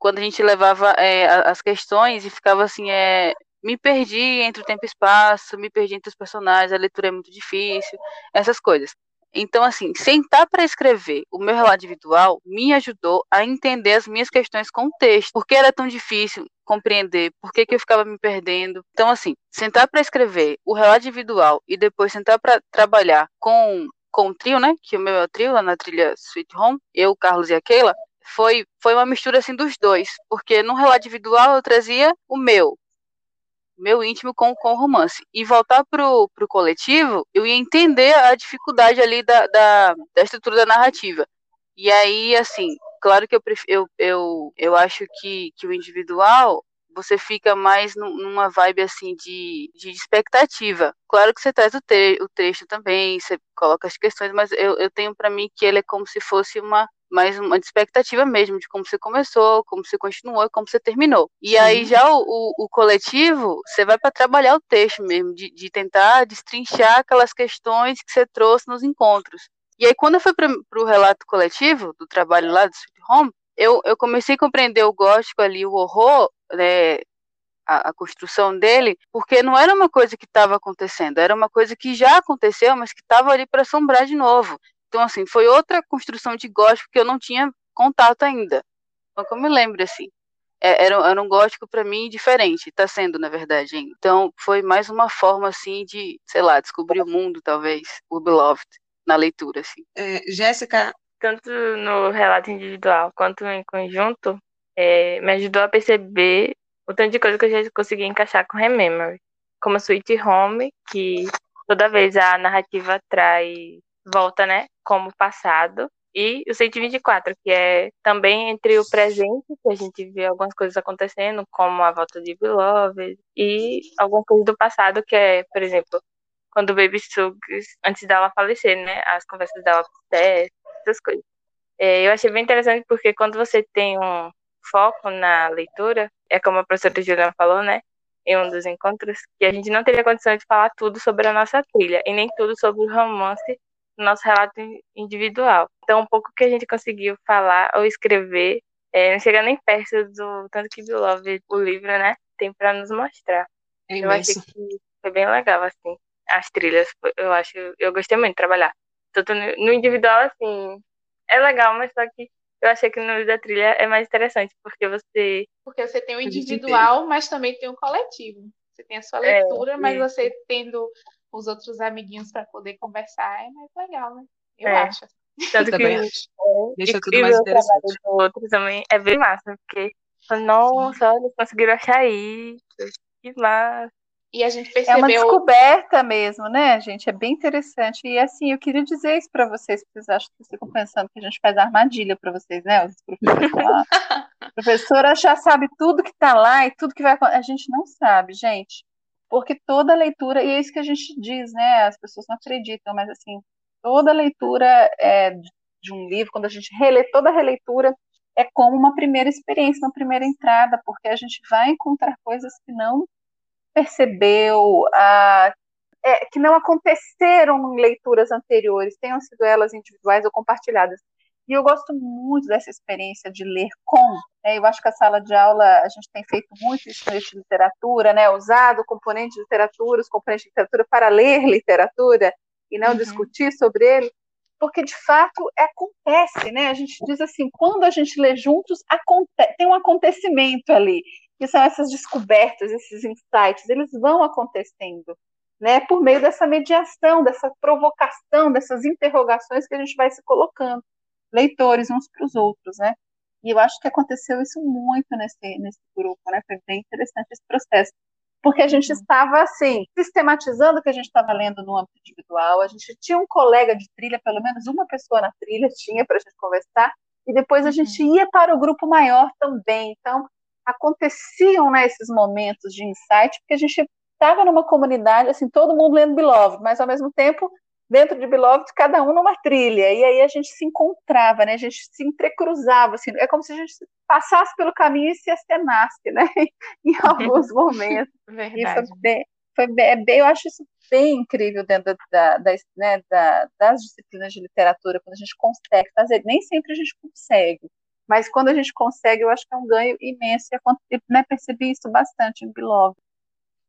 Quando 0.00 0.18
a 0.18 0.20
gente 0.20 0.42
levava 0.42 0.90
é, 0.98 1.26
as 1.48 1.62
questões 1.62 2.24
e 2.24 2.30
ficava 2.30 2.64
assim, 2.64 2.90
é, 2.90 3.34
me 3.62 3.78
perdi 3.78 4.18
entre 4.42 4.62
o 4.64 4.66
tempo 4.66 4.80
e 4.84 4.86
espaço, 4.86 5.56
me 5.58 5.70
perdi 5.70 5.94
entre 5.94 6.08
os 6.08 6.16
personagens, 6.16 6.72
a 6.72 6.76
leitura 6.76 7.06
é 7.06 7.12
muito 7.12 7.30
difícil, 7.30 7.96
essas 8.34 8.58
coisas. 8.58 8.96
Então, 9.32 9.62
assim, 9.62 9.92
sentar 9.96 10.48
para 10.48 10.64
escrever 10.64 11.22
o 11.30 11.38
meu 11.38 11.54
relato 11.54 11.84
individual 11.84 12.40
me 12.44 12.72
ajudou 12.72 13.24
a 13.30 13.44
entender 13.44 13.92
as 13.94 14.08
minhas 14.08 14.28
questões 14.28 14.70
com 14.70 14.86
o 14.86 14.90
texto. 14.98 15.32
Por 15.32 15.46
que 15.46 15.54
era 15.54 15.72
tão 15.72 15.86
difícil 15.86 16.46
compreender? 16.64 17.32
Por 17.40 17.52
que, 17.52 17.64
que 17.64 17.74
eu 17.74 17.80
ficava 17.80 18.04
me 18.04 18.18
perdendo? 18.18 18.84
Então, 18.92 19.08
assim, 19.08 19.34
sentar 19.50 19.88
para 19.88 20.00
escrever 20.00 20.58
o 20.64 20.74
relato 20.74 21.06
individual 21.06 21.62
e 21.68 21.76
depois 21.76 22.12
sentar 22.12 22.40
para 22.40 22.60
trabalhar 22.72 23.28
com, 23.38 23.86
com 24.10 24.28
o 24.28 24.34
trio, 24.34 24.58
né? 24.58 24.74
Que 24.82 24.96
o 24.96 25.00
meu 25.00 25.14
é 25.14 25.24
o 25.24 25.28
trio 25.28 25.52
lá 25.52 25.62
na 25.62 25.76
trilha 25.76 26.14
Sweet 26.16 26.56
Home, 26.56 26.78
eu, 26.92 27.14
Carlos 27.16 27.50
e 27.50 27.54
a 27.54 27.60
Keila, 27.60 27.94
foi, 28.34 28.64
foi 28.82 28.94
uma 28.94 29.06
mistura 29.06 29.38
assim 29.38 29.54
dos 29.54 29.74
dois. 29.80 30.08
Porque 30.28 30.62
no 30.62 30.74
relato 30.74 31.06
individual 31.06 31.54
eu 31.54 31.62
trazia 31.62 32.12
o 32.28 32.36
meu, 32.36 32.76
meu 33.80 34.04
íntimo 34.04 34.34
com, 34.34 34.54
com 34.54 34.72
o 34.72 34.76
romance. 34.76 35.24
E 35.32 35.44
voltar 35.44 35.84
pro, 35.90 36.28
pro 36.34 36.48
coletivo, 36.48 37.26
eu 37.34 37.46
ia 37.46 37.54
entender 37.54 38.14
a 38.14 38.34
dificuldade 38.34 39.00
ali 39.00 39.22
da, 39.22 39.46
da, 39.46 39.94
da 40.14 40.22
estrutura 40.22 40.56
da 40.56 40.66
narrativa. 40.66 41.26
E 41.76 41.90
aí, 41.90 42.36
assim, 42.36 42.76
claro 43.00 43.26
que 43.26 43.34
eu, 43.34 43.42
eu, 43.66 43.86
eu, 43.98 44.52
eu 44.56 44.76
acho 44.76 45.04
que, 45.20 45.52
que 45.56 45.66
o 45.66 45.72
individual 45.72 46.64
você 46.94 47.16
fica 47.16 47.54
mais 47.54 47.94
numa 47.94 48.48
vibe 48.50 48.82
assim 48.82 49.14
de, 49.14 49.70
de 49.74 49.90
expectativa. 49.90 50.94
Claro 51.08 51.32
que 51.32 51.40
você 51.40 51.52
traz 51.52 51.74
o, 51.74 51.80
te, 51.80 52.18
o 52.20 52.28
texto 52.28 52.66
também, 52.66 53.18
você 53.18 53.38
coloca 53.54 53.86
as 53.86 53.96
questões, 53.96 54.32
mas 54.32 54.50
eu, 54.52 54.76
eu 54.78 54.90
tenho 54.90 55.14
para 55.14 55.30
mim 55.30 55.48
que 55.54 55.64
ele 55.64 55.78
é 55.78 55.82
como 55.82 56.06
se 56.06 56.20
fosse 56.20 56.60
uma 56.60 56.88
mais 57.10 57.38
uma 57.38 57.56
expectativa 57.56 58.24
mesmo 58.24 58.58
de 58.58 58.68
como 58.68 58.84
você 58.86 58.98
começou, 58.98 59.64
como 59.64 59.84
você 59.84 59.98
continuou 59.98 60.44
e 60.44 60.50
como 60.50 60.68
você 60.68 60.78
terminou. 60.78 61.30
E 61.42 61.58
aí 61.58 61.84
já 61.84 62.08
o, 62.10 62.20
o, 62.20 62.64
o, 62.64 62.68
coletivo, 62.68 63.60
você 63.66 63.84
vai 63.84 63.98
para 63.98 64.10
trabalhar 64.10 64.54
o 64.54 64.60
texto 64.60 65.02
mesmo, 65.02 65.34
de, 65.34 65.50
de 65.50 65.70
tentar 65.70 66.24
destrinchar 66.24 66.98
aquelas 66.98 67.32
questões 67.32 68.00
que 68.02 68.12
você 68.12 68.26
trouxe 68.26 68.68
nos 68.68 68.82
encontros. 68.82 69.48
E 69.78 69.86
aí 69.86 69.94
quando 69.94 70.14
eu 70.14 70.20
fui 70.20 70.32
para 70.34 70.48
o 70.80 70.84
relato 70.84 71.26
coletivo, 71.26 71.94
do 71.98 72.06
trabalho 72.06 72.52
lá 72.52 72.66
do 72.66 72.72
Sweet 72.74 73.00
Home, 73.08 73.30
eu, 73.56 73.80
eu 73.84 73.96
comecei 73.96 74.36
a 74.36 74.38
compreender 74.38 74.84
o 74.84 74.92
gótico 74.92 75.42
ali, 75.42 75.66
o 75.66 75.72
horror, 75.72 76.30
né, 76.52 76.98
a, 77.66 77.90
a, 77.90 77.92
construção 77.92 78.58
dele, 78.58 78.96
porque 79.12 79.42
não 79.42 79.56
era 79.56 79.74
uma 79.74 79.88
coisa 79.88 80.16
que 80.16 80.24
estava 80.24 80.56
acontecendo, 80.56 81.18
era 81.18 81.34
uma 81.34 81.48
coisa 81.48 81.76
que 81.76 81.94
já 81.94 82.18
aconteceu, 82.18 82.74
mas 82.74 82.92
que 82.92 83.00
estava 83.00 83.30
ali 83.30 83.46
para 83.46 83.62
assombrar 83.62 84.06
de 84.06 84.16
novo. 84.16 84.58
Então, 84.90 85.02
assim, 85.02 85.24
foi 85.24 85.46
outra 85.46 85.80
construção 85.88 86.34
de 86.34 86.48
gótico 86.48 86.88
que 86.92 86.98
eu 86.98 87.04
não 87.04 87.16
tinha 87.16 87.48
contato 87.72 88.24
ainda. 88.24 88.60
Então, 89.12 89.24
como 89.24 89.46
eu 89.46 89.52
lembro, 89.52 89.80
assim, 89.84 90.08
é, 90.60 90.84
era, 90.84 90.96
era 91.08 91.22
um 91.22 91.28
gótico 91.28 91.68
para 91.68 91.84
mim 91.84 92.08
diferente, 92.08 92.68
está 92.68 92.88
sendo, 92.88 93.16
na 93.16 93.28
verdade. 93.28 93.76
Ainda. 93.76 93.94
Então, 93.96 94.32
foi 94.36 94.62
mais 94.62 94.90
uma 94.90 95.08
forma, 95.08 95.46
assim, 95.46 95.84
de, 95.84 96.20
sei 96.26 96.42
lá, 96.42 96.60
descobrir 96.60 97.00
o 97.00 97.06
mundo, 97.06 97.40
talvez, 97.40 97.82
o 98.10 98.20
Beloved, 98.20 98.66
na 99.06 99.14
leitura, 99.14 99.60
assim. 99.60 99.84
É, 99.96 100.22
Jéssica? 100.26 100.92
Tanto 101.20 101.50
no 101.50 102.10
relato 102.10 102.50
individual 102.50 103.12
quanto 103.14 103.44
em 103.44 103.62
conjunto, 103.62 104.38
é, 104.76 105.20
me 105.20 105.32
ajudou 105.34 105.62
a 105.62 105.68
perceber 105.68 106.52
o 106.88 106.92
tanto 106.92 107.12
de 107.12 107.20
coisa 107.20 107.38
que 107.38 107.44
eu 107.44 107.64
já 107.64 107.70
consegui 107.72 108.04
encaixar 108.04 108.44
com 108.48 108.58
Remember. 108.58 109.18
Como 109.60 109.76
Sweet 109.76 110.20
Home, 110.22 110.72
que 110.90 111.26
toda 111.68 111.88
vez 111.88 112.16
a 112.16 112.36
narrativa 112.38 112.98
traz 113.08 113.78
volta, 114.06 114.46
né, 114.46 114.66
como 114.84 115.14
passado, 115.16 115.90
e 116.14 116.42
o 116.48 116.54
124, 116.54 117.34
que 117.44 117.50
é 117.52 117.90
também 118.02 118.50
entre 118.50 118.78
o 118.78 118.88
presente, 118.88 119.46
que 119.62 119.70
a 119.70 119.74
gente 119.74 120.10
vê 120.10 120.26
algumas 120.26 120.52
coisas 120.54 120.76
acontecendo, 120.76 121.44
como 121.50 121.82
a 121.82 121.92
volta 121.92 122.20
de 122.20 122.36
Beloved, 122.36 123.18
e 123.36 123.80
alguma 123.98 124.24
coisa 124.24 124.44
do 124.44 124.56
passado, 124.56 125.02
que 125.06 125.14
é, 125.14 125.44
por 125.52 125.62
exemplo, 125.62 126.02
quando 126.52 126.70
o 126.70 126.74
Baby 126.74 126.98
Suggs, 127.00 127.76
antes 127.84 128.06
dela 128.08 128.32
falecer, 128.34 128.76
né, 128.84 129.02
as 129.06 129.24
conversas 129.24 129.62
dela 129.62 129.84
com 129.84 130.16
essas 130.16 131.00
coisas. 131.00 131.22
É, 131.78 132.06
eu 132.06 132.12
achei 132.12 132.30
bem 132.30 132.42
interessante 132.44 132.84
porque 132.88 133.14
quando 133.14 133.38
você 133.38 133.66
tem 133.72 133.98
um 133.98 134.30
foco 134.70 135.10
na 135.10 135.48
leitura, 135.48 136.10
é 136.28 136.40
como 136.40 136.58
a 136.58 136.64
professora 136.66 137.02
Juliana 137.02 137.34
falou, 137.36 137.62
né, 137.62 137.82
em 138.26 138.36
um 138.36 138.50
dos 138.50 138.66
encontros, 138.66 139.18
que 139.38 139.44
a 139.46 139.52
gente 139.52 139.70
não 139.70 139.84
teria 139.84 140.04
condição 140.04 140.36
de 140.36 140.44
falar 140.46 140.70
tudo 140.76 141.00
sobre 141.00 141.28
a 141.28 141.32
nossa 141.32 141.62
trilha, 141.72 142.02
e 142.06 142.12
nem 142.12 142.28
tudo 142.36 142.58
sobre 142.58 142.82
o 142.82 142.92
romance 142.92 143.58
nosso 144.04 144.22
relato 144.24 144.60
individual. 144.94 145.68
Então, 145.82 146.00
um 146.00 146.06
pouco 146.06 146.30
que 146.36 146.44
a 146.44 146.48
gente 146.48 146.66
conseguiu 146.66 147.16
falar 147.26 147.70
ou 147.74 147.84
escrever, 147.84 148.60
é, 148.92 149.12
não 149.12 149.20
chega 149.20 149.42
nem 149.42 149.58
perto 149.64 150.04
do 150.12 150.48
tanto 150.50 150.68
que 150.70 150.84
Beloved, 150.84 151.42
o 151.48 151.58
livro, 151.58 151.86
né, 151.86 152.16
tem 152.38 152.52
para 152.52 152.72
nos 152.72 152.90
mostrar. 152.90 153.46
É 153.88 153.98
eu 153.98 154.10
acho 154.10 154.34
que 154.44 154.78
foi 155.00 155.10
bem 155.10 155.28
legal, 155.28 155.62
assim, 155.62 155.96
as 156.28 156.50
trilhas, 156.50 156.88
eu 157.16 157.32
acho, 157.32 157.56
eu 157.78 157.92
gostei 157.92 158.16
muito 158.16 158.30
de 158.30 158.36
trabalhar. 158.36 158.72
Tanto 159.12 159.34
no 159.34 159.72
individual, 159.72 160.20
assim, 160.20 160.80
é 161.28 161.38
legal, 161.40 161.74
mas 161.74 161.92
só 161.92 162.04
que 162.14 162.28
eu 162.62 162.68
achei 162.68 162.90
que 162.90 163.00
no 163.00 163.24
da 163.26 163.38
trilha 163.38 163.74
é 163.78 163.86
mais 163.86 164.06
interessante, 164.06 164.54
porque 164.62 164.86
você... 164.88 165.46
Porque 165.64 165.86
você 165.86 166.00
tem 166.00 166.16
o 166.16 166.20
individual, 166.20 167.06
mas 167.06 167.28
também 167.28 167.58
tem 167.58 167.68
o 167.68 167.76
coletivo. 167.76 168.48
Você 168.72 168.84
tem 168.84 168.98
a 168.98 169.02
sua 169.02 169.24
é, 169.26 169.40
leitura, 169.40 169.72
é, 169.72 169.76
mas 169.76 169.98
você 169.98 170.30
tendo 170.46 170.88
os 171.32 171.46
outros 171.46 171.80
amiguinhos 171.80 172.32
para 172.32 172.44
poder 172.46 172.76
conversar, 172.78 173.44
é 173.44 173.50
mais 173.50 173.70
legal, 173.76 174.14
né? 174.14 174.24
Eu 174.58 174.68
é. 174.68 174.82
acho. 174.82 175.06
Tanto 175.52 175.70
que 175.76 175.86
acho. 175.86 176.28
É, 176.38 176.74
Deixa 176.76 177.00
tudo 177.00 177.20
mais 177.20 177.38
interessante. 177.38 177.96
O 178.04 178.22
outro 178.22 178.42
também 178.48 178.82
é 178.90 178.98
bem 178.98 179.18
massa, 179.18 179.56
porque, 179.66 179.92
nossa, 180.42 181.12
olha, 181.12 181.30
conseguiram 181.36 181.74
achar 181.74 182.06
isso, 182.06 182.62
que 183.22 183.32
massa. 183.36 183.92
E 184.32 184.44
a 184.44 184.48
gente 184.48 184.70
percebeu. 184.70 184.94
É 184.94 184.98
uma 184.98 185.08
descoberta 185.08 186.02
mesmo, 186.04 186.48
né, 186.48 186.80
gente? 186.80 187.08
É 187.08 187.12
bem 187.12 187.32
interessante. 187.32 188.00
E 188.04 188.16
assim, 188.16 188.52
eu 188.52 188.58
queria 188.58 188.84
dizer 188.84 189.18
isso 189.18 189.28
para 189.32 189.48
vocês, 189.48 189.82
porque 189.82 190.00
vocês 190.00 190.08
acham 190.08 190.28
que 190.28 190.36
vocês 190.36 190.48
ficam 190.50 190.70
pensando 190.70 191.08
que 191.12 191.18
a 191.18 191.22
gente 191.22 191.40
faz 191.42 191.56
armadilha 191.56 192.16
para 192.16 192.30
vocês, 192.30 192.62
né? 192.62 192.86
Os 192.86 192.94
professores 193.04 193.50
lá. 193.66 193.84
a 194.40 194.52
professora 194.54 195.14
já 195.16 195.34
sabe 195.34 195.66
tudo 195.76 196.04
que 196.04 196.10
está 196.10 196.34
lá 196.34 196.64
e 196.64 196.70
tudo 196.76 196.94
que 196.94 197.02
vai 197.02 197.12
acontecer. 197.12 197.38
A 197.38 197.42
gente 197.42 197.68
não 197.70 197.84
sabe, 197.86 198.32
gente 198.32 198.84
porque 199.30 199.58
toda 199.66 199.94
leitura, 199.94 200.42
e 200.42 200.50
é 200.50 200.60
isso 200.60 200.72
que 200.72 200.80
a 200.80 200.82
gente 200.82 201.18
diz, 201.20 201.52
né? 201.54 201.84
As 201.86 201.98
pessoas 201.98 202.26
não 202.28 202.36
acreditam, 202.36 202.94
mas 202.94 203.08
assim, 203.10 203.40
toda 203.82 204.12
leitura 204.12 204.66
é, 205.00 205.30
de 205.82 205.92
um 205.92 206.08
livro, 206.08 206.32
quando 206.32 206.46
a 206.46 206.48
gente 206.48 206.68
relê 206.78 207.04
toda 207.10 207.30
a 207.30 207.32
releitura, 207.32 207.94
é 208.36 208.44
como 208.52 208.76
uma 208.76 208.94
primeira 208.94 209.28
experiência, 209.28 209.86
uma 209.86 209.92
primeira 209.92 210.24
entrada, 210.24 210.80
porque 210.84 211.08
a 211.08 211.16
gente 211.16 211.40
vai 211.50 211.70
encontrar 211.70 212.16
coisas 212.24 212.52
que 212.66 212.72
não 212.72 213.06
percebeu, 213.74 214.84
a, 214.94 215.54
é, 216.04 216.26
que 216.26 216.38
não 216.38 216.54
aconteceram 216.54 217.74
em 217.74 217.80
leituras 217.80 218.30
anteriores, 218.32 218.96
tenham 219.00 219.20
sido 219.20 219.44
elas 219.44 219.74
individuais 219.74 220.24
ou 220.24 220.30
compartilhadas. 220.30 221.00
E 221.50 221.52
eu 221.52 221.64
gosto 221.64 221.92
muito 221.92 222.46
dessa 222.46 222.70
experiência 222.70 223.28
de 223.28 223.42
ler 223.42 223.70
com. 223.84 224.14
Né? 224.44 224.56
Eu 224.56 224.64
acho 224.64 224.80
que 224.80 224.86
a 224.86 224.92
sala 224.92 225.18
de 225.18 225.34
aula, 225.34 225.80
a 225.80 225.88
gente 225.88 226.08
tem 226.12 226.22
feito 226.22 226.46
muito 226.60 226.88
isso 226.88 227.02
no 227.12 227.18
de 227.18 227.38
literatura, 227.38 228.12
né? 228.12 228.30
usado 228.30 228.82
o 228.82 228.84
componente 228.84 229.34
de 229.34 229.40
literatura, 229.40 230.00
os 230.00 230.08
componentes 230.08 230.44
de 230.44 230.50
literatura 230.50 230.86
para 230.88 231.08
ler 231.08 231.44
literatura 231.44 232.32
e 232.70 232.78
não 232.78 232.90
uhum. 232.90 232.96
discutir 232.96 233.50
sobre 233.50 233.84
ele, 233.84 234.12
porque 234.60 234.84
de 234.84 234.94
fato 235.04 235.50
acontece, 235.58 236.52
né? 236.52 236.68
A 236.68 236.74
gente 236.74 237.04
diz 237.04 237.20
assim, 237.20 237.50
quando 237.50 237.82
a 237.82 237.90
gente 237.90 238.20
lê 238.20 238.36
juntos, 238.36 238.78
tem 239.58 239.66
um 239.66 239.74
acontecimento 239.74 240.70
ali, 240.70 241.02
que 241.36 241.48
são 241.48 241.60
essas 241.62 241.90
descobertas, 241.90 242.70
esses 242.70 243.02
insights, 243.02 243.68
eles 243.68 243.90
vão 244.00 244.22
acontecendo. 244.22 245.18
Né, 245.60 245.80
por 245.80 246.00
meio 246.00 246.22
dessa 246.22 246.46
mediação, 246.46 247.22
dessa 247.22 247.52
provocação, 247.60 248.50
dessas 248.50 248.82
interrogações 248.84 249.66
que 249.66 249.74
a 249.74 249.78
gente 249.78 249.94
vai 249.94 250.10
se 250.10 250.22
colocando 250.22 250.82
leitores 251.32 251.90
uns 251.90 252.08
para 252.08 252.24
os 252.24 252.34
outros, 252.34 252.76
né? 252.78 252.94
E 253.42 253.50
eu 253.50 253.58
acho 253.58 253.78
que 253.80 253.88
aconteceu 253.88 254.40
isso 254.42 254.60
muito 254.62 255.08
nesse, 255.16 255.58
nesse 255.58 255.80
grupo, 255.96 256.20
né? 256.30 256.40
Foi 256.46 256.58
bem 256.66 256.80
interessante 256.80 257.26
esse 257.30 257.42
processo. 257.48 257.92
Porque 258.42 258.62
a 258.62 258.68
gente 258.68 258.90
uhum. 258.90 258.98
estava, 258.98 259.42
assim, 259.42 259.84
sistematizando 259.96 260.78
o 260.78 260.82
que 260.82 260.88
a 260.88 260.92
gente 260.92 261.06
estava 261.06 261.32
lendo 261.32 261.62
no 261.64 261.76
âmbito 261.76 261.98
individual, 261.98 262.60
a 262.62 262.68
gente 262.68 262.96
tinha 263.00 263.18
um 263.18 263.26
colega 263.28 263.76
de 263.76 263.86
trilha, 263.96 264.20
pelo 264.24 264.42
menos 264.42 264.66
uma 264.66 264.86
pessoa 264.86 265.20
na 265.20 265.30
trilha 265.40 265.68
tinha 265.76 266.04
para 266.06 266.16
a 266.16 266.20
gente 266.20 266.34
conversar, 266.38 266.92
e 267.26 267.34
depois 267.34 267.66
a 267.66 267.70
gente 267.70 268.02
uhum. 268.02 268.16
ia 268.16 268.28
para 268.30 268.54
o 268.54 268.58
grupo 268.58 268.86
maior 268.86 269.30
também. 269.38 269.94
Então, 270.00 270.26
aconteciam 270.66 271.70
né, 271.70 271.86
esses 271.86 272.08
momentos 272.08 272.72
de 272.72 272.84
insight, 272.84 273.38
porque 273.40 273.54
a 273.54 273.58
gente 273.58 273.86
estava 274.14 274.44
numa 274.44 274.66
comunidade, 274.66 275.30
assim, 275.30 275.48
todo 275.48 275.76
mundo 275.76 275.94
lendo 275.94 276.14
Beloved, 276.14 276.62
mas 276.62 276.80
ao 276.80 276.86
mesmo 276.86 277.10
tempo 277.12 277.50
dentro 277.90 278.18
de 278.18 278.26
Beloved, 278.26 278.64
cada 278.76 279.02
um 279.02 279.12
numa 279.12 279.34
trilha. 279.42 279.92
E 279.92 280.04
aí 280.04 280.20
a 280.22 280.28
gente 280.28 280.48
se 280.48 280.64
encontrava, 280.64 281.44
né? 281.44 281.54
A 281.54 281.56
gente 281.56 281.88
se 281.90 282.06
entrecruzava, 282.06 282.94
assim. 282.94 283.10
É 283.16 283.26
como 283.26 283.42
se 283.42 283.52
a 283.52 283.56
gente 283.56 283.74
passasse 284.06 284.54
pelo 284.56 284.72
caminho 284.72 285.10
e 285.10 285.16
se 285.16 285.30
acenasse, 285.30 286.10
né? 286.12 286.22
em 286.84 286.94
alguns 287.02 287.48
momentos. 287.52 288.14
Verdade. 288.28 288.60
E 288.60 288.86
foi 288.86 288.98
bem, 289.00 289.24
foi 289.56 289.66
bem, 289.66 289.86
é 289.86 289.96
bem, 289.96 290.18
eu 290.20 290.26
acho 290.26 290.46
isso 290.46 290.64
bem 290.90 291.20
incrível 291.20 291.64
dentro 291.66 291.96
da, 292.10 292.38
da, 292.38 292.54
né, 292.76 293.02
da, 293.10 293.48
das 293.58 293.80
disciplinas 293.80 294.32
de 294.32 294.40
literatura, 294.40 295.00
quando 295.04 295.14
a 295.14 295.18
gente 295.18 295.34
consegue 295.36 295.90
fazer. 295.94 296.22
Nem 296.24 296.40
sempre 296.42 296.72
a 296.72 296.76
gente 296.76 296.94
consegue, 297.02 297.68
mas 298.08 298.28
quando 298.28 298.48
a 298.48 298.54
gente 298.54 298.72
consegue, 298.72 299.22
eu 299.22 299.30
acho 299.30 299.46
que 299.46 299.54
é 299.54 299.58
um 299.58 299.66
ganho 299.66 299.96
imenso. 300.00 300.48
E 300.90 300.98
né, 301.08 301.24
percebi 301.28 301.72
isso 301.72 301.90
bastante 301.90 302.44
em 302.44 302.52
Beloved. 302.52 302.96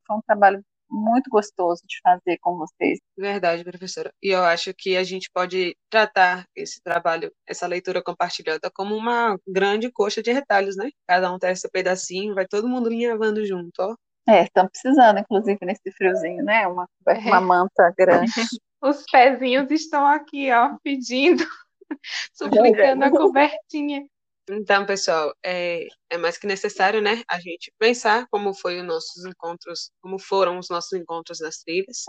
Foi 0.05 0.17
um 0.17 0.21
trabalho 0.21 0.63
muito 0.91 1.29
gostoso 1.29 1.81
de 1.87 1.99
fazer 2.03 2.37
com 2.41 2.57
vocês. 2.57 2.99
Verdade, 3.17 3.63
professora. 3.63 4.11
E 4.21 4.29
eu 4.29 4.43
acho 4.43 4.73
que 4.73 4.97
a 4.97 5.03
gente 5.03 5.29
pode 5.33 5.75
tratar 5.89 6.45
esse 6.55 6.81
trabalho, 6.83 7.31
essa 7.47 7.65
leitura 7.65 8.03
compartilhada, 8.03 8.69
como 8.73 8.95
uma 8.95 9.37
grande 9.47 9.89
coxa 9.91 10.21
de 10.21 10.31
retalhos, 10.31 10.75
né? 10.75 10.89
Cada 11.07 11.31
um 11.33 11.39
testa 11.39 11.67
um 11.67 11.71
pedacinho, 11.71 12.35
vai 12.35 12.45
todo 12.45 12.67
mundo 12.67 12.89
linhavando 12.89 13.45
junto, 13.45 13.71
ó. 13.79 13.95
É, 14.27 14.43
estamos 14.43 14.71
precisando, 14.71 15.19
inclusive, 15.19 15.57
nesse 15.63 15.91
friozinho, 15.91 16.43
né? 16.43 16.67
Uma, 16.67 16.87
uma 17.07 17.37
é. 17.37 17.39
manta 17.39 17.93
grande. 17.97 18.31
Os 18.81 19.03
pezinhos 19.11 19.69
estão 19.71 20.05
aqui, 20.05 20.51
ó, 20.51 20.75
pedindo, 20.83 21.43
suplicando 22.33 23.03
a 23.03 23.11
cobertinha. 23.11 24.05
Então, 24.49 24.85
pessoal, 24.85 25.33
é, 25.43 25.87
é 26.09 26.17
mais 26.17 26.37
que 26.37 26.47
necessário, 26.47 27.01
né, 27.01 27.23
a 27.29 27.39
gente 27.39 27.71
pensar 27.77 28.27
como 28.29 28.53
foi 28.53 28.79
os 28.81 28.85
nossos 28.85 29.25
encontros, 29.25 29.91
como 30.01 30.19
foram 30.19 30.57
os 30.57 30.69
nossos 30.69 30.93
encontros 30.93 31.39
nas 31.39 31.59
trilhas 31.59 32.05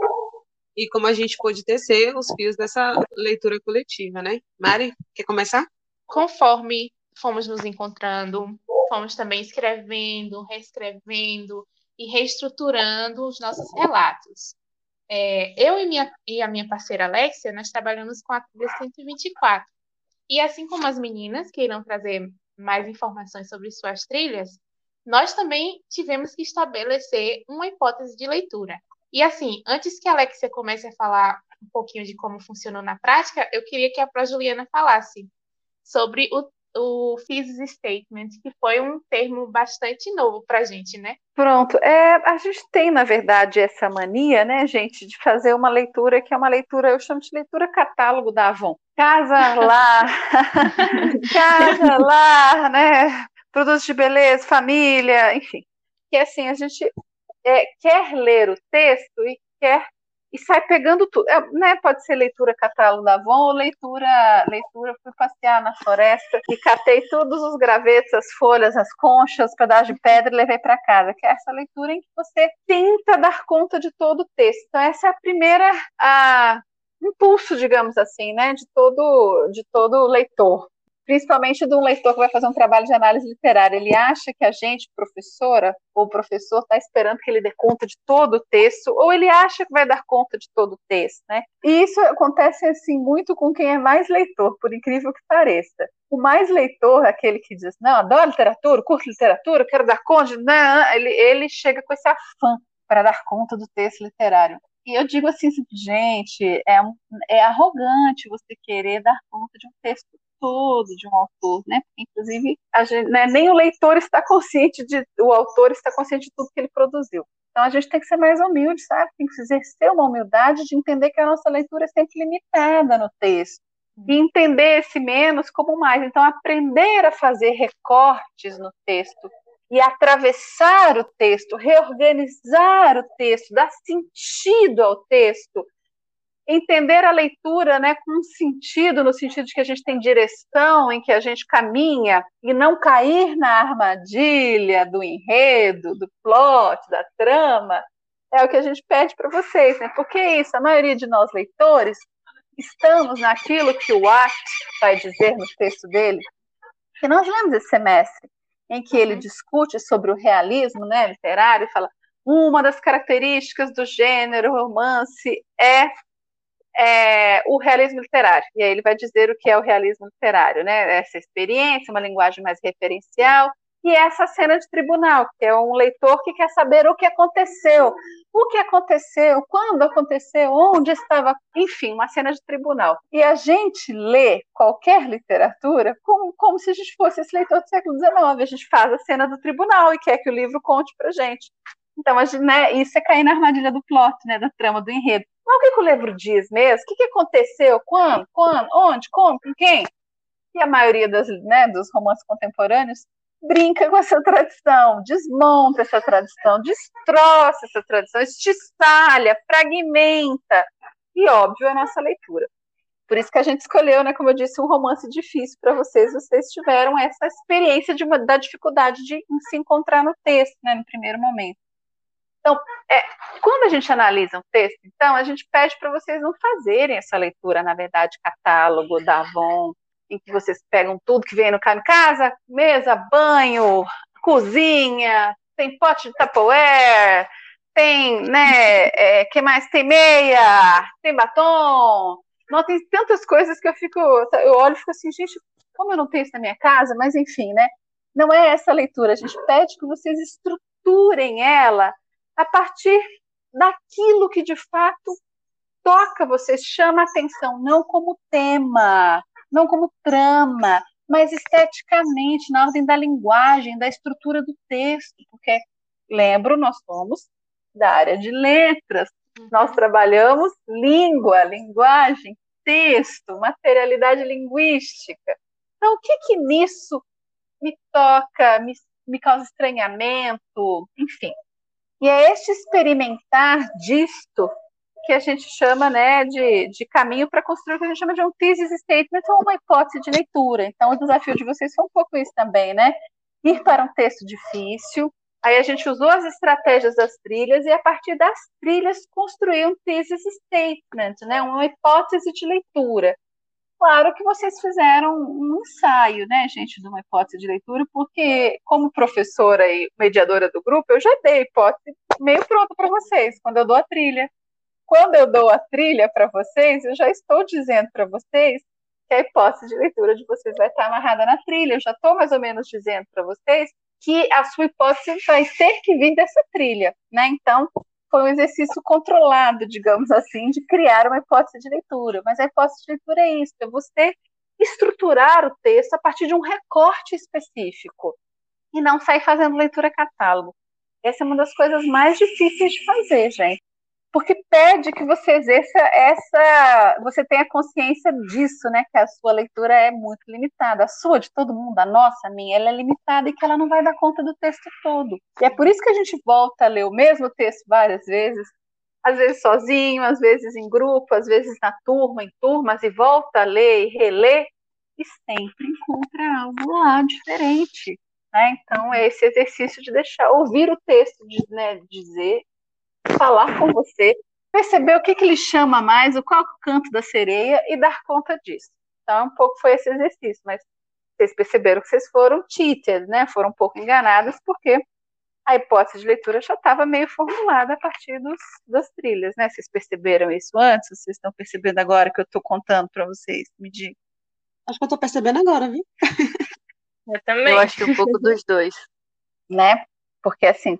e 0.77 0.89
como 0.89 1.07
a 1.07 1.13
gente 1.13 1.37
pôde 1.37 1.65
tecer 1.65 2.17
os 2.17 2.27
fios 2.35 2.57
dessa 2.57 2.95
leitura 3.17 3.61
coletiva, 3.61 4.23
né? 4.23 4.41
Mari, 4.59 4.95
quer 5.15 5.25
começar? 5.25 5.67
Conforme 6.07 6.91
fomos 7.19 7.47
nos 7.47 7.65
encontrando, 7.65 8.59
fomos 8.89 9.15
também 9.15 9.43
escrevendo, 9.43 10.45
reescrevendo 10.45 11.67
e 11.99 12.11
reestruturando 12.11 13.27
os 13.27 13.39
nossos 13.39 13.71
relatos. 13.75 14.55
É, 15.09 15.55
eu 15.63 15.79
e, 15.79 15.87
minha, 15.87 16.11
e 16.27 16.41
a 16.41 16.49
minha 16.49 16.67
parceira 16.67 17.05
Alexia, 17.05 17.53
nós 17.53 17.71
trabalhamos 17.71 18.23
com 18.23 18.33
a 18.33 18.41
trilha 18.41 18.69
124, 18.79 19.67
e 20.33 20.41
assim 20.41 20.67
como 20.67 20.87
as 20.87 20.99
meninas 20.99 21.51
que 21.51 21.63
irão 21.63 21.85
trazer 21.85 22.27
mais 22.57 22.89
informações 22.89 23.51
sobre 23.51 23.71
suas 23.71 24.07
trilhas, 24.07 24.59
nós 25.05 25.35
também 25.35 25.85
tivemos 25.91 26.35
que 26.35 26.41
estabelecer 26.41 27.45
uma 27.47 27.67
hipótese 27.67 28.17
de 28.17 28.27
leitura. 28.27 28.81
E 29.13 29.23
assim, 29.23 29.63
antes 29.67 30.01
que 30.01 30.09
a 30.09 30.13
Alexia 30.13 30.49
comece 30.49 30.87
a 30.87 30.93
falar 30.93 31.39
um 31.63 31.69
pouquinho 31.71 32.07
de 32.07 32.17
como 32.17 32.41
funcionou 32.41 32.81
na 32.81 32.99
prática, 32.99 33.47
eu 33.53 33.63
queria 33.67 33.93
que 33.93 34.01
a 34.01 34.07
Pró 34.07 34.25
Juliana 34.25 34.67
falasse 34.73 35.29
sobre 35.85 36.31
o 36.33 36.51
o 36.77 37.17
thesis 37.27 37.73
statement, 37.73 38.29
que 38.43 38.51
foi 38.61 38.81
um 38.81 39.01
termo 39.11 39.47
bastante 39.47 40.13
novo 40.15 40.43
para 40.47 40.61
a 40.61 40.65
gente, 40.65 40.99
né? 40.99 41.17
Pronto. 41.35 41.77
É, 41.83 42.15
a 42.29 42.39
gente 42.39 42.63
tem, 42.71 42.91
na 42.91 43.05
verdade, 43.05 43.61
essa 43.61 43.89
mania, 43.89 44.45
né, 44.45 44.67
gente, 44.67 45.07
de 45.07 45.17
fazer 45.19 45.55
uma 45.55 45.69
leitura 45.69 46.23
que 46.23 46.33
é 46.33 46.37
uma 46.37 46.49
leitura, 46.49 46.91
eu 46.91 47.01
chamo 47.01 47.21
de 47.21 47.31
leitura 47.33 47.71
catálogo 47.71 48.33
da 48.33 48.49
Avon. 48.49 48.77
Casa 48.97 49.55
lá, 49.55 50.07
casa 51.33 51.99
lá, 51.99 52.69
né? 52.69 53.27
Produtos 53.51 53.85
de 53.85 53.95
beleza, 53.95 54.47
família, 54.47 55.35
enfim. 55.35 55.63
Que 56.11 56.19
assim, 56.19 56.49
a 56.49 56.55
gente 56.55 56.91
é, 57.45 57.65
quer 57.81 58.13
ler 58.15 58.51
o 58.51 58.55
texto 58.71 59.27
e 59.27 59.39
quer 59.61 59.87
e 60.33 60.39
sai 60.39 60.61
pegando 60.63 61.07
tudo. 61.09 61.29
É, 61.29 61.41
né, 61.53 61.77
pode 61.83 62.05
ser 62.05 62.15
leitura 62.15 62.55
catálogo 62.55 63.05
da 63.05 63.15
Avon 63.15 63.49
ou 63.49 63.53
leitura, 63.53 64.45
leitura, 64.49 64.95
fui 65.03 65.13
passear 65.17 65.63
na 65.63 65.75
floresta 65.77 66.41
e 66.49 66.57
catei 66.57 67.07
todos 67.09 67.43
os 67.43 67.57
gravetos, 67.57 68.13
as 68.15 68.33
folhas, 68.39 68.77
as 68.77 68.93
conchas, 68.95 69.51
os 69.51 69.57
pedaços 69.57 69.89
de 69.89 70.01
pedra 70.01 70.33
e 70.33 70.37
levei 70.37 70.59
para 70.59 70.79
casa, 70.79 71.15
que 71.17 71.27
é 71.27 71.33
essa 71.33 71.53
leitura 71.53 71.93
em 71.93 72.01
que 72.01 72.09
você 72.17 72.49
tenta 72.67 73.19
dar 73.19 73.45
conta 73.45 73.79
de 73.79 73.91
todo 73.99 74.21
o 74.21 74.29
texto. 74.37 74.65
Então, 74.69 74.81
essa 74.81 75.09
é 75.09 75.11
a 75.11 75.21
primeira 75.21 75.71
a, 76.01 76.63
impulso, 77.03 77.57
digamos 77.57 77.97
assim, 77.99 78.33
né, 78.33 78.55
de 78.55 78.65
todo, 78.75 79.49
de 79.53 79.65
todo 79.73 80.07
leitor 80.07 80.72
principalmente 81.13 81.67
de 81.67 81.75
um 81.75 81.83
leitor 81.83 82.15
que 82.15 82.21
vai 82.21 82.31
fazer 82.31 82.47
um 82.47 82.55
trabalho 82.55 82.87
de 82.87 82.95
análise 82.95 83.29
literária. 83.29 83.77
Ele 83.77 83.95
acha 83.95 84.33
que 84.35 84.43
a 84.47 84.51
gente, 84.51 84.89
professora 84.97 85.77
ou 85.95 86.09
professor, 86.09 86.61
está 86.61 86.79
esperando 86.79 87.19
que 87.19 87.31
ele 87.31 87.43
dê 87.43 87.53
conta 87.55 87.87
de 87.87 87.99
todo 88.07 88.37
o 88.37 88.45
texto, 88.49 88.89
ou 88.89 89.13
ele 89.13 89.29
acha 89.29 89.67
que 89.67 89.73
vai 89.73 89.87
dar 89.87 90.03
conta 90.07 90.39
de 90.39 90.49
todo 90.55 90.73
o 90.73 90.79
texto, 90.89 91.23
né? 91.29 91.43
E 91.63 91.83
isso 91.83 92.01
acontece 92.01 92.65
assim 92.65 92.99
muito 92.99 93.35
com 93.35 93.53
quem 93.53 93.75
é 93.75 93.79
mais 93.79 94.09
leitor, 94.09 94.57
por 94.59 94.73
incrível 94.73 95.13
que 95.13 95.21
pareça. 95.29 95.87
O 96.09 96.17
mais 96.17 96.49
leitor, 96.49 97.05
aquele 97.05 97.41
que 97.41 97.55
diz, 97.57 97.77
não, 97.79 97.97
adoro 97.97 98.31
literatura, 98.31 98.83
curto 98.83 99.11
literatura, 99.11 99.67
quero 99.69 99.85
dar 99.85 100.03
conta, 100.03 100.35
não, 100.39 100.95
ele, 100.95 101.11
ele 101.11 101.47
chega 101.51 101.83
com 101.83 101.93
esse 101.93 102.09
afã 102.09 102.57
para 102.89 103.03
dar 103.03 103.23
conta 103.27 103.55
do 103.55 103.67
texto 103.75 104.03
literário. 104.03 104.57
E 104.87 104.99
eu 104.99 105.07
digo 105.07 105.29
assim, 105.29 105.51
gente, 105.71 106.43
é, 106.67 106.81
é 107.29 107.43
arrogante 107.45 108.31
você 108.31 108.57
querer 108.63 109.03
dar 109.03 109.19
conta 109.31 109.59
de 109.59 109.67
um 109.67 109.71
texto 109.83 110.09
todo 110.43 110.89
de 110.97 111.07
um 111.07 111.15
autor, 111.15 111.63
né? 111.69 111.81
Inclusive, 111.97 112.59
gente, 112.89 113.09
né, 113.09 113.29
nem 113.29 113.49
o 113.49 113.55
leitor 113.55 113.97
está 113.97 114.21
consciente 114.27 114.85
de, 114.85 115.07
o 115.21 115.33
autor 115.33 115.71
está 115.71 115.95
consciente 115.95 116.27
de 116.27 116.33
tudo 116.37 116.51
que 116.53 116.61
ele 116.61 116.71
produziu. 116.75 117.25
Então 117.53 117.63
a 117.63 117.71
gente 117.71 117.89
tem 117.89 118.01
que 118.01 118.07
ser 118.07 118.17
mais 118.17 118.41
humilde, 118.41 118.83
sabe? 118.85 119.09
Tem 119.17 119.27
que 119.27 119.41
exercer 119.41 119.93
uma 119.93 120.09
humildade 120.09 120.65
de 120.65 120.77
entender 120.77 121.11
que 121.11 121.21
a 121.21 121.27
nossa 121.27 121.49
leitura 121.49 121.85
é 121.85 121.89
sempre 121.89 122.19
limitada 122.19 122.99
no 122.99 123.09
texto. 123.21 123.63
E 124.09 124.17
entender 124.17 124.81
esse 124.81 124.99
menos 124.99 125.51
como 125.51 125.79
mais. 125.79 126.03
Então, 126.03 126.25
aprender 126.25 127.05
a 127.05 127.13
fazer 127.13 127.51
recortes 127.51 128.59
no 128.59 128.73
texto 128.87 129.31
e 129.71 129.81
atravessar 129.81 130.99
o 130.99 131.05
texto, 131.19 131.57
reorganizar 131.57 132.99
o 132.99 133.05
texto, 133.19 133.53
dar 133.53 133.71
sentido 133.85 134.81
ao 134.81 135.05
texto, 135.05 135.65
entender 136.47 137.05
a 137.05 137.11
leitura 137.11 137.79
né, 137.79 137.95
com 138.05 138.23
sentido, 138.23 139.05
no 139.05 139.13
sentido 139.13 139.47
de 139.47 139.55
que 139.55 139.61
a 139.61 139.65
gente 139.65 139.83
tem 139.83 139.99
direção, 139.99 140.91
em 140.91 141.01
que 141.01 141.13
a 141.13 141.21
gente 141.21 141.47
caminha, 141.47 142.25
e 142.43 142.53
não 142.53 142.79
cair 142.79 143.37
na 143.37 143.61
armadilha 143.61 144.85
do 144.87 145.03
enredo, 145.03 145.95
do 145.97 146.11
plot, 146.23 146.81
da 146.91 147.05
trama, 147.17 147.83
é 148.33 148.43
o 148.45 148.49
que 148.49 148.57
a 148.57 148.63
gente 148.63 148.83
pede 148.89 149.15
para 149.15 149.31
vocês, 149.31 149.79
né? 149.79 149.89
Porque 149.95 150.19
é 150.19 150.41
isso, 150.41 150.57
a 150.57 150.61
maioria 150.61 150.97
de 150.97 151.07
nós 151.07 151.31
leitores 151.33 151.99
estamos 152.59 153.21
naquilo 153.21 153.77
que 153.79 153.93
o 153.93 154.01
Watt 154.01 154.33
vai 154.81 154.97
dizer 154.97 155.37
no 155.37 155.47
texto 155.59 155.89
dele, 155.89 156.21
que 157.01 157.09
nós 157.09 157.27
lemos 157.27 157.53
esse 157.55 157.69
semestre, 157.69 158.29
em 158.71 158.83
que 158.83 158.97
ele 158.97 159.17
discute 159.17 159.79
sobre 159.81 160.11
o 160.11 160.17
realismo 160.17 160.87
né, 160.87 161.09
literário 161.09 161.67
e 161.67 161.73
fala 161.73 161.89
uma 162.25 162.63
das 162.63 162.79
características 162.81 163.73
do 163.75 163.85
gênero 163.85 164.53
romance 164.53 165.45
é 165.61 165.89
é, 166.79 167.43
o 167.47 167.59
realismo 167.59 168.01
literário. 168.01 168.47
E 168.57 168.63
aí 168.63 168.71
ele 168.71 168.83
vai 168.83 168.95
dizer 168.95 169.31
o 169.31 169.37
que 169.39 169.51
é 169.51 169.59
o 169.59 169.63
realismo 169.63 170.07
literário, 170.07 170.65
né? 170.65 170.99
Essa 170.99 171.19
experiência, 171.19 171.91
uma 171.93 172.01
linguagem 172.01 172.43
mais 172.43 172.59
referencial, 172.63 173.51
e 173.85 173.93
essa 173.93 174.29
cena 174.29 174.59
de 174.59 174.69
tribunal, 174.71 175.27
que 175.39 175.45
é 175.45 175.57
um 175.57 175.75
leitor 175.75 176.23
que 176.23 176.33
quer 176.35 176.49
saber 176.51 176.87
o 176.87 176.95
que 176.95 177.05
aconteceu, 177.05 177.93
o 178.33 178.47
que 178.49 178.59
aconteceu, 178.59 179.43
quando 179.49 179.83
aconteceu, 179.83 180.53
onde 180.53 180.93
estava, 180.93 181.35
enfim, 181.57 181.93
uma 181.93 182.07
cena 182.07 182.31
de 182.33 182.41
tribunal. 182.47 182.97
E 183.11 183.21
a 183.23 183.35
gente 183.35 183.93
lê 183.93 184.41
qualquer 184.55 185.09
literatura 185.09 185.97
como, 186.05 186.33
como 186.37 186.59
se 186.61 186.71
a 186.71 186.75
gente 186.75 186.95
fosse 186.97 187.21
esse 187.21 187.37
leitor 187.37 187.61
do 187.61 187.69
século 187.69 187.99
XIX. 187.99 188.15
A 188.41 188.45
gente 188.45 188.69
faz 188.69 188.93
a 188.93 188.99
cena 188.99 189.27
do 189.27 189.39
tribunal 189.41 189.93
e 189.93 189.99
quer 189.99 190.19
que 190.19 190.31
o 190.31 190.35
livro 190.35 190.61
conte 190.63 190.95
para 190.97 191.11
gente. 191.11 191.51
Então, 191.99 192.19
a 192.19 192.25
gente, 192.25 192.43
né, 192.43 192.73
isso 192.73 192.97
é 192.97 193.01
cair 193.01 193.23
na 193.23 193.33
armadilha 193.33 193.71
do 193.71 193.83
plot, 193.83 194.17
né, 194.25 194.39
da 194.39 194.51
trama, 194.57 194.81
do 194.81 194.91
enredo. 194.91 195.25
Mas 195.47 195.57
o 195.57 195.61
que, 195.61 195.71
que 195.73 195.81
o 195.81 195.85
livro 195.85 196.17
diz 196.17 196.49
mesmo? 196.51 196.83
O 196.83 196.87
que, 196.87 196.97
que 196.97 197.05
aconteceu? 197.05 197.81
Quando? 197.85 198.27
Quando? 198.33 198.69
Onde? 198.75 199.09
Como? 199.11 199.39
Com 199.41 199.53
quem? 199.55 199.85
E 200.55 200.63
a 200.63 200.67
maioria 200.67 201.09
das, 201.09 201.29
né, 201.45 201.69
dos 201.69 201.89
romances 201.93 202.25
contemporâneos 202.25 203.07
brinca 203.43 203.91
com 203.91 203.97
essa 203.97 204.23
tradição, 204.23 205.03
desmonta 205.05 205.83
essa 205.83 206.01
tradição, 206.01 206.63
destroça 206.63 207.67
essa 207.67 207.83
tradição, 207.87 208.21
estissalha, 208.21 209.37
fragmenta. 209.47 210.65
E, 211.15 211.29
óbvio, 211.29 211.67
é 211.67 211.71
a 211.71 211.75
nossa 211.75 212.01
leitura. 212.01 212.49
Por 213.09 213.19
isso 213.19 213.31
que 213.31 213.39
a 213.39 213.43
gente 213.43 213.61
escolheu, 213.61 214.03
né, 214.05 214.15
como 214.15 214.31
eu 214.31 214.35
disse, 214.35 214.61
um 214.61 214.67
romance 214.67 215.09
difícil 215.11 215.59
para 215.61 215.75
vocês. 215.75 216.13
Vocês 216.13 216.47
tiveram 216.47 216.99
essa 216.99 217.27
experiência 217.27 217.95
de 217.95 218.05
uma, 218.05 218.19
da 218.19 218.37
dificuldade 218.37 219.03
de 219.03 219.23
se 219.51 219.57
encontrar 219.57 220.03
no 220.05 220.15
texto, 220.25 220.57
né, 220.63 220.75
no 220.75 220.85
primeiro 220.85 221.19
momento. 221.19 221.59
Então, 222.43 222.59
é, 222.91 223.01
quando 223.41 223.65
a 223.65 223.69
gente 223.69 223.91
analisa 223.93 224.39
um 224.39 224.43
texto, 224.51 224.81
então, 224.85 225.15
a 225.15 225.23
gente 225.23 225.47
pede 225.51 225.79
para 225.79 225.93
vocês 225.93 226.21
não 226.21 226.33
fazerem 226.35 226.97
essa 226.97 227.17
leitura, 227.17 227.63
na 227.63 227.73
verdade, 227.73 228.19
catálogo 228.21 228.99
da 229.05 229.21
Avon, 229.21 229.73
em 230.11 230.19
que 230.19 230.33
vocês 230.33 230.59
pegam 230.69 230.99
tudo 231.05 231.25
que 231.25 231.37
vem 231.37 231.53
no 231.53 231.61
caminho, 231.61 231.85
casa, 231.87 232.37
mesa, 232.49 232.97
banho, 233.11 233.85
cozinha, 234.23 235.37
tem 235.57 235.79
pote 235.79 236.09
de 236.09 236.15
Tupperware, 236.15 237.29
tem, 237.73 238.23
né, 238.23 238.89
é, 238.89 239.25
que 239.27 239.41
mais? 239.41 239.69
Tem 239.71 239.85
meia, 239.85 240.85
tem 241.01 241.15
batom, 241.15 242.19
não, 242.51 242.65
tem 242.65 242.79
tantas 242.91 243.25
coisas 243.25 243.61
que 243.61 243.69
eu 243.69 243.75
fico, 243.75 244.01
eu 244.01 244.55
olho 244.55 244.75
e 244.75 244.79
fico 244.79 244.91
assim, 244.91 245.11
gente, 245.13 245.39
como 245.75 245.93
eu 245.93 245.97
não 245.97 246.09
tenho 246.09 246.23
isso 246.23 246.33
na 246.35 246.41
minha 246.41 246.57
casa, 246.59 246.95
mas 246.97 247.15
enfim, 247.15 247.53
né, 247.53 247.69
não 248.15 248.33
é 248.33 248.49
essa 248.49 248.73
leitura, 248.73 249.13
a 249.13 249.17
gente 249.17 249.37
pede 249.47 249.77
que 249.79 249.87
vocês 249.87 250.19
estruturem 250.19 251.41
ela 251.43 251.95
a 252.37 252.45
partir 252.45 253.01
daquilo 253.53 254.29
que 254.29 254.43
de 254.43 254.57
fato 254.57 255.17
toca 255.83 256.25
você, 256.27 256.57
chama 256.57 257.03
atenção, 257.03 257.59
não 257.59 257.83
como 257.83 258.19
tema, 258.31 259.23
não 259.51 259.67
como 259.67 259.93
trama, 260.03 260.83
mas 261.09 261.33
esteticamente, 261.33 262.51
na 262.51 262.67
ordem 262.67 262.85
da 262.85 262.97
linguagem, 262.97 263.79
da 263.79 263.89
estrutura 263.89 264.43
do 264.43 264.57
texto, 264.69 265.17
porque, 265.31 265.59
lembro, 266.11 266.57
nós 266.57 266.77
somos 266.87 267.29
da 267.75 267.91
área 267.91 268.17
de 268.17 268.31
letras, 268.31 269.11
nós 269.51 269.73
trabalhamos 269.73 270.53
língua, 270.69 271.45
linguagem, 271.45 272.37
texto, 272.65 273.39
materialidade 273.39 274.23
linguística. 274.25 275.37
Então, 275.77 275.95
o 275.95 275.99
que 275.99 276.17
que 276.27 276.37
nisso 276.37 277.03
me 277.61 277.77
toca, 277.91 278.61
me, 278.61 278.73
me 279.07 279.19
causa 279.19 279.45
estranhamento, 279.45 280.89
enfim. 280.97 281.33
E 282.03 282.09
é 282.09 282.33
este 282.33 282.51
experimentar 282.51 283.61
disto 283.77 284.51
que 285.07 285.13
a 285.13 285.21
gente 285.21 285.49
chama 285.57 285.89
né, 285.89 286.25
de, 286.25 286.69
de 286.69 286.85
caminho 286.87 287.31
para 287.31 287.43
construir 287.43 287.77
o 287.77 287.79
que 287.79 287.85
a 287.85 287.89
gente 287.89 287.99
chama 287.99 288.13
de 288.13 288.23
um 288.25 288.33
thesis 288.37 288.71
statement 288.81 289.23
ou 289.29 289.43
uma 289.43 289.55
hipótese 289.55 290.01
de 290.01 290.11
leitura. 290.11 290.67
Então, 290.67 290.91
o 290.91 290.99
desafio 290.99 291.37
de 291.37 291.45
vocês 291.45 291.73
foi 291.73 291.85
um 291.85 291.91
pouco 291.95 292.17
isso 292.17 292.33
também, 292.35 292.75
né? 292.75 292.93
Ir 293.45 293.63
para 293.63 293.85
um 293.85 293.93
texto 293.95 294.27
difícil, 294.27 295.13
aí 295.45 295.57
a 295.59 295.63
gente 295.63 295.89
usou 295.89 296.09
as 296.09 296.25
estratégias 296.25 296.97
das 296.97 297.13
trilhas 297.23 297.65
e, 297.67 297.71
a 297.71 297.79
partir 297.79 298.17
das 298.17 298.39
trilhas, 298.61 298.99
construir 299.13 299.67
um 299.67 299.77
thesis 299.85 300.23
statement, 300.47 301.15
né? 301.23 301.41
uma 301.41 301.65
hipótese 301.65 302.33
de 302.33 302.47
leitura. 302.47 303.17
Claro 303.83 304.15
que 304.15 304.23
vocês 304.23 304.61
fizeram 304.61 305.17
um 305.19 305.61
ensaio, 305.61 306.25
né, 306.29 306.47
gente, 306.49 306.81
de 306.81 306.87
uma 306.87 307.01
hipótese 307.01 307.37
de 307.37 307.49
leitura, 307.49 307.85
porque, 307.93 308.57
como 308.65 308.93
professora 308.93 309.67
e 309.67 309.91
mediadora 309.99 310.49
do 310.53 310.63
grupo, 310.63 310.93
eu 310.93 311.01
já 311.01 311.11
dei 311.25 311.43
hipótese 311.43 311.97
meio 312.21 312.47
pronta 312.47 312.75
para 312.77 312.87
vocês, 312.89 313.41
quando 313.43 313.57
eu 313.57 313.67
dou 313.67 313.77
a 313.77 313.83
trilha 313.83 314.29
quando 314.93 315.15
eu 315.15 315.27
dou 315.33 315.49
a 315.49 315.59
trilha 315.59 316.07
para 316.13 316.29
vocês, 316.29 316.85
eu 316.85 316.95
já 316.95 317.09
estou 317.09 317.47
dizendo 317.47 317.89
para 317.95 318.05
vocês 318.05 318.63
que 319.09 319.15
a 319.15 319.21
hipótese 319.21 319.67
de 319.69 319.75
leitura 319.77 320.15
de 320.15 320.23
vocês 320.27 320.55
vai 320.59 320.67
estar 320.67 320.87
amarrada 320.87 321.25
na 321.25 321.39
trilha. 321.47 321.75
Eu 321.75 321.81
já 321.81 321.93
estou 321.93 322.15
mais 322.15 322.31
ou 322.31 322.39
menos 322.39 322.69
dizendo 322.69 323.07
para 323.15 323.25
vocês 323.25 323.71
que 324.03 324.31
a 324.31 324.45
sua 324.45 324.67
hipótese 324.67 325.17
vai 325.27 325.47
ter 325.47 325.81
que 325.83 325.97
vir 325.97 326.15
dessa 326.15 326.43
trilha, 326.53 326.95
né? 327.11 327.29
Então, 327.29 327.69
foi 328.13 328.23
um 328.25 328.29
exercício 328.29 328.83
controlado, 328.85 329.67
digamos 329.67 330.11
assim, 330.11 330.51
de 330.51 330.65
criar 330.67 331.07
uma 331.07 331.17
hipótese 331.17 331.59
de 331.59 331.69
leitura. 331.71 332.21
Mas 332.25 332.39
a 332.39 332.45
hipótese 332.45 332.85
de 332.87 332.93
leitura 332.93 333.23
é 333.23 333.43
isso, 333.43 333.55
é 333.61 333.67
você 333.67 334.15
estruturar 334.61 335.47
o 335.47 335.57
texto 335.63 335.95
a 335.95 335.99
partir 335.99 336.27
de 336.27 336.35
um 336.35 336.41
recorte 336.41 337.17
específico 337.17 338.15
e 338.75 338.83
não 338.83 339.01
sair 339.01 339.21
fazendo 339.21 339.57
leitura 339.57 339.91
catálogo. 339.91 340.55
Essa 341.03 341.25
é 341.25 341.27
uma 341.27 341.37
das 341.37 341.53
coisas 341.55 341.85
mais 341.87 342.19
difíceis 342.19 342.73
de 342.73 342.85
fazer, 342.85 343.31
gente 343.31 343.72
porque 344.13 344.35
pede 344.51 344.93
que 344.93 345.05
você 345.05 345.33
exerça 345.33 345.79
essa, 345.79 346.99
você 347.03 347.25
tenha 347.25 347.47
consciência 347.49 348.13
disso, 348.29 348.69
né, 348.71 348.85
que 348.93 348.99
a 348.99 349.07
sua 349.07 349.33
leitura 349.33 349.75
é 349.75 349.91
muito 349.91 350.21
limitada, 350.29 350.85
a 350.85 350.89
sua, 350.89 351.19
de 351.19 351.33
todo 351.33 351.55
mundo, 351.55 351.79
a 351.79 351.87
nossa, 351.87 352.29
a 352.29 352.31
minha, 352.31 352.57
ela 352.57 352.69
é 352.69 352.73
limitada 352.73 353.29
e 353.29 353.33
que 353.33 353.45
ela 353.45 353.57
não 353.57 353.69
vai 353.69 353.83
dar 353.83 353.95
conta 353.95 354.23
do 354.23 354.35
texto 354.35 354.69
todo. 354.83 355.17
E 355.41 355.45
é 355.47 355.51
por 355.51 355.67
isso 355.67 355.81
que 355.81 355.91
a 355.91 355.95
gente 355.95 356.21
volta 356.25 356.67
a 356.67 356.69
ler 356.69 356.85
o 356.85 356.91
mesmo 356.91 357.31
texto 357.31 357.65
várias 357.67 358.05
vezes, 358.05 358.47
às 359.03 359.17
vezes 359.17 359.41
sozinho, 359.41 360.03
às 360.03 360.21
vezes 360.21 360.55
em 360.57 360.69
grupo, 360.69 361.15
às 361.15 361.27
vezes 361.27 361.57
na 361.63 361.73
turma, 361.85 362.23
em 362.23 362.31
turmas, 362.41 362.83
e 362.83 362.91
volta 362.91 363.41
a 363.41 363.45
ler 363.45 363.87
e 363.87 363.99
reler, 363.99 364.47
e 364.99 365.05
sempre 365.05 365.67
encontra 365.67 366.43
algo 366.43 366.73
lá 366.73 367.03
diferente. 367.03 367.99
Né? 368.33 368.57
Então, 368.63 368.93
é 368.95 369.07
esse 369.07 369.25
exercício 369.25 369.83
de 369.83 369.93
deixar, 369.93 370.31
ouvir 370.31 370.71
o 370.71 370.79
texto, 370.87 371.27
de, 371.27 371.39
né, 371.51 371.81
dizer 371.91 372.43
falar 373.19 373.59
com 373.59 373.73
você, 373.73 374.15
perceber 374.53 374.97
o 374.97 375.03
que, 375.03 375.15
que 375.15 375.25
lhe 375.25 375.37
chama 375.37 375.81
mais, 375.81 376.17
o 376.17 376.23
qual 376.23 376.41
é 376.41 376.45
o 376.45 376.59
canto 376.61 376.91
da 376.91 377.03
sereia 377.03 377.63
e 377.69 377.77
dar 377.77 378.03
conta 378.05 378.39
disso. 378.45 378.71
Então, 379.03 379.27
um 379.27 379.35
pouco 379.35 379.59
foi 379.61 379.75
esse 379.75 379.91
exercício, 379.91 380.43
mas 380.45 380.63
vocês 381.17 381.35
perceberam 381.35 381.81
que 381.81 381.89
vocês 381.89 382.09
foram 382.09 382.45
cheated, 382.49 383.07
né? 383.07 383.27
Foram 383.27 383.51
um 383.51 383.55
pouco 383.55 383.79
enganadas, 383.79 384.37
porque 384.45 384.81
a 385.47 385.57
hipótese 385.57 386.01
de 386.01 386.07
leitura 386.07 386.41
já 386.41 386.55
estava 386.55 386.87
meio 386.87 387.09
formulada 387.09 387.75
a 387.75 387.77
partir 387.77 388.21
dos, 388.21 388.41
das 388.67 388.89
trilhas, 388.91 389.35
né? 389.37 389.49
Vocês 389.49 389.69
perceberam 389.69 390.31
isso 390.31 390.57
antes? 390.59 390.89
Vocês 390.89 391.17
estão 391.17 391.33
percebendo 391.33 391.79
agora 391.79 392.13
que 392.13 392.21
eu 392.21 392.25
estou 392.25 392.43
contando 392.43 392.89
para 392.93 393.07
vocês? 393.07 393.49
Me 393.59 393.71
diga. 393.71 393.97
Acho 394.69 394.79
que 394.79 394.85
eu 394.85 394.87
estou 394.87 394.99
percebendo 394.99 395.41
agora, 395.41 395.69
viu? 395.69 395.85
Eu 397.05 397.21
também. 397.25 397.53
Eu 397.53 397.59
acho 397.59 397.77
que 397.77 397.85
um 397.85 397.97
pouco 397.97 398.19
dos 398.19 398.45
dois. 398.45 398.75
Né? 399.51 399.85
Porque, 400.23 400.47
assim, 400.47 400.79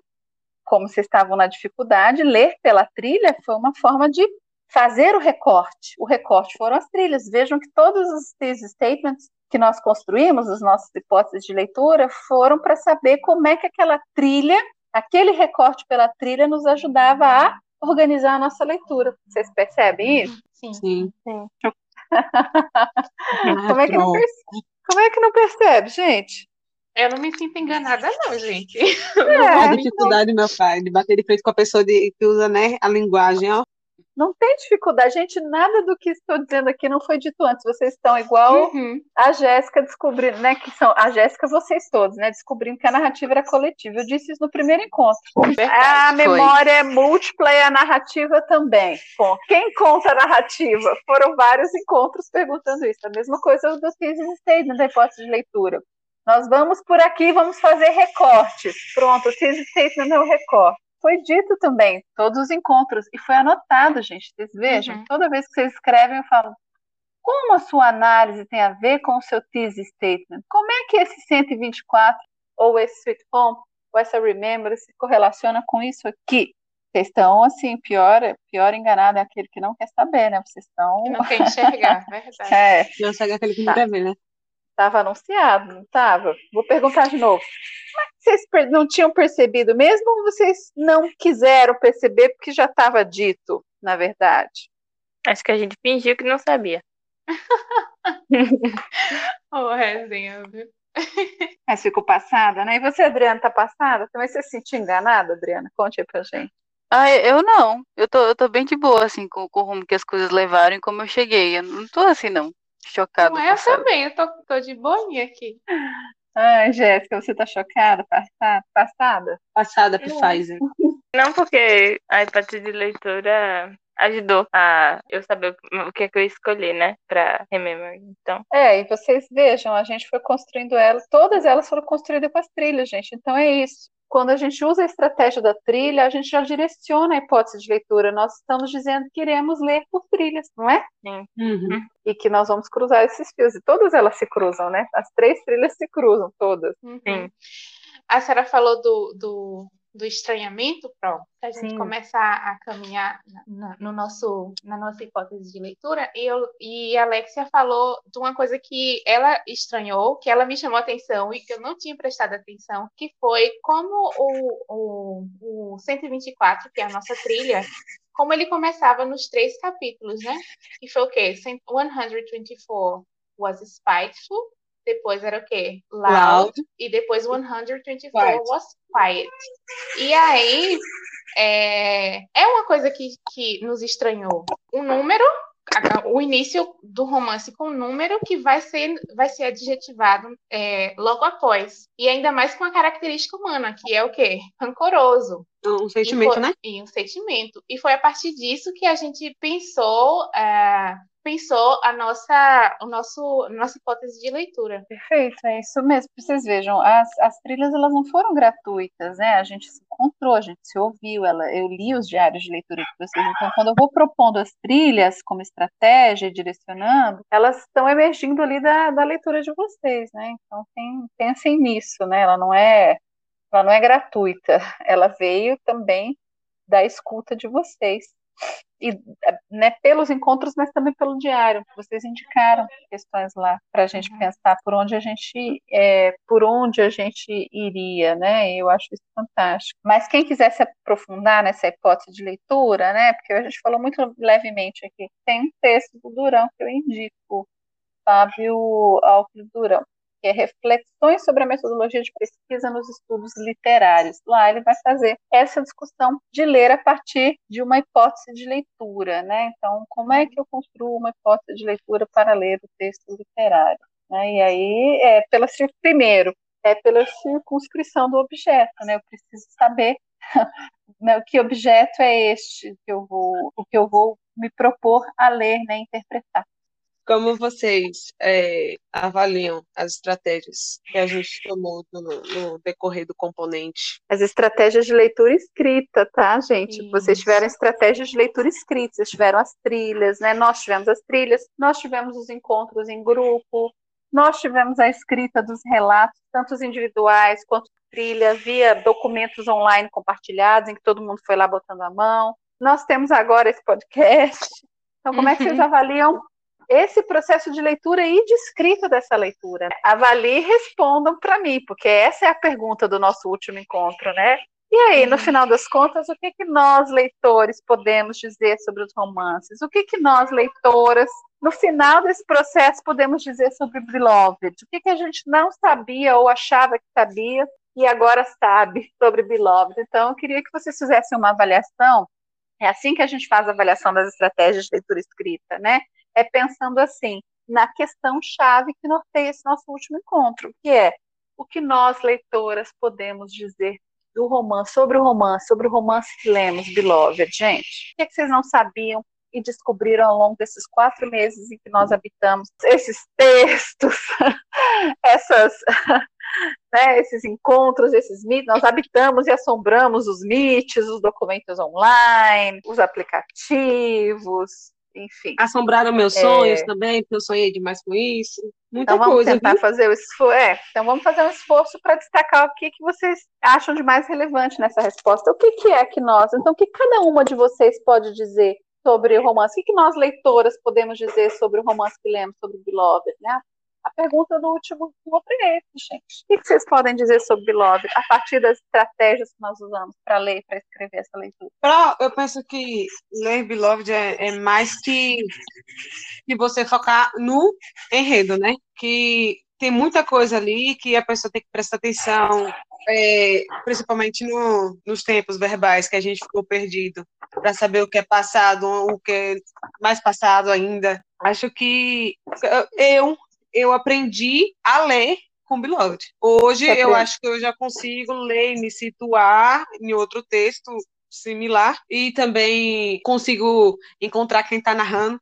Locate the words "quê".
171.09-171.35, 175.45-175.81, 194.11-194.39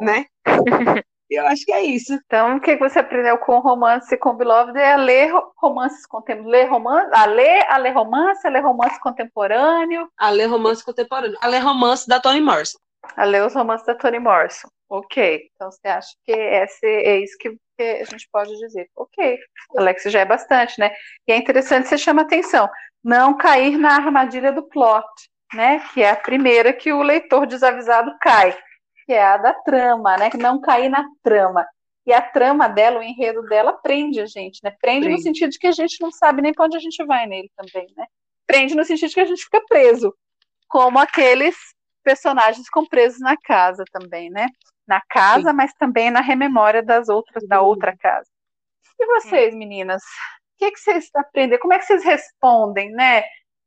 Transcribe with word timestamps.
né? 0.00 0.26
Eu 1.30 1.46
acho 1.46 1.64
que 1.64 1.72
é 1.72 1.80
isso. 1.82 2.12
Então, 2.26 2.56
o 2.56 2.60
que 2.60 2.76
você 2.76 2.98
aprendeu 2.98 3.38
com 3.38 3.58
romance 3.58 4.14
com 4.18 4.34
Beloved 4.36 4.78
é 4.78 4.96
ler 4.98 5.32
ro- 5.32 5.50
romances 5.56 6.04
contemporâneos, 6.04 6.52
ler 6.52 6.68
romance, 6.68 7.08
a 7.14 7.24
ler, 7.24 7.66
a 7.70 7.78
ler 7.78 7.92
romance, 7.94 8.46
a 8.46 8.50
ler 8.50 8.60
romance 8.62 9.00
contemporâneo, 9.00 10.08
A 10.18 10.28
ler 10.28 10.44
romance 10.46 10.84
contemporâneo. 10.84 11.38
A 11.40 11.46
ler 11.46 11.60
romance 11.60 12.06
da 12.06 12.20
Toni 12.20 12.40
Morrison. 12.42 12.78
a 13.16 13.24
ler 13.24 13.46
os 13.46 13.54
romances 13.54 13.86
da 13.86 13.94
Toni 13.94 14.18
Morrison. 14.18 14.68
Ok, 14.94 15.48
então 15.54 15.70
você 15.70 15.88
acha 15.88 16.10
que 16.22 16.32
esse 16.32 16.84
é 16.84 17.18
isso 17.20 17.38
que 17.38 17.48
a 17.80 18.04
gente 18.04 18.28
pode 18.30 18.54
dizer, 18.58 18.90
ok, 18.94 19.38
Alex 19.74 20.02
já 20.02 20.20
é 20.20 20.24
bastante, 20.26 20.78
né? 20.78 20.94
E 21.26 21.32
é 21.32 21.36
interessante, 21.38 21.88
você 21.88 21.96
chama 21.96 22.20
atenção, 22.20 22.68
não 23.02 23.34
cair 23.34 23.78
na 23.78 23.94
armadilha 23.94 24.52
do 24.52 24.68
plot, 24.68 25.06
né? 25.54 25.80
Que 25.94 26.02
é 26.02 26.10
a 26.10 26.16
primeira 26.16 26.74
que 26.74 26.92
o 26.92 27.00
leitor 27.00 27.46
desavisado 27.46 28.14
cai, 28.20 28.54
que 29.06 29.14
é 29.14 29.24
a 29.24 29.38
da 29.38 29.54
trama, 29.54 30.18
né? 30.18 30.28
Que 30.28 30.36
não 30.36 30.60
cair 30.60 30.90
na 30.90 31.02
trama. 31.22 31.66
E 32.04 32.12
a 32.12 32.20
trama 32.20 32.68
dela, 32.68 33.00
o 33.00 33.02
enredo 33.02 33.40
dela, 33.44 33.72
prende 33.72 34.20
a 34.20 34.26
gente, 34.26 34.60
né? 34.62 34.76
Prende, 34.78 35.06
prende. 35.06 35.16
no 35.16 35.22
sentido 35.22 35.52
de 35.52 35.58
que 35.58 35.68
a 35.68 35.72
gente 35.72 36.02
não 36.02 36.12
sabe 36.12 36.42
nem 36.42 36.52
para 36.52 36.66
onde 36.66 36.76
a 36.76 36.80
gente 36.80 37.02
vai 37.06 37.24
nele 37.24 37.50
também, 37.56 37.86
né? 37.96 38.04
Prende 38.46 38.74
no 38.74 38.84
sentido 38.84 39.08
de 39.08 39.14
que 39.14 39.20
a 39.20 39.24
gente 39.24 39.42
fica 39.42 39.64
preso, 39.66 40.14
como 40.68 40.98
aqueles 40.98 41.56
personagens 42.04 42.68
com 42.68 42.84
presos 42.84 43.20
na 43.20 43.38
casa 43.38 43.84
também, 43.90 44.28
né? 44.28 44.48
Na 44.86 45.00
casa, 45.00 45.50
Sim. 45.50 45.56
mas 45.56 45.72
também 45.74 46.10
na 46.10 46.20
rememória 46.20 46.82
das 46.82 47.08
outras, 47.08 47.46
da 47.46 47.60
outra 47.60 47.96
casa. 47.96 48.28
E 48.98 49.06
vocês, 49.06 49.54
meninas? 49.54 50.02
O 50.02 50.58
que, 50.58 50.70
que 50.70 50.78
vocês 50.78 51.08
aprendem? 51.14 51.58
Como 51.58 51.72
é 51.72 51.78
que 51.78 51.84
vocês 51.84 52.04
respondem, 52.04 52.90
né? 52.90 53.22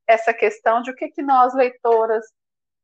Essa 0.08 0.34
questão 0.34 0.82
de 0.82 0.92
o 0.92 0.96
que, 0.96 1.10
que 1.10 1.22
nós, 1.22 1.54
leitoras, 1.54 2.26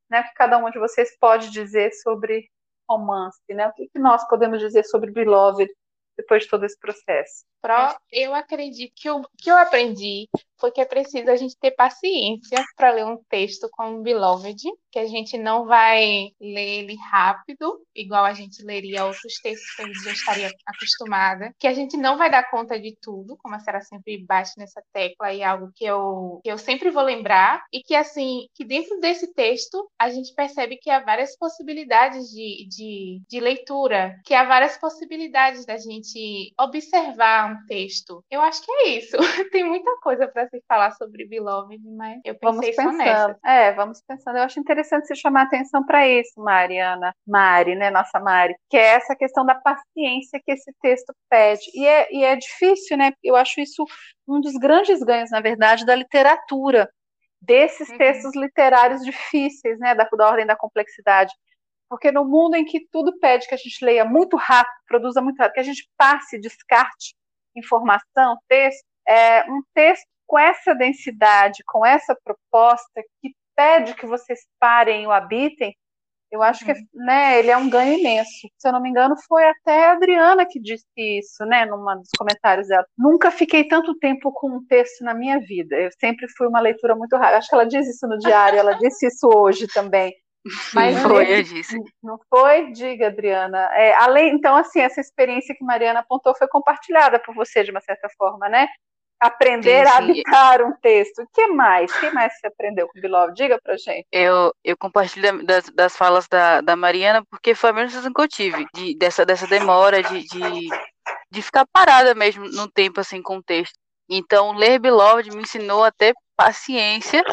né? 0.09 0.23
Que 0.23 0.33
cada 0.33 0.57
uma 0.57 0.71
de 0.71 0.79
vocês 0.79 1.17
pode 1.17 1.49
dizer 1.49 1.91
sobre 1.93 2.49
romance, 2.89 3.41
né? 3.49 3.67
O 3.67 3.73
que, 3.73 3.87
que 3.87 3.99
nós 3.99 4.27
podemos 4.27 4.59
dizer 4.59 4.83
sobre 4.83 5.11
Beloved 5.11 5.69
depois 6.17 6.43
de 6.43 6.49
todo 6.49 6.65
esse 6.65 6.77
processo? 6.79 7.45
Pro, 7.61 7.95
eu 8.11 8.33
acredito 8.33 8.93
que 8.95 9.09
o 9.09 9.21
que 9.37 9.51
eu 9.51 9.57
aprendi 9.57 10.27
foi 10.61 10.71
que 10.71 10.79
é 10.79 10.85
preciso 10.85 11.29
a 11.29 11.35
gente 11.35 11.57
ter 11.57 11.71
paciência 11.71 12.63
para 12.77 12.91
ler 12.91 13.05
um 13.05 13.17
texto 13.27 13.67
como 13.71 14.03
Beloved, 14.03 14.61
que 14.91 14.99
a 14.99 15.07
gente 15.07 15.37
não 15.37 15.65
vai 15.65 16.29
ler 16.39 16.83
ele 16.83 16.95
rápido, 16.95 17.81
igual 17.95 18.23
a 18.23 18.33
gente 18.33 18.63
leria 18.63 19.05
outros 19.05 19.33
textos 19.41 19.75
que 19.75 19.81
a 19.81 19.87
gente 19.87 20.03
já 20.03 20.11
estaria 20.11 20.51
acostumada, 20.67 21.51
que 21.57 21.67
a 21.67 21.73
gente 21.73 21.97
não 21.97 22.15
vai 22.15 22.29
dar 22.29 22.49
conta 22.51 22.79
de 22.79 22.95
tudo, 23.01 23.35
como 23.37 23.55
a 23.55 23.59
Sarah 23.59 23.81
sempre 23.81 24.23
bate 24.23 24.51
nessa 24.57 24.83
tecla, 24.93 25.33
e 25.33 25.41
é 25.41 25.45
algo 25.45 25.71
que 25.75 25.83
eu, 25.83 26.39
que 26.43 26.51
eu 26.51 26.57
sempre 26.59 26.91
vou 26.91 27.03
lembrar, 27.03 27.63
e 27.73 27.81
que 27.81 27.95
assim, 27.95 28.47
que 28.53 28.63
dentro 28.63 28.99
desse 28.99 29.33
texto 29.33 29.89
a 29.97 30.09
gente 30.09 30.33
percebe 30.35 30.77
que 30.77 30.91
há 30.91 30.99
várias 30.99 31.35
possibilidades 31.37 32.29
de, 32.29 32.67
de, 32.69 33.21
de 33.27 33.39
leitura, 33.39 34.19
que 34.23 34.35
há 34.35 34.43
várias 34.43 34.77
possibilidades 34.77 35.65
da 35.65 35.77
gente 35.77 36.53
observar 36.59 37.50
um 37.51 37.65
texto. 37.65 38.23
Eu 38.29 38.41
acho 38.41 38.63
que 38.63 38.71
é 38.71 38.89
isso. 38.89 39.17
Tem 39.51 39.63
muita 39.63 39.89
coisa 40.01 40.27
para 40.27 40.47
se 40.47 40.61
falar 40.67 40.91
sobre 40.91 41.25
Beloved, 41.25 41.81
mas 41.89 42.19
eu 42.23 42.35
pensei 42.35 42.73
vamos 42.73 42.97
pensando. 42.97 43.35
É, 43.45 43.73
vamos 43.73 44.01
pensando. 44.01 44.37
Eu 44.37 44.43
acho 44.43 44.59
interessante 44.59 45.07
você 45.07 45.15
chamar 45.15 45.43
atenção 45.43 45.85
para 45.85 46.07
isso, 46.07 46.41
Mariana, 46.41 47.13
Mari, 47.27 47.75
né, 47.75 47.89
nossa 47.89 48.19
Mari, 48.19 48.55
que 48.69 48.77
é 48.77 48.95
essa 48.95 49.15
questão 49.15 49.45
da 49.45 49.55
paciência 49.55 50.41
que 50.43 50.51
esse 50.51 50.71
texto 50.81 51.13
pede. 51.29 51.63
E 51.73 51.85
é, 51.85 52.13
e 52.13 52.23
é 52.23 52.35
difícil, 52.35 52.97
né? 52.97 53.11
Eu 53.23 53.35
acho 53.35 53.59
isso 53.59 53.85
um 54.27 54.39
dos 54.39 54.53
grandes 54.53 55.01
ganhos, 55.03 55.29
na 55.31 55.41
verdade, 55.41 55.85
da 55.85 55.95
literatura, 55.95 56.89
desses 57.41 57.89
uhum. 57.89 57.97
textos 57.97 58.35
literários 58.35 59.03
difíceis, 59.03 59.79
né, 59.79 59.95
da, 59.95 60.07
da 60.11 60.27
ordem 60.27 60.45
da 60.45 60.55
complexidade. 60.55 61.33
Porque 61.89 62.11
no 62.11 62.23
mundo 62.23 62.55
em 62.55 62.63
que 62.63 62.87
tudo 62.89 63.19
pede 63.19 63.47
que 63.47 63.53
a 63.53 63.57
gente 63.57 63.83
leia 63.83 64.05
muito 64.05 64.37
rápido, 64.37 64.73
produza 64.87 65.21
muito 65.21 65.37
rápido, 65.37 65.55
que 65.55 65.59
a 65.59 65.63
gente 65.63 65.89
passe, 65.97 66.39
descarte 66.39 67.13
informação, 67.55 68.37
texto, 68.47 68.85
é 69.07 69.43
um 69.49 69.61
texto 69.73 70.05
com 70.27 70.39
essa 70.39 70.73
densidade, 70.73 71.63
com 71.65 71.85
essa 71.85 72.15
proposta 72.23 73.01
que 73.21 73.33
pede 73.55 73.93
que 73.95 74.05
vocês 74.05 74.39
parem 74.59 75.03
e 75.03 75.07
o 75.07 75.11
habitem, 75.11 75.75
eu 76.31 76.41
acho 76.41 76.63
que 76.63 76.71
uhum. 76.71 76.77
né, 76.93 77.37
ele 77.37 77.51
é 77.51 77.57
um 77.57 77.69
ganho 77.69 77.99
imenso. 77.99 78.47
Se 78.57 78.67
eu 78.67 78.71
não 78.71 78.81
me 78.81 78.89
engano, 78.89 79.15
foi 79.27 79.43
até 79.43 79.87
a 79.87 79.91
Adriana 79.91 80.45
que 80.49 80.61
disse 80.61 80.85
isso, 80.97 81.45
né, 81.45 81.65
num 81.65 81.83
dos 81.83 82.09
comentários 82.17 82.69
dela. 82.69 82.85
Nunca 82.97 83.29
fiquei 83.29 83.67
tanto 83.67 83.93
tempo 83.99 84.31
com 84.31 84.49
um 84.49 84.65
texto 84.65 85.03
na 85.03 85.13
minha 85.13 85.39
vida. 85.39 85.75
Eu 85.75 85.89
sempre 85.99 86.27
fui 86.37 86.47
uma 86.47 86.61
leitura 86.61 86.95
muito 86.95 87.17
rara. 87.17 87.37
Acho 87.37 87.49
que 87.49 87.55
ela 87.55 87.65
diz 87.65 87.85
isso 87.85 88.07
no 88.07 88.17
diário, 88.17 88.57
ela 88.57 88.75
disse 88.75 89.07
isso 89.07 89.27
hoje 89.27 89.67
também. 89.67 90.13
Mas 90.73 91.01
foi, 91.01 91.37
eu 91.37 91.43
disse. 91.43 91.77
Não 92.01 92.19
foi? 92.29 92.71
Diga, 92.71 93.07
Adriana. 93.07 93.69
É, 93.73 93.93
além, 93.95 94.33
então, 94.33 94.55
assim, 94.55 94.79
essa 94.79 94.99
experiência 94.99 95.55
que 95.55 95.63
Mariana 95.63 95.99
apontou 95.99 96.35
foi 96.35 96.47
compartilhada 96.47 97.19
por 97.19 97.35
você, 97.35 97.63
de 97.63 97.71
uma 97.71 97.81
certa 97.81 98.09
forma, 98.17 98.49
né? 98.49 98.67
Aprender 99.19 99.85
sim, 99.85 99.91
sim. 99.91 99.95
a 99.95 99.97
habitar 99.97 100.61
um 100.63 100.73
texto. 100.81 101.21
O 101.21 101.27
que 101.31 101.47
mais? 101.47 101.95
O 101.95 101.99
que 101.99 102.09
mais 102.09 102.33
você 102.33 102.47
aprendeu 102.47 102.87
com 102.87 102.97
o 102.97 103.01
Bilov? 103.01 103.33
Diga 103.33 103.59
pra 103.61 103.77
gente. 103.77 104.07
Eu, 104.11 104.51
eu 104.63 104.75
compartilho 104.75 105.45
das, 105.45 105.69
das 105.69 105.95
falas 105.95 106.27
da, 106.27 106.59
da 106.61 106.75
Mariana, 106.75 107.23
porque 107.29 107.53
foi 107.53 107.69
a 107.69 107.73
mesma 107.73 107.89
sensação 107.89 108.11
que 108.11 108.21
eu 108.21 108.27
tive, 108.27 108.65
de, 108.73 108.97
dessa, 108.97 109.23
dessa 109.23 109.45
demora, 109.45 110.01
de, 110.01 110.23
de, 110.23 110.69
de 111.29 111.41
ficar 111.43 111.67
parada 111.71 112.15
mesmo 112.15 112.49
no 112.49 112.67
tempo, 112.67 112.99
assim, 112.99 113.21
com 113.21 113.37
o 113.37 113.43
texto. 113.43 113.75
Então, 114.09 114.53
ler 114.53 114.79
Beloved 114.79 115.29
me 115.29 115.43
ensinou 115.43 115.83
a 115.83 115.91
ter 115.91 116.15
paciência 116.35 117.23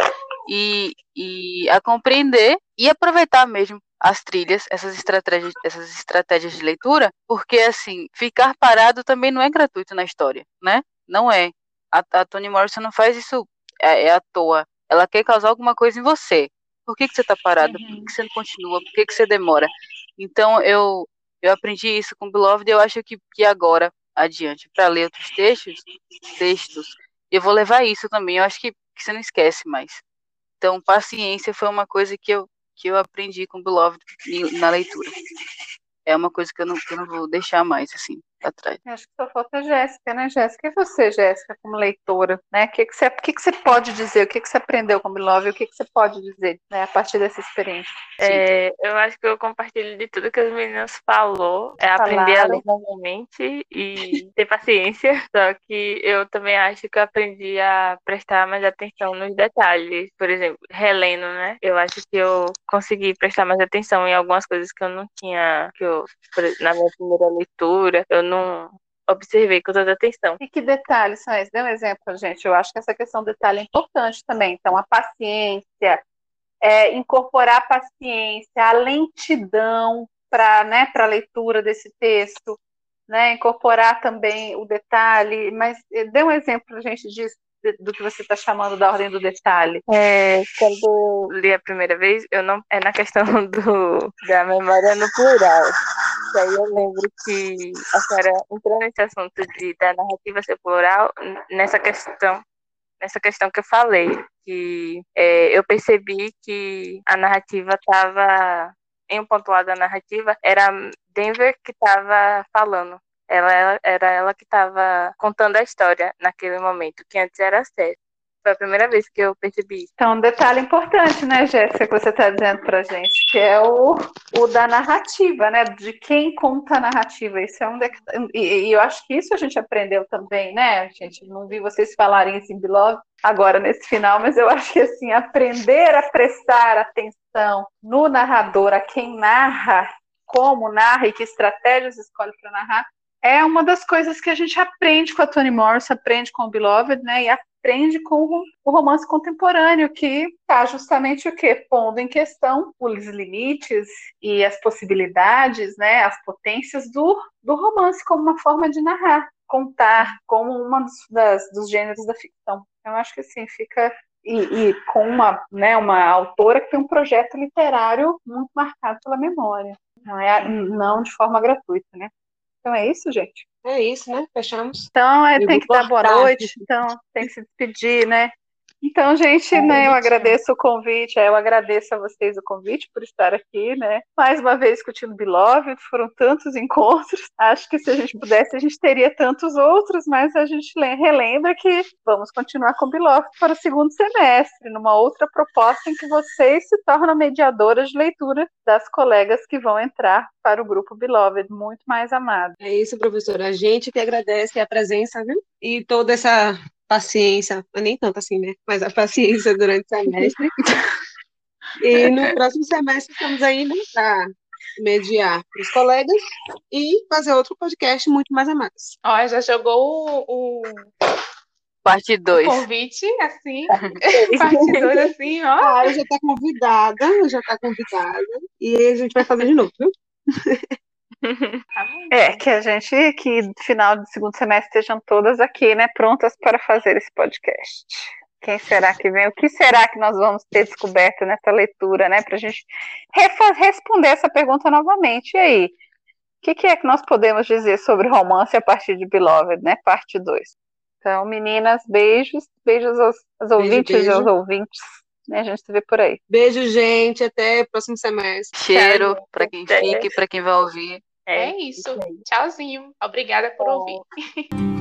e, 0.49 0.95
e 1.15 1.69
a 1.71 1.81
compreender 1.81 2.57
e 2.77 2.89
aproveitar 2.89 3.47
mesmo 3.47 3.81
as 4.01 4.23
trilhas, 4.23 4.65
essas 4.71 4.95
estratégias, 4.97 5.53
essas 5.65 5.91
estratégias 5.91 6.53
de 6.57 6.63
leitura, 6.65 7.13
porque 7.27 7.59
assim, 7.59 8.07
ficar 8.15 8.55
parado 8.59 9.03
também 9.03 9.31
não 9.31 9.43
é 9.43 9.51
gratuito 9.51 9.95
na 9.95 10.05
história, 10.05 10.45
né? 10.63 10.83
Não 11.07 11.31
é. 11.31 11.51
A, 11.93 12.03
a 12.13 12.25
Toni 12.25 12.49
Morrison 12.49 12.81
não 12.81 12.93
faz 12.93 13.17
isso 13.17 13.47
é, 13.81 14.05
é, 14.05 14.15
à 14.15 14.21
toa. 14.33 14.67
Ela 14.89 15.07
quer 15.07 15.25
causar 15.25 15.49
alguma 15.49 15.75
coisa 15.75 15.99
em 15.99 16.03
você. 16.03 16.49
Por 16.87 16.97
que, 16.97 17.09
que 17.09 17.15
você 17.15 17.23
está 17.23 17.37
parado? 17.43 17.75
Por 17.79 17.87
que, 17.87 18.05
que 18.05 18.13
você 18.13 18.23
não 18.23 18.31
continua? 18.31 18.81
Por 18.81 18.93
que, 18.93 19.07
que 19.07 19.13
você 19.15 19.27
demora? 19.27 19.67
Então 20.19 20.63
eu 20.63 21.07
eu 21.41 21.53
aprendi 21.53 21.89
isso 21.89 22.17
com 22.19 22.31
Beloved 22.31 22.69
e 22.69 22.73
eu 22.73 22.81
acho 22.81 23.03
que, 23.05 23.17
que 23.33 23.45
agora, 23.45 23.93
adiante, 24.15 24.69
para 24.75 24.89
ler 24.89 25.05
outros 25.05 25.31
textos, 25.31 25.81
textos, 26.37 26.89
eu 27.31 27.41
vou 27.41 27.53
levar 27.53 27.85
isso 27.85 28.09
também. 28.09 28.39
Eu 28.39 28.45
acho 28.45 28.61
que, 28.61 28.73
que 28.73 29.03
você 29.03 29.13
não 29.13 29.21
esquece 29.21 29.69
mais. 29.69 30.03
Então, 30.59 30.83
paciência 30.83 31.55
foi 31.55 31.69
uma 31.69 31.87
coisa 31.87 32.19
que 32.19 32.33
eu, 32.33 32.49
que 32.77 32.89
eu 32.89 32.97
aprendi 32.97 33.47
com 33.47 33.61
o 33.61 33.63
Beloved 33.63 33.99
na 34.59 34.71
leitura. 34.71 35.11
É 36.05 36.17
uma 36.17 36.31
coisa 36.31 36.53
que 36.55 36.61
eu 36.61 36.67
não, 36.67 36.75
que 36.75 36.93
eu 36.93 36.99
não 36.99 37.07
vou 37.07 37.29
deixar 37.29 37.65
mais, 37.65 37.91
assim 37.95 38.21
atrás. 38.47 38.79
Acho 38.87 39.05
que 39.05 39.13
só 39.17 39.29
falta 39.31 39.59
a 39.59 39.63
Jéssica, 39.63 40.15
né, 40.15 40.29
Jéssica? 40.29 40.69
E 40.69 40.73
você, 40.73 41.11
Jéssica, 41.11 41.57
como 41.63 41.77
leitora, 41.77 42.41
né? 42.53 42.65
O 42.65 42.71
que, 42.71 42.87
que, 42.87 42.95
você, 42.95 43.11
que, 43.11 43.33
que 43.33 43.43
você 43.43 43.53
pode 43.53 43.93
dizer? 43.93 44.25
O 44.25 44.29
que, 44.29 44.41
que 44.41 44.49
você 44.49 44.57
aprendeu 44.57 45.01
com 45.01 45.09
Love? 45.09 45.51
O 45.51 45.55
que, 45.55 45.67
que 45.67 45.75
você 45.75 45.85
pode 45.93 46.21
dizer 46.21 46.61
né, 46.71 46.83
a 46.85 46.87
partir 46.87 47.19
dessa 47.19 47.41
experiência? 47.41 47.93
É, 48.21 48.73
eu 48.83 48.97
acho 48.97 49.19
que 49.19 49.27
eu 49.27 49.39
compartilho 49.39 49.97
de 49.99 50.09
tudo 50.09 50.31
que 50.31 50.41
as 50.41 50.53
meninas 50.53 51.01
falou. 51.05 51.75
É 51.81 51.89
Falaram. 51.89 52.05
aprender 52.05 52.39
a 52.39 52.47
ler 52.47 52.63
normalmente 52.65 53.67
e 53.71 54.31
ter 54.35 54.47
paciência. 54.47 55.15
Só 55.35 55.55
que 55.67 56.01
eu 56.03 56.29
também 56.29 56.57
acho 56.57 56.89
que 56.89 56.99
eu 56.99 57.03
aprendi 57.03 57.59
a 57.61 57.99
prestar 58.05 58.47
mais 58.47 58.65
atenção 58.65 59.15
nos 59.15 59.35
detalhes. 59.35 60.11
Por 60.17 60.31
exemplo, 60.31 60.59
relendo, 60.71 61.23
né? 61.23 61.57
Eu 61.61 61.77
acho 61.77 62.01
que 62.11 62.17
eu 62.17 62.47
consegui 62.67 63.15
prestar 63.15 63.45
mais 63.45 63.61
atenção 63.61 64.07
em 64.07 64.15
algumas 64.15 64.47
coisas 64.47 64.73
que 64.73 64.85
eu 64.85 64.89
não 64.89 65.07
tinha, 65.19 65.71
que 65.75 65.85
eu, 65.85 66.05
na 66.61 66.75
minha 66.75 66.91
primeira 66.97 67.27
leitura, 67.29 68.05
eu 68.09 68.23
não 68.29 68.71
observei 69.09 69.63
com 69.63 69.73
toda 69.73 69.93
atenção. 69.93 70.37
E 70.41 70.49
que 70.49 70.61
detalhes 70.61 71.23
são 71.23 71.35
esses? 71.35 71.51
Dê 71.51 71.63
um 71.63 71.69
exemplo, 71.69 72.17
gente. 72.17 72.47
Eu 72.47 72.55
acho 72.55 72.73
que 72.73 72.79
essa 72.79 72.95
questão 72.95 73.23
do 73.23 73.27
detalhe 73.27 73.61
é 73.61 73.63
importante 73.63 74.23
também. 74.27 74.55
Então, 74.55 74.77
a 74.77 74.83
paciência, 74.83 76.03
é, 76.63 76.93
incorporar 76.95 77.57
a 77.57 77.61
paciência, 77.81 78.51
a 78.57 78.73
lentidão 78.73 80.07
para 80.31 80.65
né, 80.65 80.93
a 80.95 81.07
leitura 81.07 81.63
desse 81.63 81.93
texto, 81.99 82.59
né, 83.09 83.33
incorporar 83.33 84.01
também 84.01 84.55
o 84.57 84.67
detalhe, 84.67 85.51
mas 85.51 85.79
eh, 85.91 86.05
dê 86.05 86.23
um 86.23 86.31
exemplo 86.31 86.77
a 86.77 86.81
gente 86.83 87.09
disso, 87.09 87.35
do 87.81 87.93
que 87.93 88.03
você 88.03 88.23
está 88.23 88.37
chamando 88.37 88.77
da 88.77 88.93
ordem 88.93 89.11
do 89.11 89.19
detalhe? 89.19 89.83
É, 89.93 90.43
quando 90.59 90.79
eu 90.85 91.41
li 91.41 91.53
a 91.53 91.59
primeira 91.59 91.97
vez, 91.97 92.25
eu 92.31 92.43
não 92.43 92.63
é 92.71 92.79
na 92.81 92.93
questão 92.93 93.25
do, 93.49 94.13
da 94.29 94.45
memória 94.45 94.95
no 94.95 95.11
plural. 95.13 95.65
E 96.35 96.39
aí 96.39 96.55
eu 96.55 96.65
lembro 96.65 97.11
que 97.25 97.73
a 97.95 98.01
senhora 98.01 98.33
entrou 98.51 98.79
nesse 98.79 99.03
assunto 99.03 99.43
de, 99.59 99.75
da 99.79 99.95
narrativa 99.95 100.43
ser 100.43 100.59
plural, 100.63 101.13
nessa 101.51 101.79
questão, 101.79 102.43
nessa 103.01 103.21
questão 103.21 103.51
que 103.51 103.61
eu 103.61 103.65
falei, 103.65 104.09
que 104.45 105.03
é, 105.15 105.57
eu 105.57 105.65
percebi 105.65 106.33
que 106.43 107.01
a 107.07 107.17
narrativa 107.17 107.71
estava, 107.75 108.75
em 109.09 109.21
um 109.21 109.27
ponto 109.27 109.51
da 109.65 109.75
narrativa, 109.77 110.37
era 110.43 110.71
Denver 111.11 111.57
que 111.65 111.73
estava 111.73 112.45
falando. 112.53 113.01
Ela, 113.29 113.79
era 113.83 114.11
ela 114.11 114.35
que 114.35 114.45
estava 114.45 115.15
contando 115.19 115.57
a 115.57 115.63
história 115.63 116.15
naquele 116.21 116.59
momento, 116.59 117.05
que 117.09 117.19
antes 117.19 117.39
era 117.39 117.63
Seth. 117.65 117.99
Foi 118.49 118.53
a 118.53 118.57
primeira 118.57 118.89
vez 118.89 119.07
que 119.11 119.21
eu 119.21 119.37
percebi. 119.37 119.85
Então, 119.93 120.15
um 120.15 120.21
detalhe 120.21 120.61
importante, 120.61 121.27
né, 121.27 121.47
Jéssica, 121.47 121.87
que 121.87 121.99
você 121.99 122.09
está 122.09 122.31
dizendo 122.31 122.61
para 122.61 122.83
gente, 122.83 123.27
que 123.31 123.39
é 123.39 123.61
o, 123.61 123.95
o 124.39 124.47
da 124.47 124.67
narrativa, 124.67 125.51
né? 125.51 125.65
De 125.65 125.93
quem 125.93 126.35
conta 126.35 126.77
a 126.77 126.81
narrativa. 126.81 127.43
Isso 127.43 127.63
é 127.63 127.69
um 127.69 127.79
e, 128.33 128.69
e, 128.69 128.73
eu 128.73 128.81
acho 128.81 129.07
que 129.07 129.15
isso 129.15 129.35
a 129.35 129.37
gente 129.37 129.59
aprendeu 129.59 130.07
também, 130.09 130.55
né? 130.55 130.81
A 130.81 130.89
gente 130.89 131.27
não 131.27 131.47
vi 131.47 131.61
vocês 131.61 131.93
falarem 131.95 132.43
em 132.49 132.59
Beloved 132.59 133.03
agora 133.23 133.61
nesse 133.61 133.87
final, 133.87 134.19
mas 134.19 134.39
eu 134.39 134.49
acho 134.49 134.73
que 134.73 134.81
assim, 134.81 135.13
aprender 135.13 135.95
a 135.95 136.09
prestar 136.09 136.79
atenção 136.79 137.67
no 137.83 138.09
narrador, 138.09 138.73
a 138.73 138.81
quem 138.81 139.15
narra, 139.19 139.91
como 140.25 140.73
narra 140.73 141.07
e 141.07 141.13
que 141.13 141.23
estratégias 141.23 141.99
escolhe 141.99 142.33
para 142.41 142.51
narrar, 142.51 142.87
é 143.23 143.45
uma 143.45 143.63
das 143.63 143.85
coisas 143.85 144.21
que 144.21 144.31
a 144.31 144.35
gente 144.35 144.59
aprende 144.59 145.15
com 145.15 145.23
a 145.23 145.27
Toni 145.27 145.51
Morris, 145.51 145.91
aprende 145.91 146.31
com 146.33 146.45
o 146.45 146.51
Beloved, 146.51 147.03
né? 147.03 147.25
E 147.25 147.29
aprende 147.69 148.01
com 148.03 148.43
o 148.65 148.71
romance 148.71 149.07
contemporâneo, 149.07 149.93
que 149.93 150.27
está 150.41 150.65
justamente 150.65 151.29
o 151.29 151.35
quê? 151.35 151.67
Pondo 151.69 151.99
em 151.99 152.09
questão 152.09 152.73
os 152.81 153.05
limites 153.07 153.87
e 154.23 154.43
as 154.43 154.59
possibilidades, 154.61 155.77
né? 155.77 156.05
As 156.05 156.21
potências 156.25 156.91
do, 156.91 157.21
do 157.43 157.55
romance 157.55 158.03
como 158.07 158.23
uma 158.23 158.39
forma 158.39 158.71
de 158.71 158.81
narrar, 158.81 159.29
contar, 159.47 160.17
como 160.27 160.51
uma 160.51 160.87
das, 161.11 161.43
dos 161.53 161.69
gêneros 161.69 162.07
da 162.07 162.15
ficção. 162.15 162.65
Eu 162.87 162.93
acho 162.93 163.13
que 163.13 163.21
assim 163.21 163.47
fica 163.47 163.95
e, 164.25 164.39
e, 164.41 164.75
com 164.87 165.07
uma, 165.07 165.45
né, 165.53 165.77
uma 165.77 166.03
autora 166.05 166.61
que 166.61 166.71
tem 166.71 166.81
um 166.81 166.87
projeto 166.87 167.37
literário 167.37 168.19
muito 168.27 168.51
marcado 168.55 168.99
pela 169.05 169.17
memória, 169.17 169.77
não 170.05 170.19
é 170.19 170.49
não 170.49 171.03
de 171.03 171.13
forma 171.13 171.41
gratuita, 171.41 171.87
né? 171.95 172.09
Então 172.61 172.75
é 172.75 172.91
isso, 172.91 173.11
gente. 173.11 173.47
É 173.65 173.81
isso, 173.81 174.11
né? 174.11 174.27
Fechamos. 174.33 174.87
Então, 174.91 175.27
é, 175.27 175.39
tem 175.39 175.61
que 175.61 175.67
dar 175.67 175.89
boa 175.89 176.03
noite, 176.03 176.53
então 176.61 176.87
tem 177.13 177.27
que 177.27 177.33
se 177.33 177.43
despedir, 177.43 178.07
né? 178.07 178.31
Então, 178.83 179.17
gente, 179.17 179.55
é, 179.55 179.61
né, 179.61 179.87
eu 179.89 179.93
agradeço 179.93 180.53
o 180.53 180.57
convite, 180.57 181.19
eu 181.19 181.35
agradeço 181.35 181.95
a 181.95 181.99
vocês 181.99 182.37
o 182.37 182.43
convite 182.43 182.89
por 182.95 183.03
estar 183.03 183.35
aqui, 183.35 183.75
né? 183.77 184.01
Mais 184.17 184.39
uma 184.41 184.57
vez 184.57 184.77
discutindo 184.77 185.17
Beloved, 185.17 185.77
foram 185.91 186.09
tantos 186.17 186.55
encontros. 186.57 187.21
Acho 187.39 187.69
que 187.69 187.79
se 187.79 187.91
a 187.91 187.97
gente 187.97 188.17
pudesse, 188.19 188.57
a 188.57 188.61
gente 188.61 188.79
teria 188.79 189.15
tantos 189.15 189.57
outros, 189.57 190.05
mas 190.07 190.35
a 190.37 190.47
gente 190.47 190.73
relembra 190.79 191.55
que 191.57 191.83
vamos 192.05 192.31
continuar 192.31 192.75
com 192.75 192.89
Beloved 192.89 193.29
para 193.41 193.53
o 193.53 193.57
segundo 193.57 193.93
semestre, 193.93 194.71
numa 194.71 194.97
outra 194.97 195.27
proposta 195.33 195.91
em 195.91 195.95
que 195.95 196.07
vocês 196.07 196.69
se 196.69 196.83
tornam 196.85 197.17
mediadoras 197.17 197.91
de 197.91 197.99
leitura 197.99 198.49
das 198.65 198.89
colegas 198.89 199.45
que 199.47 199.59
vão 199.59 199.79
entrar 199.79 200.29
para 200.43 200.63
o 200.63 200.65
grupo 200.65 200.95
Beloved, 200.95 201.51
muito 201.51 201.83
mais 201.87 202.13
amado. 202.13 202.55
É 202.61 202.73
isso, 202.73 202.99
professora. 202.99 203.49
A 203.49 203.53
gente 203.53 203.91
que 203.91 203.99
agradece 203.99 204.61
a 204.61 204.67
presença, 204.67 205.25
viu? 205.25 205.41
E 205.61 205.85
toda 205.85 206.13
essa 206.13 206.59
paciência, 206.89 207.65
nem 207.77 207.97
tanto 207.97 208.19
assim, 208.19 208.39
né? 208.39 208.55
Mas 208.67 208.83
a 208.83 208.91
paciência 208.91 209.57
durante 209.57 209.85
o 209.85 209.89
semestre. 209.89 210.49
e 211.83 212.09
no 212.09 212.35
próximo 212.35 212.65
semestre 212.65 213.13
estamos 213.13 213.43
aí 213.43 213.65
né, 213.65 213.75
para 213.93 214.27
mediar 214.81 215.43
para 215.45 215.63
os 215.63 215.71
colegas 215.71 216.23
e 216.73 217.07
fazer 217.13 217.33
outro 217.35 217.57
podcast 217.59 218.09
muito 218.09 218.33
mais 218.33 218.49
amado. 218.49 218.73
Ó, 219.05 219.27
já 219.27 219.41
jogou 219.41 220.25
o, 220.27 220.63
o... 220.63 220.63
Parte 221.83 222.17
2. 222.17 222.47
Convite, 222.47 223.07
assim. 223.23 223.67
Parte 224.39 224.73
2, 224.73 224.99
assim, 224.99 225.43
ó. 225.43 225.55
Ah, 225.55 225.93
já 225.93 226.03
está 226.03 226.19
convidada, 226.21 227.29
já 227.29 227.39
está 227.39 227.59
convidada. 227.59 228.27
E 228.61 228.77
a 228.77 228.97
gente 228.97 229.13
vai 229.13 229.25
fazer 229.25 229.47
de 229.47 229.55
novo, 229.55 229.71
viu? 229.79 229.91
É, 232.13 232.33
que 232.37 232.49
a 232.49 232.61
gente, 232.61 233.13
que 233.15 233.41
final 233.61 233.97
do 233.97 234.07
segundo 234.07 234.37
semestre 234.37 234.81
estejam 234.81 235.01
todas 235.05 235.41
aqui, 235.41 235.75
né, 235.75 235.89
prontas 235.95 236.37
para 236.41 236.59
fazer 236.59 236.97
esse 236.97 237.13
podcast. 237.13 237.87
Quem 238.41 238.59
será 238.59 238.95
que 238.95 239.11
vem? 239.11 239.27
O 239.27 239.33
que 239.33 239.49
será 239.49 239.89
que 239.89 239.99
nós 239.99 240.17
vamos 240.17 240.45
ter 240.51 240.65
descoberto 240.65 241.25
nessa 241.25 241.51
leitura, 241.51 242.09
né, 242.09 242.23
para 242.23 242.37
a 242.37 242.39
gente 242.39 242.65
responder 243.57 244.09
essa 244.09 244.31
pergunta 244.31 244.71
novamente. 244.71 245.35
E 245.35 245.39
aí, 245.39 245.65
o 245.67 245.71
que, 246.43 246.55
que, 246.55 246.67
é 246.67 246.77
que 246.77 246.87
nós 246.87 247.03
podemos 247.05 247.47
dizer 247.47 247.79
sobre 247.79 248.09
romance 248.09 248.57
a 248.57 248.61
partir 248.61 248.97
de 248.97 249.07
Beloved, 249.07 249.63
né, 249.63 249.77
parte 249.85 250.19
2? 250.21 250.57
Então, 250.99 251.25
meninas, 251.25 251.83
beijos, 251.89 252.45
beijos 252.65 252.99
aos, 252.99 253.17
aos 253.41 253.49
beijo, 253.51 253.55
ouvintes 253.55 253.97
beijo. 253.97 254.11
e 254.11 254.15
aos 254.15 254.27
ouvintes. 254.27 254.81
Né, 255.29 255.41
a 255.41 255.45
gente 255.45 255.61
se 255.61 255.71
vê 255.71 255.83
por 255.83 256.01
aí. 256.01 256.19
Beijo, 256.29 256.67
gente. 256.69 257.23
Até 257.23 257.61
o 257.61 257.71
próximo 257.71 257.99
semestre. 257.99 258.59
Cheiro 258.61 259.15
para 259.31 259.47
quem 259.47 259.67
fica 259.67 260.07
e 260.07 260.11
para 260.15 260.27
quem 260.27 260.41
vai 260.41 260.55
ouvir. 260.55 261.03
É, 261.27 261.51
é 261.51 261.59
isso. 261.59 261.99
Tchauzinho. 262.25 262.93
Obrigada 263.03 263.51
por 263.51 263.69
ouvir. 263.69 264.01